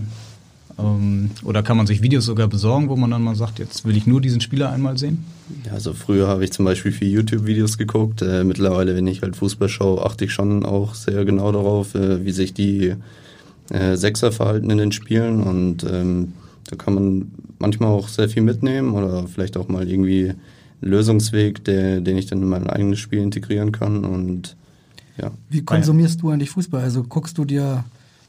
Ähm, 0.78 1.30
oder 1.44 1.62
kann 1.64 1.78
man 1.78 1.88
sich 1.88 2.02
Videos 2.02 2.26
sogar 2.26 2.48
besorgen, 2.48 2.90
wo 2.90 2.96
man 2.96 3.12
dann 3.12 3.22
mal 3.22 3.36
sagt, 3.36 3.60
jetzt 3.60 3.86
will 3.86 3.96
ich 3.96 4.08
nur 4.08 4.20
diesen 4.20 4.42
Spieler 4.42 4.72
einmal 4.72 4.98
sehen? 4.98 5.24
Ja, 5.66 5.74
also 5.74 5.94
früher 5.94 6.28
habe 6.28 6.44
ich 6.44 6.52
zum 6.52 6.66
Beispiel 6.66 6.92
viel 6.92 7.10
YouTube-Videos 7.10 7.78
geguckt. 7.78 8.22
Äh, 8.24 8.44
mittlerweile, 8.44 8.96
wenn 8.96 9.08
ich 9.08 9.22
halt 9.22 9.36
Fußball 9.36 9.70
schaue, 9.70 10.06
achte 10.06 10.26
ich 10.26 10.34
schon 10.34 10.66
auch 10.66 10.96
sehr 10.96 11.24
genau 11.24 11.52
darauf, 11.52 11.94
äh, 11.94 12.26
wie 12.26 12.32
sich 12.32 12.54
die 12.54 12.96
äh, 13.70 13.96
Sechser 13.96 14.32
verhalten 14.32 14.70
in 14.72 14.80
den 14.80 14.92
Spielen. 14.92 15.42
Und 15.42 15.84
ähm, 15.84 16.34
da 16.70 16.76
kann 16.76 16.96
man 16.96 17.32
manchmal 17.60 17.90
auch 17.90 18.08
sehr 18.08 18.30
viel 18.30 18.42
mitnehmen 18.42 18.94
oder 18.94 19.28
vielleicht 19.28 19.58
auch 19.58 19.68
mal 19.68 19.88
irgendwie 19.88 20.30
einen 20.30 20.40
Lösungsweg, 20.82 21.64
der, 21.64 22.02
den 22.02 22.18
ich 22.18 22.26
dann 22.26 22.42
in 22.42 22.50
mein 22.50 22.70
eigenes 22.70 23.00
Spiel 23.00 23.20
integrieren 23.20 23.72
kann. 23.72 24.04
Und 24.04 24.56
ja. 25.18 25.32
Wie 25.50 25.64
konsumierst 25.64 26.22
du 26.22 26.30
eigentlich 26.30 26.50
Fußball? 26.50 26.82
Also 26.82 27.04
guckst 27.04 27.38
du 27.38 27.46
dir 27.46 27.84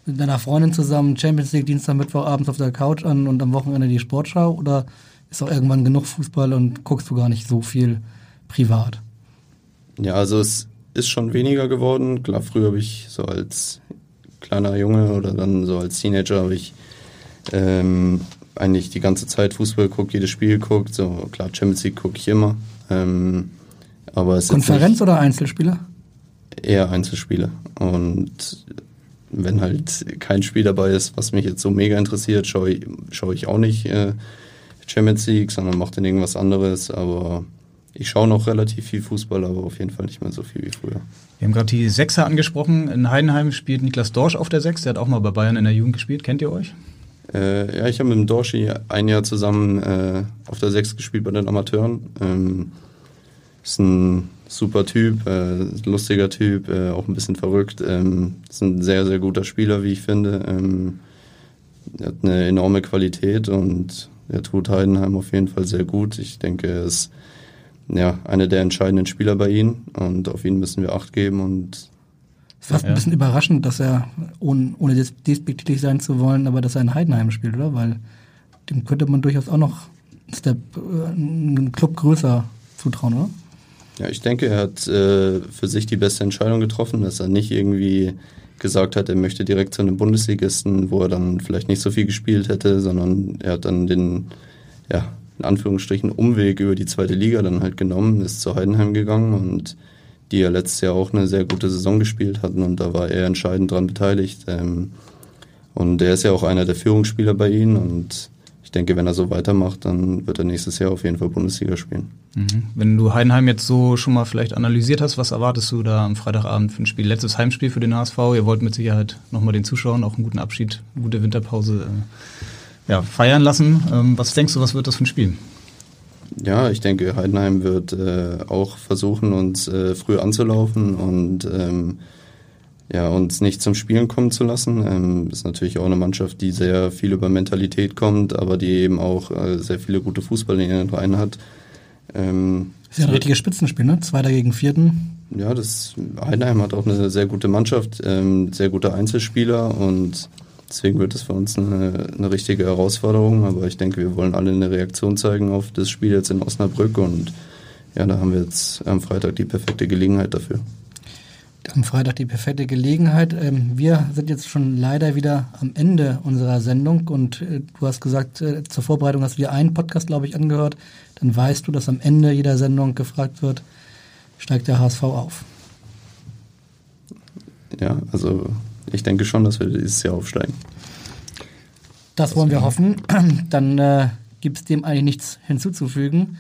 mit 0.05 0.21
deiner 0.21 0.39
Freundin 0.39 0.73
zusammen 0.73 1.17
Champions 1.17 1.53
League 1.53 1.67
Dienstag, 1.67 1.97
Mittwoch 1.97 2.27
abends 2.27 2.49
auf 2.49 2.59
der 2.59 2.71
Couch 2.71 3.05
an 3.05 3.27
und 3.27 3.43
am 3.43 3.53
Wochenende 3.53 3.89
die 3.89 3.99
Sportschau 3.99 4.55
oder 4.55 4.87
ist 5.31 5.43
auch 5.43 5.51
irgendwann 5.51 5.85
genug 5.85 6.07
Fußball 6.07 6.53
und 6.53 6.85
guckst 6.85 7.11
du 7.11 7.17
gar 7.17 7.29
nicht 7.29 7.49
so 7.49 7.61
viel 7.61 8.01
privat? 8.47 9.01
Ja, 9.99 10.15
also 10.15 10.39
es 10.39 10.69
ist 10.95 11.09
schon 11.09 11.33
weniger 11.33 11.69
geworden. 11.69 12.23
Klar, 12.23 12.43
früher 12.43 12.67
habe 12.67 12.79
ich 12.79 13.07
so 13.09 13.25
als 13.25 13.81
kleiner 14.41 14.77
Junge 14.77 15.13
oder 15.13 15.33
dann 15.33 15.67
so 15.67 15.79
als 15.79 15.99
Teenager 16.01 16.43
habe 16.43 16.55
ich 16.55 16.73
ähm, 17.53 18.21
eigentlich 18.55 18.91
die 18.91 19.01
ganze 19.01 19.27
Zeit 19.27 19.55
Fußball 19.55 19.89
geguckt, 19.89 20.13
jedes 20.13 20.31
Spiel 20.31 20.59
geguckt. 20.59 20.95
So 20.95 21.29
klar, 21.33 21.51
Champions 21.53 21.85
League 21.85 21.97
gucke 21.97 22.17
ich 22.17 22.29
immer. 22.29 22.57
Ähm, 22.91 23.51
aber 24.15 24.37
es 24.37 24.49
Konferenz 24.49 25.01
oder 25.01 25.19
Einzelspieler? 25.19 25.79
Eher 26.63 26.91
Einzelspieler. 26.91 27.51
Und 27.79 28.65
wenn 29.31 29.61
halt 29.61 30.21
kein 30.21 30.43
Spiel 30.43 30.63
dabei 30.63 30.91
ist, 30.91 31.17
was 31.17 31.33
mich 31.33 31.45
jetzt 31.45 31.61
so 31.61 31.71
mega 31.71 31.99
interessiert, 31.99 32.47
schaue 32.47 32.71
ich, 32.71 32.87
schaue 33.11 33.35
ich 33.35 33.47
auch 33.47 33.59
nicht 33.59 33.87
äh, 33.87 34.15
Champions 34.87 35.27
League, 35.27 35.51
sondern 35.51 35.77
mache 35.77 35.97
dann 35.97 36.05
irgendwas 36.05 36.37
anderes. 36.37 36.91
Aber 36.91 37.45
ich 37.93 38.09
schaue 38.09 38.29
noch 38.29 38.47
relativ 38.47 38.87
viel 38.87 39.03
Fußball, 39.03 39.45
aber 39.45 39.65
auf 39.65 39.79
jeden 39.79 39.91
Fall 39.91 40.07
nicht 40.07 40.23
mehr 40.23 40.33
so 40.33 40.43
viel 40.43 40.63
wie 40.63 40.71
früher. 40.71 41.01
Wir 41.39 41.47
haben 41.47 41.53
gerade 41.53 41.67
die 41.67 41.89
Sechser 41.89 42.25
angesprochen. 42.25 42.89
In 42.89 43.11
Heidenheim 43.11 43.53
spielt 43.53 43.83
Niklas 43.83 44.13
Dorsch 44.13 44.37
auf 44.37 44.49
der 44.49 44.61
Sechs. 44.61 44.83
Der 44.83 44.91
hat 44.91 44.99
auch 44.99 45.09
mal 45.09 45.19
bei 45.19 45.31
Bayern 45.31 45.57
in 45.57 45.65
der 45.65 45.75
Jugend 45.75 45.95
gespielt. 45.95 46.23
Kennt 46.23 46.41
ihr 46.41 46.51
euch? 46.51 46.73
Äh, 47.35 47.79
ja, 47.79 47.87
ich 47.87 47.99
habe 47.99 48.09
mit 48.09 48.19
dem 48.19 48.27
Dorschi 48.27 48.71
ein 48.89 49.09
Jahr 49.09 49.23
zusammen 49.23 49.83
äh, 49.83 50.25
auf 50.47 50.59
der 50.59 50.71
Sechs 50.71 50.97
gespielt 50.97 51.25
bei 51.25 51.31
den 51.31 51.49
Amateuren. 51.49 52.11
Ähm, 52.21 52.73
ist 53.63 53.81
ein 53.81 54.31
super 54.49 54.87
Typ, 54.87 55.27
äh, 55.27 55.65
lustiger 55.85 56.31
Typ, 56.31 56.69
äh, 56.69 56.91
auch 56.91 57.09
ein 57.09 57.15
bisschen 57.15 57.37
verrückt. 57.37 57.83
Ähm, 57.87 58.37
ist 58.49 58.63
ein 58.63 58.83
sehr, 58.83 59.05
sehr 59.05 59.19
guter 59.19 59.45
Spieler, 59.45 59.83
wie 59.83 59.93
ich 59.93 60.03
finde. 60.03 60.45
Ähm, 60.47 61.01
hat 62.01 62.15
eine 62.23 62.47
enorme 62.47 62.83
Qualität 62.83 63.49
und 63.49 64.09
er 64.29 64.43
tut 64.43 64.69
Heidenheim 64.69 65.17
auf 65.17 65.33
jeden 65.33 65.49
Fall 65.49 65.67
sehr 65.67 65.85
gut. 65.85 66.19
Ich 66.19 66.39
denke, 66.39 66.69
er 66.69 66.85
ist 66.85 67.11
ja, 67.89 68.19
einer 68.25 68.47
der 68.47 68.61
entscheidenden 68.61 69.07
Spieler 69.07 69.37
bei 69.37 69.49
ihnen 69.49 69.85
und 69.95 70.29
auf 70.29 70.45
ihn 70.45 70.59
müssen 70.59 70.83
wir 70.83 70.93
Acht 70.93 71.13
geben 71.13 71.41
und 71.41 71.91
Fast 72.67 72.83
ja. 72.83 72.89
ein 72.89 72.95
bisschen 72.97 73.13
überraschend, 73.13 73.65
dass 73.65 73.79
er, 73.79 74.09
ohne, 74.41 74.75
ohne 74.79 74.97
despektierlich 74.97 75.81
sein 75.81 76.01
zu 76.01 76.19
wollen, 76.19 76.49
aber 76.49 76.61
dass 76.61 76.75
er 76.75 76.81
in 76.81 76.95
Heidenheim 76.95 77.31
spielt, 77.31 77.55
oder? 77.55 77.75
Weil 77.75 77.97
dem 78.69 78.85
könnte 78.85 79.07
man 79.07 79.23
durchaus 79.23 79.49
auch 79.49 79.57
noch 79.57 79.83
einen 80.27 80.35
Step, 80.35 80.59
äh, 80.77 81.11
einen 81.11 81.71
Club 81.71 81.97
größer 81.97 82.43
zutrauen, 82.77 83.15
oder? 83.15 83.31
Ja, 84.01 84.09
ich 84.09 84.21
denke, 84.21 84.47
er 84.47 84.63
hat 84.63 84.85
äh, 84.89 85.43
für 85.43 85.69
sich 85.69 85.87
die 85.87 85.97
beste 85.97 86.25
Entscheidung 86.25 86.59
getroffen, 86.59 87.03
dass 87.03 87.21
er 87.21 87.29
nicht 87.29 87.53
irgendwie 87.53 88.15
gesagt 88.59 88.97
hat, 88.97 89.09
er 89.09 89.15
möchte 89.15 89.45
direkt 89.45 89.73
zu 89.73 89.83
einem 89.83 89.97
Bundesligisten, 89.97 90.91
wo 90.91 91.03
er 91.03 91.09
dann 91.09 91.39
vielleicht 91.39 91.69
nicht 91.69 91.81
so 91.81 91.93
viel 91.93 92.07
gespielt 92.07 92.49
hätte, 92.49 92.81
sondern 92.81 93.39
er 93.45 93.53
hat 93.53 93.65
dann 93.65 93.87
den, 93.87 94.27
ja, 94.91 95.13
in 95.39 95.45
Anführungsstrichen 95.45 96.11
Umweg 96.11 96.59
über 96.59 96.75
die 96.75 96.87
zweite 96.87 97.15
Liga 97.15 97.43
dann 97.43 97.61
halt 97.61 97.77
genommen, 97.77 98.23
ist 98.23 98.41
zu 98.41 98.57
Heidenheim 98.57 98.93
gegangen 98.93 99.35
und 99.35 99.77
die 100.33 100.39
ja 100.39 100.49
letztes 100.49 100.81
Jahr 100.81 100.95
auch 100.95 101.13
eine 101.13 101.27
sehr 101.27 101.45
gute 101.45 101.71
Saison 101.71 101.99
gespielt 101.99 102.43
hatten 102.43 102.63
und 102.63 102.81
da 102.81 102.93
war 102.93 103.09
er 103.11 103.27
entscheidend 103.27 103.71
dran 103.71 103.87
beteiligt. 103.87 104.45
Ähm, 104.49 104.93
und 105.75 106.01
er 106.01 106.15
ist 106.15 106.23
ja 106.23 106.33
auch 106.33 106.43
einer 106.43 106.65
der 106.65 106.75
Führungsspieler 106.75 107.35
bei 107.35 107.51
ihnen 107.51 107.77
und 107.77 108.31
ich 108.65 108.73
denke, 108.73 108.97
wenn 108.97 109.07
er 109.07 109.15
so 109.15 109.31
weitermacht, 109.31 109.85
dann 109.85 110.27
wird 110.27 110.39
er 110.39 110.45
nächstes 110.45 110.81
Jahr 110.81 110.91
auf 110.91 111.05
jeden 111.05 111.19
Fall 111.19 111.29
Bundesliga 111.29 111.77
spielen. 111.77 112.11
Mhm. 112.35 112.65
Wenn 112.75 112.97
du 112.97 113.15
Heidenheim 113.15 113.47
jetzt 113.47 113.67
so 113.67 113.97
schon 113.97 114.15
mal 114.15 114.25
vielleicht 114.25 114.57
analysiert 114.57 115.01
hast, 115.01 115.17
was 115.19 115.31
erwartest 115.31 115.71
du 115.71 115.85
da 115.85 116.05
am 116.05 116.17
Freitagabend 116.17 116.73
für 116.73 116.83
ein 116.83 116.87
Spiel? 116.87 117.07
Letztes 117.07 117.39
Heimspiel 117.39 117.71
für 117.71 117.79
den 117.79 117.95
HSV. 117.95 118.19
Ihr 118.35 118.45
wollt 118.45 118.63
mit 118.63 118.75
Sicherheit 118.75 119.19
nochmal 119.31 119.53
den 119.53 119.63
Zuschauern 119.63 120.03
auch 120.03 120.17
einen 120.17 120.25
guten 120.25 120.41
Abschied, 120.41 120.83
eine 120.95 121.05
gute 121.05 121.23
Winterpause 121.23 121.87
äh, 121.87 122.91
ja, 122.91 123.03
feiern 123.03 123.43
lassen. 123.43 123.85
Ähm, 123.93 124.19
was 124.19 124.35
denkst 124.35 124.55
du, 124.55 124.61
was 124.61 124.75
wird 124.75 124.89
das 124.89 124.97
für 124.97 125.05
ein 125.05 125.07
Spiel? 125.07 125.35
Ja, 126.45 126.71
ich 126.71 126.81
denke, 126.81 127.17
Heidenheim 127.17 127.63
wird 127.63 127.93
äh, 127.93 128.39
auch 128.49 128.77
versuchen, 128.77 129.33
uns 129.33 129.69
äh, 129.69 129.95
früh 129.95 130.19
anzulaufen 130.19 130.95
und 130.95 131.45
ähm, 131.47 131.99
ja, 132.93 133.09
uns 133.09 133.41
nicht 133.41 133.63
zum 133.63 133.75
Spielen 133.75 134.07
kommen 134.07 134.31
zu 134.31 134.45
lassen. 134.45 134.87
Ähm, 134.87 135.29
ist 135.31 135.45
natürlich 135.45 135.79
auch 135.79 135.87
eine 135.87 135.97
Mannschaft, 135.97 136.41
die 136.41 136.53
sehr 136.53 136.91
viel 136.91 137.13
über 137.13 137.29
Mentalität 137.29 137.97
kommt, 137.97 138.39
aber 138.39 138.57
die 138.57 138.69
eben 138.69 139.01
auch 139.01 139.31
äh, 139.31 139.59
sehr 139.59 139.81
viele 139.81 140.01
gute 140.01 140.23
Fußballer 140.23 140.61
in 140.61 140.71
ihren 140.71 140.91
Reihen 140.91 141.17
hat. 141.17 141.39
Ähm, 142.15 142.73
ist 142.91 142.99
ja 142.99 143.07
ein 143.07 143.11
richtiges 143.11 143.39
Spitzenspiel, 143.39 143.85
ne? 143.85 144.01
Zweiter 144.01 144.31
gegen 144.31 144.53
Vierten. 144.53 145.13
Ja, 145.37 145.55
das 145.55 145.95
Heidenheim 146.21 146.63
hat 146.63 146.73
auch 146.73 146.87
eine 146.87 147.11
sehr 147.11 147.27
gute 147.27 147.49
Mannschaft, 147.49 148.01
ähm, 148.05 148.53
sehr 148.53 148.69
gute 148.69 148.95
Einzelspieler 148.95 149.77
und 149.77 150.29
Deswegen 150.69 150.99
wird 150.99 151.15
es 151.15 151.23
für 151.23 151.33
uns 151.33 151.57
eine, 151.57 152.09
eine, 152.17 152.31
richtige 152.31 152.65
Herausforderung, 152.65 153.45
aber 153.45 153.67
ich 153.67 153.77
denke, 153.77 153.99
wir 153.99 154.17
wollen 154.17 154.35
alle 154.35 154.51
eine 154.51 154.71
Reaktion 154.71 155.17
zeigen 155.17 155.53
auf 155.53 155.71
das 155.71 155.89
Spiel 155.89 156.11
jetzt 156.11 156.31
in 156.31 156.43
Osnabrück 156.43 156.99
und 156.99 157.33
ja, 157.95 158.05
da 158.05 158.19
haben 158.19 158.33
wir 158.33 158.43
jetzt 158.43 158.87
am 158.87 159.01
Freitag 159.01 159.37
die 159.37 159.45
perfekte 159.45 159.87
Gelegenheit 159.87 160.35
dafür. 160.35 160.59
Am 161.75 161.83
Freitag 161.83 162.17
die 162.17 162.27
perfekte 162.27 162.67
Gelegenheit. 162.67 163.33
Ähm, 163.33 163.73
wir 163.75 164.09
sind 164.13 164.31
jetzt 164.31 164.49
schon 164.49 164.77
leider 164.77 165.15
wieder 165.15 165.49
am 165.61 165.73
Ende 165.75 166.21
unserer 166.23 166.61
Sendung 166.61 167.09
und 167.09 167.43
äh, 167.43 167.63
du 167.79 167.87
hast 167.87 168.01
gesagt, 168.01 168.41
äh, 168.41 168.63
zur 168.65 168.85
Vorbereitung 168.85 169.23
hast 169.23 169.39
du 169.39 169.43
dir 169.43 169.53
einen 169.53 169.75
Podcast, 169.75 170.07
glaube 170.09 170.27
ich, 170.27 170.37
angehört. 170.37 170.77
Dann 171.17 171.35
weißt 171.35 171.67
du, 171.67 171.73
dass 171.73 171.89
am 171.89 172.01
Ende 172.01 172.31
jeder 172.33 172.57
Sendung 172.59 172.95
gefragt 172.95 173.43
wird, 173.43 173.63
steigt 174.39 174.69
der 174.69 174.79
HSV 174.79 175.03
auf? 175.03 175.45
Ja, 177.81 177.99
also 178.13 178.49
ich 178.97 179.03
denke 179.03 179.25
schon, 179.25 179.45
dass 179.45 179.61
wir 179.61 179.69
dieses 179.69 180.03
Jahr 180.03 180.15
aufsteigen. 180.15 180.55
Das 182.17 182.35
wollen 182.35 182.51
wir 182.51 182.63
hoffen. 182.63 182.97
Dann 183.51 183.79
äh, 183.79 184.09
gibt 184.41 184.59
es 184.59 184.65
dem 184.65 184.85
eigentlich 184.85 185.05
nichts 185.05 185.39
hinzuzufügen. 185.47 186.39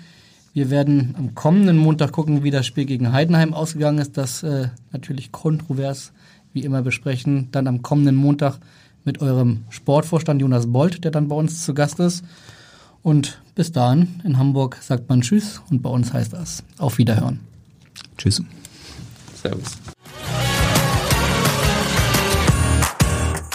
Wir 0.53 0.71
werden 0.71 1.15
am 1.19 1.35
kommenden 1.35 1.77
Montag 1.77 2.13
gucken, 2.13 2.43
wie 2.43 2.51
das 2.51 2.67
Spiel 2.67 2.87
gegen 2.87 3.13
Heidenheim 3.13 3.53
ausgegangen 3.53 3.99
ist. 3.99 4.17
Das 4.17 4.43
äh, 4.43 4.69
natürlich 4.91 5.31
kontrovers, 5.31 6.13
wie 6.55 6.65
immer, 6.65 6.83
besprechen. 6.83 7.49
Dann 7.53 7.67
am 7.67 7.83
kommenden 7.83 8.17
Montag 8.17 8.59
mit 9.05 9.21
eurem 9.21 9.65
Sportvorstand 9.69 10.41
Jonas 10.41 10.67
Bolt, 10.67 11.05
der 11.05 11.11
dann 11.11 11.29
bei 11.29 11.37
uns 11.37 11.63
zu 11.65 11.75
Gast 11.75 12.01
ist. 12.01 12.25
Und 13.03 13.41
bis 13.55 13.71
dahin 13.71 14.21
in 14.25 14.39
Hamburg 14.39 14.79
sagt 14.81 15.09
man 15.09 15.21
Tschüss 15.21 15.61
und 15.71 15.83
bei 15.83 15.91
uns 15.91 16.13
heißt 16.13 16.33
das 16.33 16.65
Auf 16.79 16.99
Wiederhören. 16.99 17.41
Tschüss. 18.17 18.43
Servus. 19.41 19.77